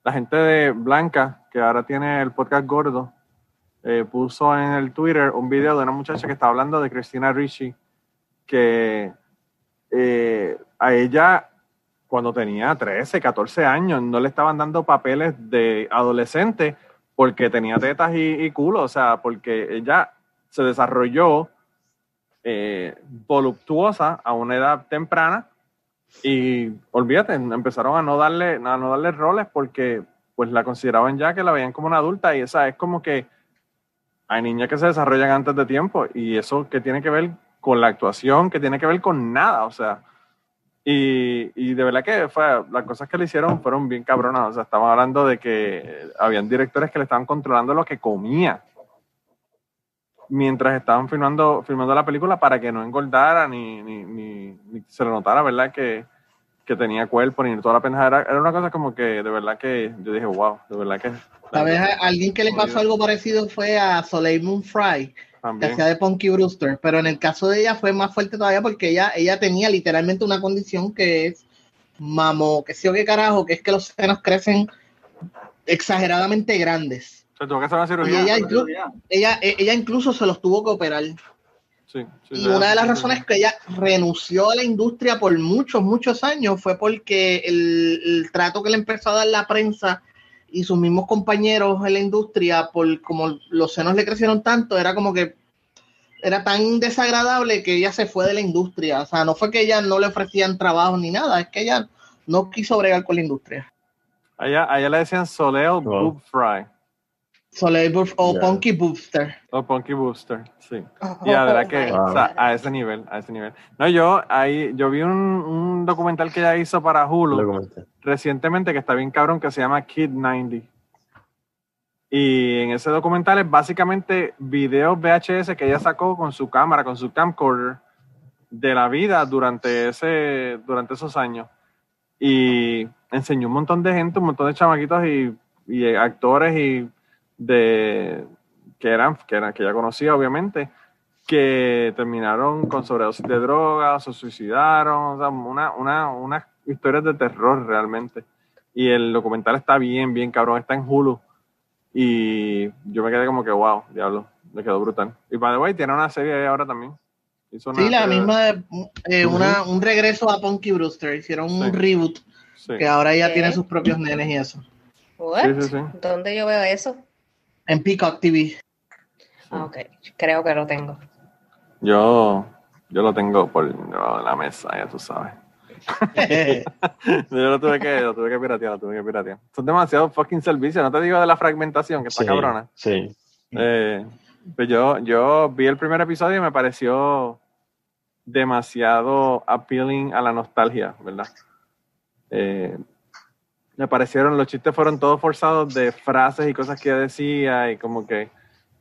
la 0.04 0.12
gente 0.12 0.36
de 0.38 0.72
Blanca, 0.72 1.44
que 1.52 1.60
ahora 1.60 1.84
tiene 1.86 2.20
el 2.24 2.32
podcast 2.32 2.66
gordo, 2.66 3.14
eh, 3.84 4.06
puso 4.12 4.58
en 4.58 4.72
el 4.74 4.92
Twitter 4.92 5.30
un 5.30 5.50
video 5.50 5.78
de 5.78 5.84
una 5.84 5.92
muchacha 5.92 6.26
que 6.26 6.34
está 6.34 6.48
hablando 6.48 6.82
de 6.82 6.90
Cristina 6.90 7.32
Ricci, 7.32 7.76
que 8.48 9.12
eh, 9.92 10.58
a 10.80 10.94
ella 10.94 11.50
cuando 12.08 12.34
tenía 12.34 12.74
13, 12.76 13.20
14 13.20 13.66
años 13.66 14.02
no 14.02 14.20
le 14.20 14.30
estaban 14.30 14.58
dando 14.58 14.84
papeles 14.84 15.36
de 15.50 15.88
adolescente 15.92 16.76
porque 17.16 17.50
tenía 17.50 17.78
tetas 17.78 18.14
y, 18.16 18.34
y 18.34 18.52
culo, 18.52 18.84
o 18.84 18.88
sea, 18.88 19.22
porque 19.22 19.76
ella 19.76 20.14
se 20.50 20.64
desarrolló 20.64 21.50
eh, 22.44 22.96
voluptuosa 23.28 24.22
a 24.24 24.32
una 24.34 24.56
edad 24.56 24.88
temprana 24.88 25.50
y 26.24 26.72
olvídate, 26.92 27.34
empezaron 27.34 27.98
a 27.98 28.02
no 28.02 28.18
darle, 28.18 28.56
a 28.56 28.78
no 28.78 28.90
darle 28.92 29.12
roles 29.12 29.48
porque 29.52 30.02
pues 30.36 30.50
la 30.52 30.64
consideraban 30.64 31.18
ya 31.18 31.34
que 31.34 31.44
la 31.44 31.52
veían 31.52 31.74
como 31.74 31.88
una 31.88 31.98
adulta 31.98 32.36
y 32.38 32.42
esa 32.42 32.68
es 32.68 32.76
como 32.76 33.02
que 33.02 33.26
hay 34.30 34.42
niñas 34.42 34.70
que 34.70 34.78
se 34.78 34.88
desarrollan 34.88 35.32
antes 35.32 35.56
de 35.56 35.66
tiempo 35.66 36.06
y 36.14 36.38
eso 36.38 36.70
que 36.70 36.80
tiene 36.80 37.02
que 37.02 37.10
ver 37.10 37.32
con 37.68 37.82
la 37.82 37.88
actuación, 37.88 38.50
que 38.50 38.62
tiene 38.62 38.80
que 38.80 38.86
ver 38.86 39.02
con 39.02 39.34
nada, 39.34 39.66
o 39.66 39.72
sea, 39.72 40.00
y, 40.86 41.52
y 41.54 41.74
de 41.74 41.84
verdad 41.84 42.02
que 42.02 42.30
fue, 42.30 42.64
las 42.72 42.86
cosas 42.86 43.10
que 43.10 43.18
le 43.18 43.26
hicieron 43.26 43.62
fueron 43.62 43.90
bien 43.90 44.06
cabronas, 44.06 44.52
o 44.52 44.54
sea, 44.54 44.64
estamos 44.64 44.90
hablando 44.90 45.28
de 45.28 45.38
que 45.38 46.08
habían 46.18 46.48
directores 46.48 46.90
que 46.90 46.98
le 46.98 47.04
estaban 47.04 47.26
controlando 47.26 47.74
lo 47.74 47.84
que 47.84 47.98
comía 47.98 48.64
mientras 50.30 50.80
estaban 50.80 51.10
filmando, 51.10 51.62
filmando 51.68 51.94
la 51.94 52.06
película 52.06 52.40
para 52.40 52.58
que 52.58 52.72
no 52.72 52.82
engordara 52.82 53.50
ni, 53.50 53.82
ni, 53.82 54.06
ni, 54.06 54.58
ni 54.72 54.82
se 54.88 55.04
le 55.04 55.10
notara, 55.10 55.42
¿verdad? 55.42 55.70
Que, 55.74 56.06
que 56.64 56.78
tenía 56.78 57.08
cuerpo 57.08 57.44
ni 57.44 57.60
toda 57.60 57.74
la 57.74 57.82
pendeja. 57.82 58.08
Era, 58.08 58.22
era 58.22 58.40
una 58.40 58.54
cosa 58.54 58.72
como 58.72 58.96
que 58.96 59.04
de 59.04 59.30
verdad 59.30 59.58
que 59.58 59.94
yo 60.04 60.14
dije, 60.14 60.26
wow, 60.26 60.58
de 60.70 60.78
verdad 60.78 61.02
que... 61.02 61.12
¿Sabes? 61.52 61.82
Alguien 62.00 62.34
que 62.34 62.46
le 62.46 62.54
pasó 62.54 62.80
algo 62.80 62.98
parecido 62.98 63.50
fue 63.50 63.78
a 63.78 64.02
Soleil 64.04 64.42
Moon 64.42 64.64
Fry, 64.64 65.14
que 65.38 65.42
También. 65.42 65.72
hacía 65.74 65.86
de 65.86 65.96
Punky 65.96 66.30
Brewster, 66.30 66.80
pero 66.82 67.00
en 67.00 67.08
el 67.08 67.20
caso 67.20 67.48
de 67.48 67.62
ella 67.62 67.76
fue 67.76 67.94
más 67.94 68.14
fuerte 68.14 68.38
todavía 68.38 68.62
porque 68.62 68.90
ella, 68.90 69.12
ella 69.16 69.40
tenía 69.40 69.70
literalmente 69.70 70.26
una 70.26 70.42
condición 70.42 70.94
que 70.94 71.28
es 71.28 71.46
mamo, 72.00 72.64
que 72.64 72.74
sé 72.74 72.88
yo 72.88 72.94
qué 72.94 73.06
carajo, 73.06 73.46
que 73.46 73.54
es 73.54 73.62
que 73.64 73.72
los 73.72 73.86
senos 73.86 74.22
crecen 74.22 74.68
exageradamente 75.66 76.58
grandes. 76.58 77.26
Se 77.38 77.46
tuvo 77.48 77.60
que 77.60 77.66
hacer 77.66 77.78
una 77.78 77.88
cirugía. 77.88 78.22
Y 78.22 78.24
ella, 78.24 78.38
inclu- 78.40 78.94
ella, 79.10 79.40
e- 79.42 79.56
ella 79.60 79.74
incluso 79.74 80.14
se 80.14 80.26
los 80.26 80.42
tuvo 80.42 80.64
que 80.64 80.72
operar. 80.72 81.04
Sí, 81.04 82.04
sí, 82.28 82.36
Y 82.36 82.40
sí, 82.44 82.50
una 82.50 82.70
de 82.70 82.76
las 82.76 82.84
sí, 82.86 82.90
razones 82.90 83.26
que 83.26 83.36
ella 83.36 83.56
renunció 83.78 84.52
a 84.52 84.56
la 84.56 84.64
industria 84.64 85.20
por 85.20 85.38
muchos, 85.40 85.82
muchos 85.82 86.24
años 86.24 86.62
fue 86.62 86.78
porque 86.78 87.38
el, 87.46 88.02
el 88.06 88.32
trato 88.32 88.62
que 88.62 88.70
le 88.70 88.78
empezó 88.78 89.12
a 89.12 89.16
dar 89.16 89.28
la 89.28 89.48
prensa 89.48 90.04
y 90.50 90.64
sus 90.64 90.78
mismos 90.78 91.08
compañeros 91.08 91.86
en 91.86 91.94
la 91.94 92.00
industria, 92.00 92.70
por 92.72 93.02
como 93.02 93.38
los 93.50 93.74
senos 93.74 93.96
le 93.96 94.06
crecieron 94.06 94.42
tanto, 94.42 94.78
era 94.78 94.96
como 94.96 95.14
que 95.14 95.36
era 96.24 96.44
tan 96.44 96.80
desagradable 96.80 97.64
que 97.64 97.76
ella 97.76 97.92
se 97.92 98.06
fue 98.06 98.26
de 98.26 98.34
la 98.34 98.42
industria. 98.42 99.02
O 99.02 99.06
sea, 99.06 99.26
no 99.26 99.36
fue 99.36 99.52
que 99.52 99.62
ella 99.62 99.82
no 99.82 100.00
le 100.00 100.08
ofrecían 100.08 100.58
trabajo 100.58 100.98
ni 100.98 101.12
nada, 101.12 101.40
es 101.40 101.48
que 101.50 101.62
ella 101.62 101.88
no 102.26 102.50
quiso 102.50 102.78
bregar 102.78 103.04
con 103.04 103.16
la 103.16 103.22
industria. 103.22 103.72
A 104.38 104.48
ella, 104.48 104.68
a 104.70 104.80
ella 104.80 104.90
le 104.90 104.98
decían 105.00 105.26
Soleil 105.26 105.70
Wow. 105.70 105.82
Boob 105.84 106.22
Fry 106.22 106.66
Soleil 107.60 107.92
Buff- 107.94 108.14
o 108.18 108.34
Ya. 108.34 108.40
Punky 108.42 108.72
Booster. 108.74 109.36
o 109.52 109.64
Punky 109.64 109.94
Booster, 109.94 110.44
sí. 110.60 110.84
Y 111.26 111.32
la 111.32 111.44
verdad 111.46 111.68
que, 111.68 111.92
Wow. 111.92 112.04
o 112.06 112.12
sea, 112.12 112.34
a 112.38 112.54
ese 112.54 112.70
nivel, 112.72 113.04
a 113.10 113.20
ese 113.20 113.32
nivel. 113.32 113.54
No, 113.80 113.88
yo 113.88 114.22
ahí, 114.30 114.72
yo 114.76 114.90
vi 114.90 115.02
un, 115.02 115.12
un 115.12 115.86
documental 115.86 116.32
que 116.32 116.40
ella 116.42 116.56
hizo 116.58 116.82
para 116.82 117.06
Hulu. 117.08 117.68
Recientemente 118.02 118.74
que 118.74 118.80
está 118.80 118.94
bien 118.94 119.12
cabrón 119.12 119.40
que 119.40 119.52
se 119.52 119.62
llama 119.62 119.82
Kid 119.84 120.10
90. 120.10 120.58
Y 122.10 122.60
en 122.62 122.72
ese 122.72 122.90
documental 122.90 123.40
es 123.40 123.50
básicamente 123.50 124.34
videos 124.38 124.98
VHS 125.00 125.56
que 125.58 125.66
ella 125.68 125.80
sacó 125.80 126.16
con 126.16 126.32
su 126.32 126.50
cámara, 126.50 126.84
con 126.84 126.96
su 126.96 127.12
camcorder 127.12 127.78
de 128.50 128.74
la 128.74 128.88
vida 128.88 129.26
durante 129.26 129.90
ese 129.90 130.58
durante 130.66 130.94
esos 130.94 131.18
años. 131.18 131.48
Y 132.20 132.88
enseñó 133.12 133.48
un 133.48 133.54
montón 133.56 133.84
de 133.84 133.94
gente, 133.94 134.20
un 134.20 134.26
montón 134.26 134.48
de 134.48 134.54
chamaquitos 134.54 135.06
y, 135.06 135.36
y 135.68 135.96
actores 135.96 136.56
y 136.58 136.90
de 137.38 138.26
que 138.80 138.90
eran 138.90 139.18
que 139.28 139.36
eran 139.36 139.54
que 139.54 139.64
ella 139.64 139.74
conocía 139.74 140.16
obviamente 140.16 140.70
que 141.28 141.94
terminaron 141.96 142.68
con 142.68 142.86
sobredosis 142.86 143.26
de 143.28 143.38
drogas 143.40 144.08
o 144.08 144.14
suicidaron, 144.14 145.16
o 145.16 145.18
sea, 145.18 145.28
una, 145.28 145.72
una, 145.74 146.10
unas 146.10 146.46
historias 146.66 147.04
de 147.04 147.14
terror 147.16 147.66
realmente. 147.68 148.24
Y 148.74 148.90
el 148.90 149.12
documental 149.12 149.56
está 149.58 149.78
bien, 149.78 150.14
bien 150.14 150.32
cabrón, 150.32 150.60
está 150.60 150.74
en 150.74 150.86
Hulu. 150.88 151.20
Y 151.94 152.68
yo 152.86 153.04
me 153.04 153.12
quedé 153.12 153.26
como 153.26 153.44
que, 153.44 153.52
wow, 153.52 153.84
diablo, 153.90 154.28
me 154.54 154.64
quedó 154.64 154.80
brutal. 154.80 155.16
Y 155.30 155.36
by 155.36 155.54
the 155.54 155.58
way, 155.58 155.74
tiene 155.74 155.94
una 155.94 156.10
serie 156.10 156.48
ahora 156.48 156.66
también. 156.66 156.94
Hizo 157.52 157.72
una 157.72 157.82
Sí, 157.82 157.90
la 157.90 158.08
misma, 158.08 158.50
eh, 158.50 159.26
Ujú. 159.26 159.36
una, 159.36 159.64
un 159.64 159.82
regreso 159.82 160.30
a 160.30 160.40
Punky 160.40 160.72
Brewster. 160.72 161.14
Hicieron 161.16 161.52
un 161.52 161.72
Sí. 161.72 161.72
reboot 161.72 162.20
Sí, 162.56 162.78
que 162.78 162.88
ahora 162.88 163.14
ella 163.14 163.28
¿Qué? 163.28 163.34
tiene 163.34 163.52
sus 163.52 163.66
propios 163.66 164.00
nenes 164.00 164.30
y 164.30 164.36
eso. 164.36 164.64
What? 165.18 165.44
sí, 165.44 165.62
sí. 165.62 165.68
sí. 165.70 166.00
¿Dónde 166.02 166.36
yo 166.36 166.46
veo 166.46 166.64
eso? 166.64 166.96
En 167.68 167.84
Peacock 167.84 168.20
TV. 168.20 168.58
Ah, 169.52 169.66
ok, 169.66 169.78
creo 170.18 170.44
que 170.44 170.56
lo 170.56 170.66
tengo. 170.66 170.98
Yo, 171.82 172.46
yo 172.90 173.02
lo 173.02 173.14
tengo 173.14 173.48
por 173.48 173.68
debajo 173.68 174.18
de 174.18 174.24
la 174.24 174.36
mesa, 174.36 174.70
ya 174.78 174.88
tú 174.88 174.98
sabes. 174.98 175.34
Yo 177.30 177.38
lo 177.38 177.60
tuve 177.60 177.80
que, 177.80 178.02
lo 178.02 178.14
tuve 178.14 178.32
que 178.32 178.40
piratear, 178.40 178.72
lo 178.74 178.80
tuve 178.80 178.96
que 178.96 179.04
piratear. 179.04 179.38
Son 179.56 179.64
demasiados 179.66 180.12
fucking 180.12 180.42
servicios, 180.42 180.84
no 180.84 180.92
te 180.92 181.02
digo 181.02 181.20
de 181.20 181.28
la 181.28 181.38
fragmentación, 181.38 182.02
que 182.02 182.10
está 182.10 182.24
Sí, 182.24 182.28
cabrona. 182.28 182.68
Sí. 182.74 183.16
Eh, 183.52 184.06
pues 184.56 184.68
yo, 184.68 184.98
yo 185.00 185.50
vi 185.50 185.68
el 185.68 185.78
primer 185.78 186.02
episodio 186.02 186.38
y 186.38 186.42
me 186.42 186.52
pareció 186.52 187.40
demasiado 188.26 189.44
appealing 189.48 190.14
a 190.14 190.22
la 190.22 190.34
nostalgia, 190.34 190.96
¿verdad? 191.00 191.28
Eh, 192.30 192.78
me 193.78 193.88
parecieron, 193.88 194.36
los 194.38 194.48
chistes 194.48 194.76
fueron 194.76 195.00
todos 195.00 195.22
forzados 195.22 195.74
de 195.74 195.92
frases 195.92 196.50
y 196.50 196.54
cosas 196.54 196.82
que 196.82 196.92
decía 196.92 197.72
y 197.72 197.78
como 197.78 198.06
que... 198.06 198.30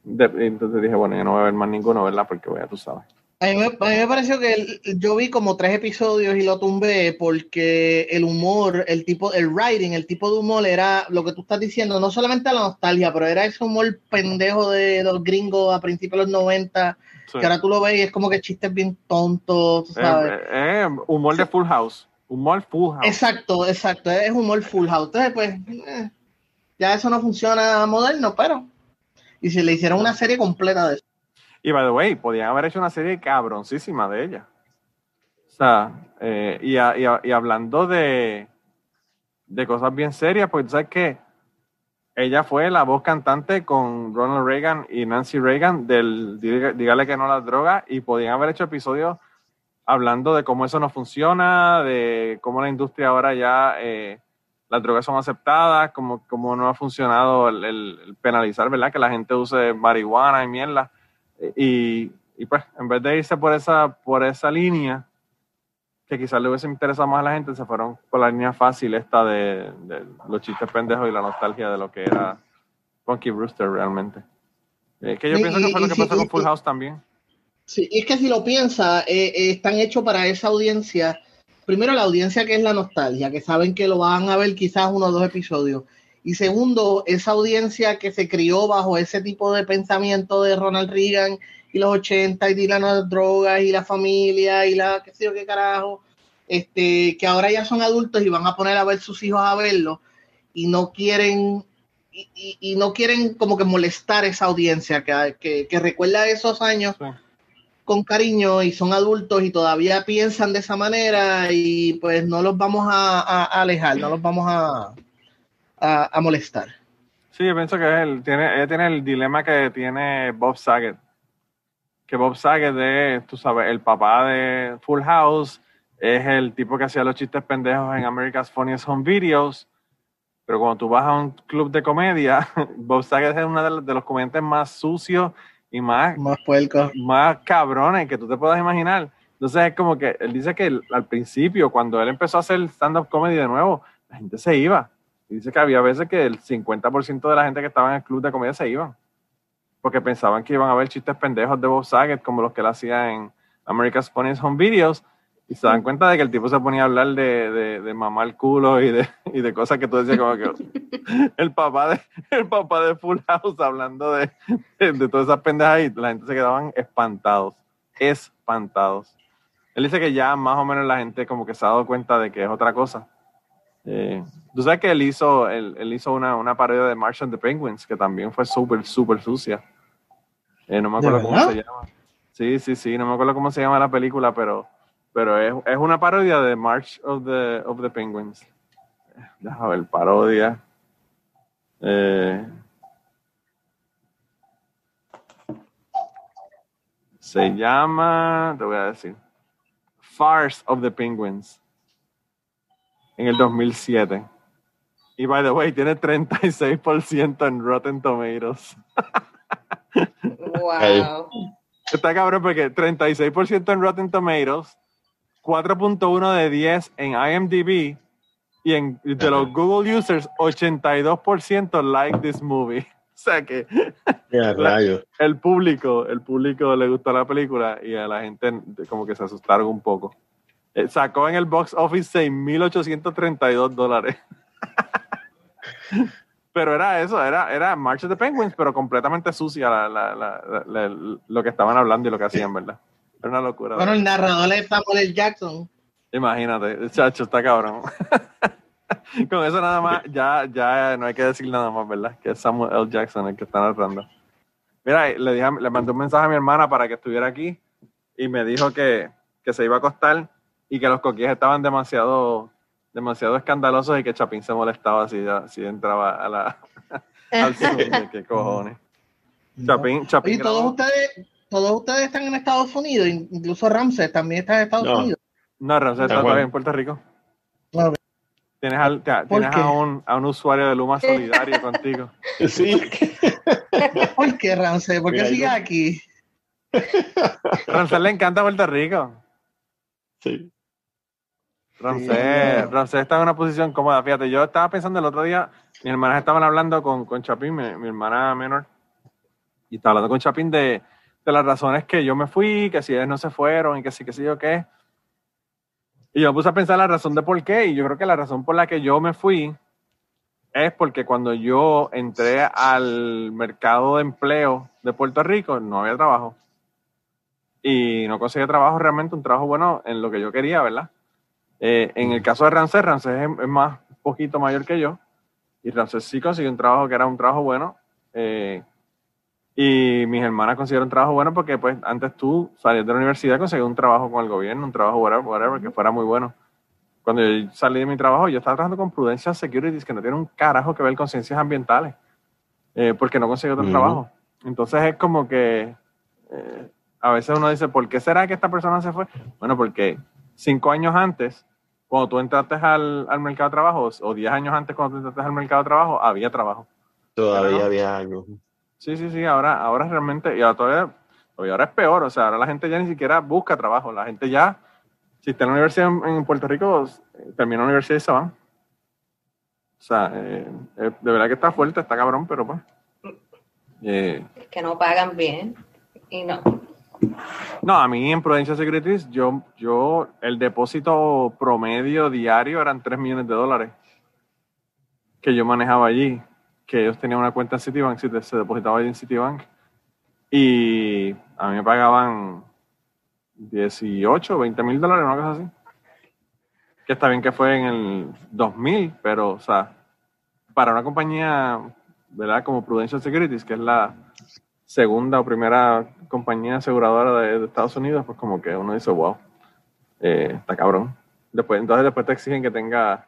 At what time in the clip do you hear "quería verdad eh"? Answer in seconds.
320.31-321.91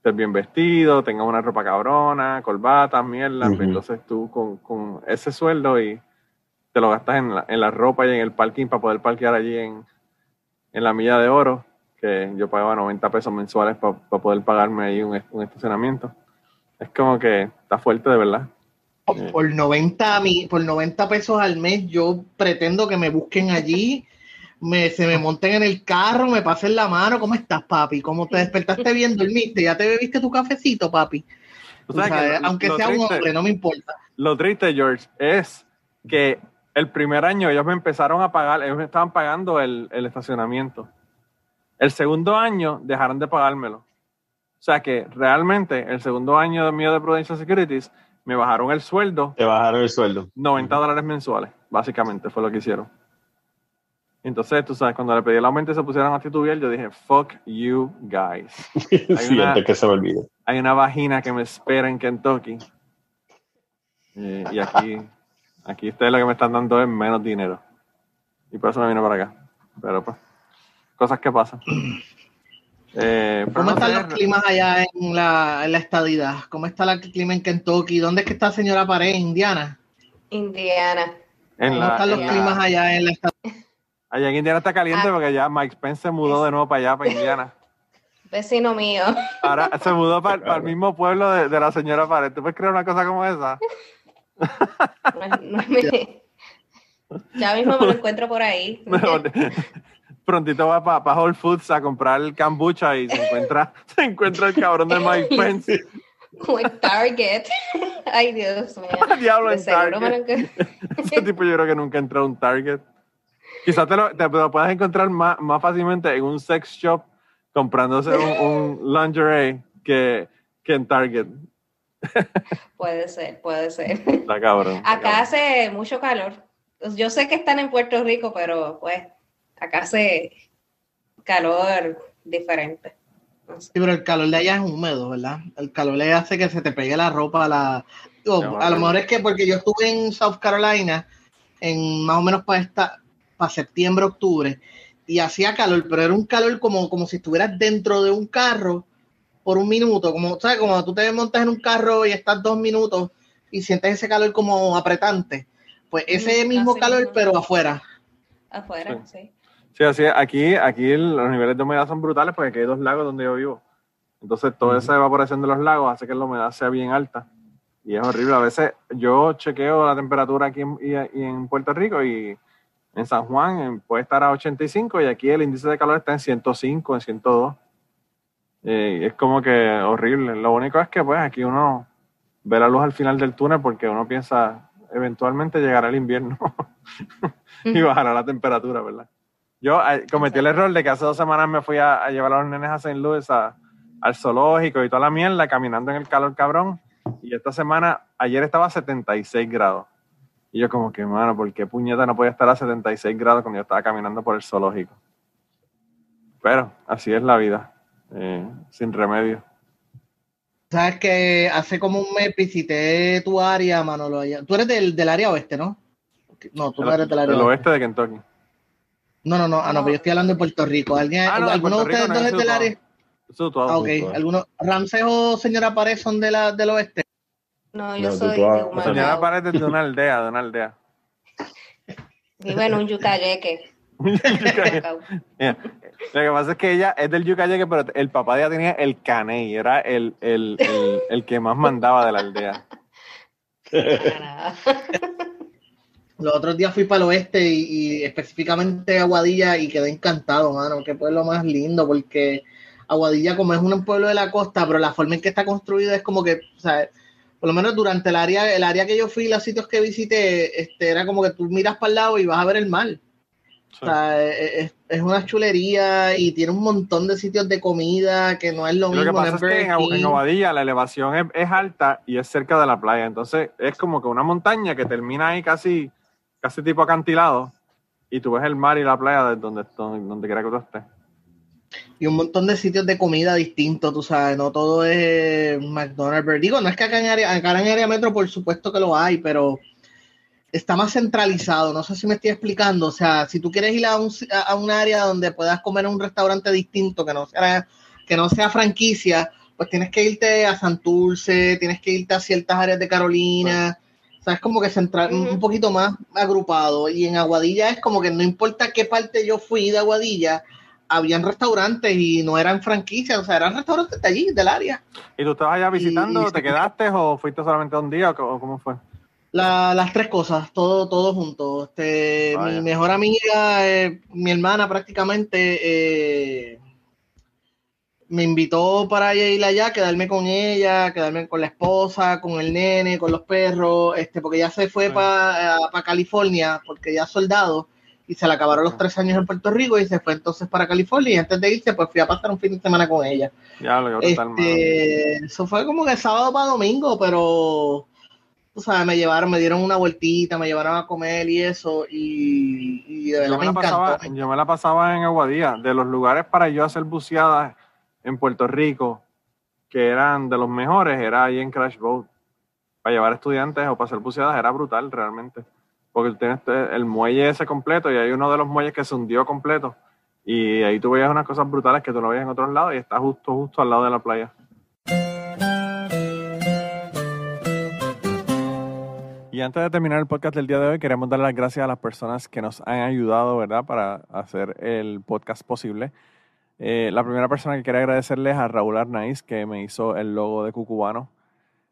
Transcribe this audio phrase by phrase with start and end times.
[0.00, 3.62] estés bien vestido, tengas una ropa cabrona, corbata, mierda, pues Ujú.
[3.64, 6.00] entonces tú con, con ese sueldo y
[6.72, 9.34] te lo gastas en la, en la ropa y en el parking para poder parquear
[9.34, 9.84] allí en,
[10.72, 11.64] en la milla de oro,
[12.00, 16.10] que yo pagaba 90 pesos mensuales para poder pagarme ahí un, un estacionamiento.
[16.78, 18.48] Es como que está fuerte de verdad.
[19.08, 19.28] Eh.
[19.32, 24.06] Por 90, mi- por 90 pesos al mes, yo pretendo que me busquen allí,
[24.60, 27.18] me, se me monten en el carro, me pasen la mano.
[27.18, 28.00] ¿Cómo estás, papi?
[28.00, 29.16] ¿Cómo te despertaste bien?
[29.16, 29.62] ¿Dormiste?
[29.62, 31.22] ¿Ya te bebiste tu cafecito, papi?
[31.22, 33.94] Que sabes, lo- aunque lo sea un hombre, no me importa.
[34.16, 35.66] Lo triste, George, es
[36.08, 36.38] que
[36.74, 40.88] el primer año ellos me empezaron a pagar, ellos me estaban pagando el, el estacionamiento.
[41.78, 43.78] El segundo año dejaron de pagármelo.
[43.78, 47.90] O sea que realmente el segundo año de mío de Prudential Securities
[48.26, 50.28] me bajaron el sueldo Te bajaron el sueldo.
[50.34, 52.86] 90 dólares mensuales, básicamente fue lo que hicieron.
[54.22, 56.90] Entonces, tú sabes, cuando le pedí el aumento y se pusieron a titubear, yo dije,
[56.90, 58.52] fuck you guys.
[59.18, 60.28] sí, una- antes que se me olvide.
[60.44, 62.58] Hay una vagina que me espera en Kentucky.
[64.16, 64.98] Eh, y aquí,
[65.64, 67.60] aquí ustedes lo que me están dando es menos dinero.
[68.52, 69.34] Y por eso me vine para acá.
[69.80, 70.16] Pero pues,
[70.96, 71.60] cosas que pasan.
[72.92, 76.38] Eh, ¿Cómo no están sé, los climas allá en la, en la estadidad?
[76.48, 78.00] ¿Cómo está el clima en Kentucky?
[78.00, 79.14] ¿Dónde es que está señora Pared?
[79.14, 79.78] ¿Indiana?
[80.30, 81.02] Indiana.
[81.58, 83.29] En ¿Cómo la, están los la- climas allá en la estadidad?
[84.10, 85.12] Allá en Indiana está caliente Ah.
[85.12, 87.54] porque ya Mike Pence se mudó de nuevo para allá, para Indiana.
[88.30, 89.02] Vecino mío.
[89.42, 92.32] Ahora se mudó para, para el mismo pueblo de, de la señora Pared.
[92.32, 93.58] ¿Tú puedes creer una cosa como esa?
[95.14, 96.22] No es- no mi-
[97.34, 98.84] Ya mismo me lo encuentro por ahí.
[100.24, 104.54] Prontito va para Whole Foods a comprar el kombucha y se encuentra, se encuentra el
[104.54, 105.80] cabrón de Mike Pence.
[106.46, 107.44] O en Target.
[108.12, 108.88] Ay, Dios mío.
[109.18, 110.50] Diablo en me lo Target.
[110.98, 112.78] Ese tipo yo creo que nunca entró a un Target.
[113.64, 117.02] Quizás te lo, te lo puedas encontrar más, más fácilmente en un sex shop
[117.52, 120.28] comprándose un, un lingerie que,
[120.62, 121.26] que en Target.
[122.76, 124.02] Puede ser, puede ser.
[124.06, 124.76] Está cabrón.
[124.76, 125.20] está Acá cabrón.
[125.22, 126.32] hace mucho calor.
[126.78, 129.02] Pues Yo sé que están en Puerto Rico, pero pues
[129.60, 130.32] acá hace
[131.24, 132.96] calor diferente.
[133.46, 133.66] No sé.
[133.66, 135.40] Sí, pero el calor de allá es húmedo, ¿verdad?
[135.56, 137.84] El calor le hace que se te pegue la ropa a la...
[138.24, 141.06] digo, a lo mejor es que porque yo estuve en South Carolina
[141.60, 142.99] en más o menos para esta
[143.40, 144.60] para septiembre, octubre
[145.10, 148.86] y hacía calor, pero era un calor como, como si estuvieras dentro de un carro
[149.42, 152.56] por un minuto, como sabes, como tú te montas en un carro y estás dos
[152.56, 153.10] minutos
[153.50, 155.48] y sientes ese calor como apretante.
[155.88, 157.12] Pues ese mismo así calor, mismo.
[157.12, 157.82] pero afuera.
[158.50, 159.32] Afuera, sí.
[159.72, 160.12] Sí, así es.
[160.14, 163.34] Aquí, aquí los niveles de humedad son brutales porque aquí hay dos lagos donde yo
[163.34, 163.62] vivo.
[164.22, 167.26] Entonces, toda esa evaporación de los lagos hace que la humedad sea bien alta.
[167.82, 168.34] Y es horrible.
[168.34, 172.38] A veces yo chequeo la temperatura aquí en, y, y en Puerto Rico y
[172.94, 176.18] en San Juan puede estar a 85 y aquí el índice de calor está en
[176.18, 177.54] 105, en 102.
[178.64, 180.34] Eh, y es como que horrible.
[180.36, 181.86] Lo único es que pues aquí uno
[182.44, 186.36] ve la luz al final del túnel porque uno piensa, eventualmente llegará el invierno
[187.64, 189.08] y bajará la temperatura, ¿verdad?
[189.60, 192.32] Yo eh, cometí el error de que hace dos semanas me fui a, a llevar
[192.32, 192.94] a los nenes a St.
[192.98, 193.56] Louis a-
[194.02, 196.80] al zoológico y toda la mierda, caminando en el calor cabrón.
[197.20, 199.86] Y esta semana, ayer estaba a 76 grados.
[200.52, 203.58] Y yo como que, mano, ¿por qué puñeta no podía estar a 76 grados cuando
[203.58, 204.94] yo estaba caminando por el zoológico?
[206.42, 207.72] Pero así es la vida,
[208.14, 209.44] eh, sin remedio.
[210.70, 214.22] Sabes que hace como un mes visité tu área, Manolo.
[214.46, 215.76] Tú eres del, del área oeste, ¿no?
[216.54, 217.68] No, tú no eres del área Del oeste.
[217.68, 218.20] oeste de Kentucky.
[219.24, 220.96] No, no, no, ah, no, pero yo estoy hablando de Puerto Rico.
[220.96, 222.80] ¿Alguien, Ah, no, ¿Alguno de ustedes no, dos es del área?
[223.28, 223.52] Eso.
[223.56, 223.88] Ah, ok.
[224.14, 224.46] ¿Alguno?
[224.58, 227.04] ¿Ramsés o señora Párez son de la, del oeste?
[227.72, 228.94] No, yo No, soy tú- tú- de Humacao.
[228.94, 230.74] Señora Paredes de una aldea, de una aldea.
[232.38, 233.70] Vivo en un yucayeque.
[234.00, 234.12] Lo
[236.22, 239.00] que pasa es que ella es del Yucayeque, pero el papá de ella tenía el
[239.02, 242.64] caney, era el, el, el, el que más mandaba de la aldea.
[246.18, 250.52] Los otros días fui para el oeste y, y específicamente a Aguadilla y quedé encantado,
[250.52, 250.82] mano.
[250.84, 252.42] Qué pueblo más lindo, porque
[252.88, 255.94] Aguadilla, como es un pueblo de la costa, pero la forma en que está construido
[255.94, 256.88] es como que, o sea,
[257.40, 260.60] por lo menos durante el área, el área que yo fui, los sitios que visité,
[260.60, 262.88] este, era como que tú miras para el lado y vas a ver el mar.
[263.72, 268.52] O sea, es, es una chulería y tiene un montón de sitios de comida que
[268.52, 269.04] no es lo Lo mismo.
[269.04, 272.60] que no pasa es que en, en la elevación es, es alta y es cerca
[272.60, 275.90] de la playa, entonces es como que una montaña que termina ahí casi,
[276.40, 277.52] casi tipo acantilado
[278.10, 280.56] y tú ves el mar y la playa desde donde, donde, donde quiera que tú
[280.56, 280.82] estés.
[281.98, 286.24] Y un montón de sitios de comida distintos, tú sabes, no todo es McDonald's.
[286.26, 288.80] Burger- Digo, no es que acá en área, acá en área metro por supuesto que
[288.80, 289.58] lo hay, pero
[290.52, 293.86] está más centralizado, no sé si me estoy explicando, o sea, si tú quieres ir
[293.86, 297.68] a un, a- un área donde puedas comer en un restaurante distinto, que no sea,
[298.06, 302.56] que no sea franquicia, pues tienes que irte a Santurce, tienes que irte a ciertas
[302.58, 303.78] áreas de Carolina,
[304.20, 308.00] o sea, es como que central, un poquito más agrupado, y en Aguadilla es como
[308.00, 310.42] que no importa qué parte yo fui de Aguadilla,
[310.90, 314.82] habían restaurantes y no eran franquicias, o sea, eran restaurantes de allí, del área.
[315.16, 318.58] ¿Y tú estabas allá visitando, y- te quedaste o fuiste solamente un día o cómo
[318.58, 318.74] fue?
[319.32, 321.64] La- las tres cosas, todo, todo junto.
[321.64, 322.56] Este, Vaya.
[322.56, 326.58] mi mejor amiga, eh, mi hermana prácticamente, eh,
[328.08, 332.98] me invitó para ir allá, quedarme con ella, quedarme con la esposa, con el nene,
[332.98, 337.68] con los perros, este, porque ya se fue para California, porque ya soldado,
[338.10, 340.66] y se le acabaron los tres años en Puerto Rico y se fue entonces para
[340.66, 343.30] California, y antes de irse, pues fui a pasar un fin de semana con ella.
[343.60, 344.02] Ya lo.
[344.02, 347.86] Este, eso fue como que sábado para domingo, pero
[348.52, 352.84] tú sabes, me llevaron, me dieron una vueltita, me llevaron a comer y eso, y,
[352.88, 354.14] y de verdad Yo me, me, la pasaba, encantó.
[354.16, 357.54] yo me la pasaba en Aguadilla, de los lugares para yo hacer buceadas
[358.02, 359.02] en Puerto Rico,
[359.68, 362.06] que eran de los mejores, era ahí en Crash Boat.
[362.82, 365.44] Para llevar estudiantes o para hacer buceadas era brutal realmente.
[365.92, 368.84] Porque tú tienes este- el muelle ese completo y hay uno de los muelles que
[368.84, 369.74] se hundió completo.
[370.24, 372.76] Y ahí tú veías unas cosas brutales que tú no veías en otros lados y
[372.76, 374.32] está justo, justo al lado de la playa.
[379.32, 381.66] Y antes de terminar el podcast del día de hoy, queremos dar las gracias a
[381.66, 385.92] las personas que nos han ayudado, ¿verdad?, para hacer el podcast posible.
[386.58, 390.44] Eh, la primera persona que quería agradecerles a Raúl Arnaiz, que me hizo el logo
[390.44, 391.08] de Cucubano.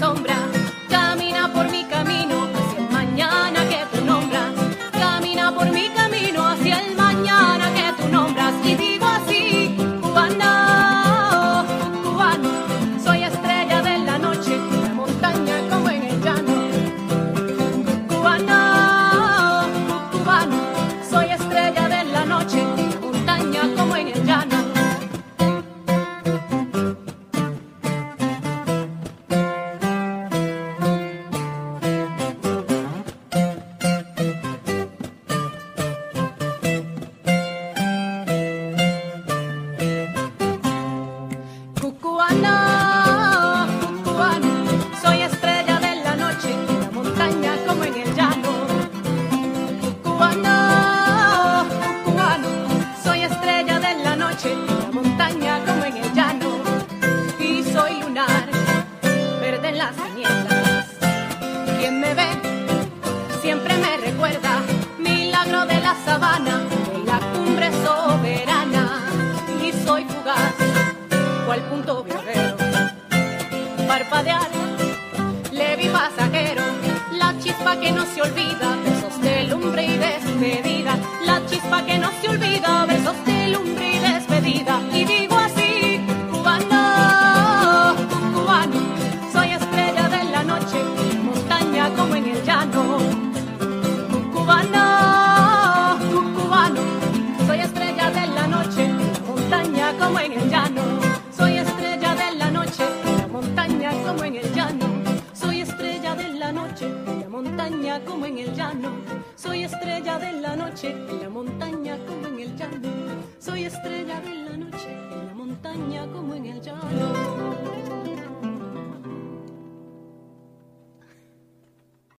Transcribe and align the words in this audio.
Luz 0.00 0.37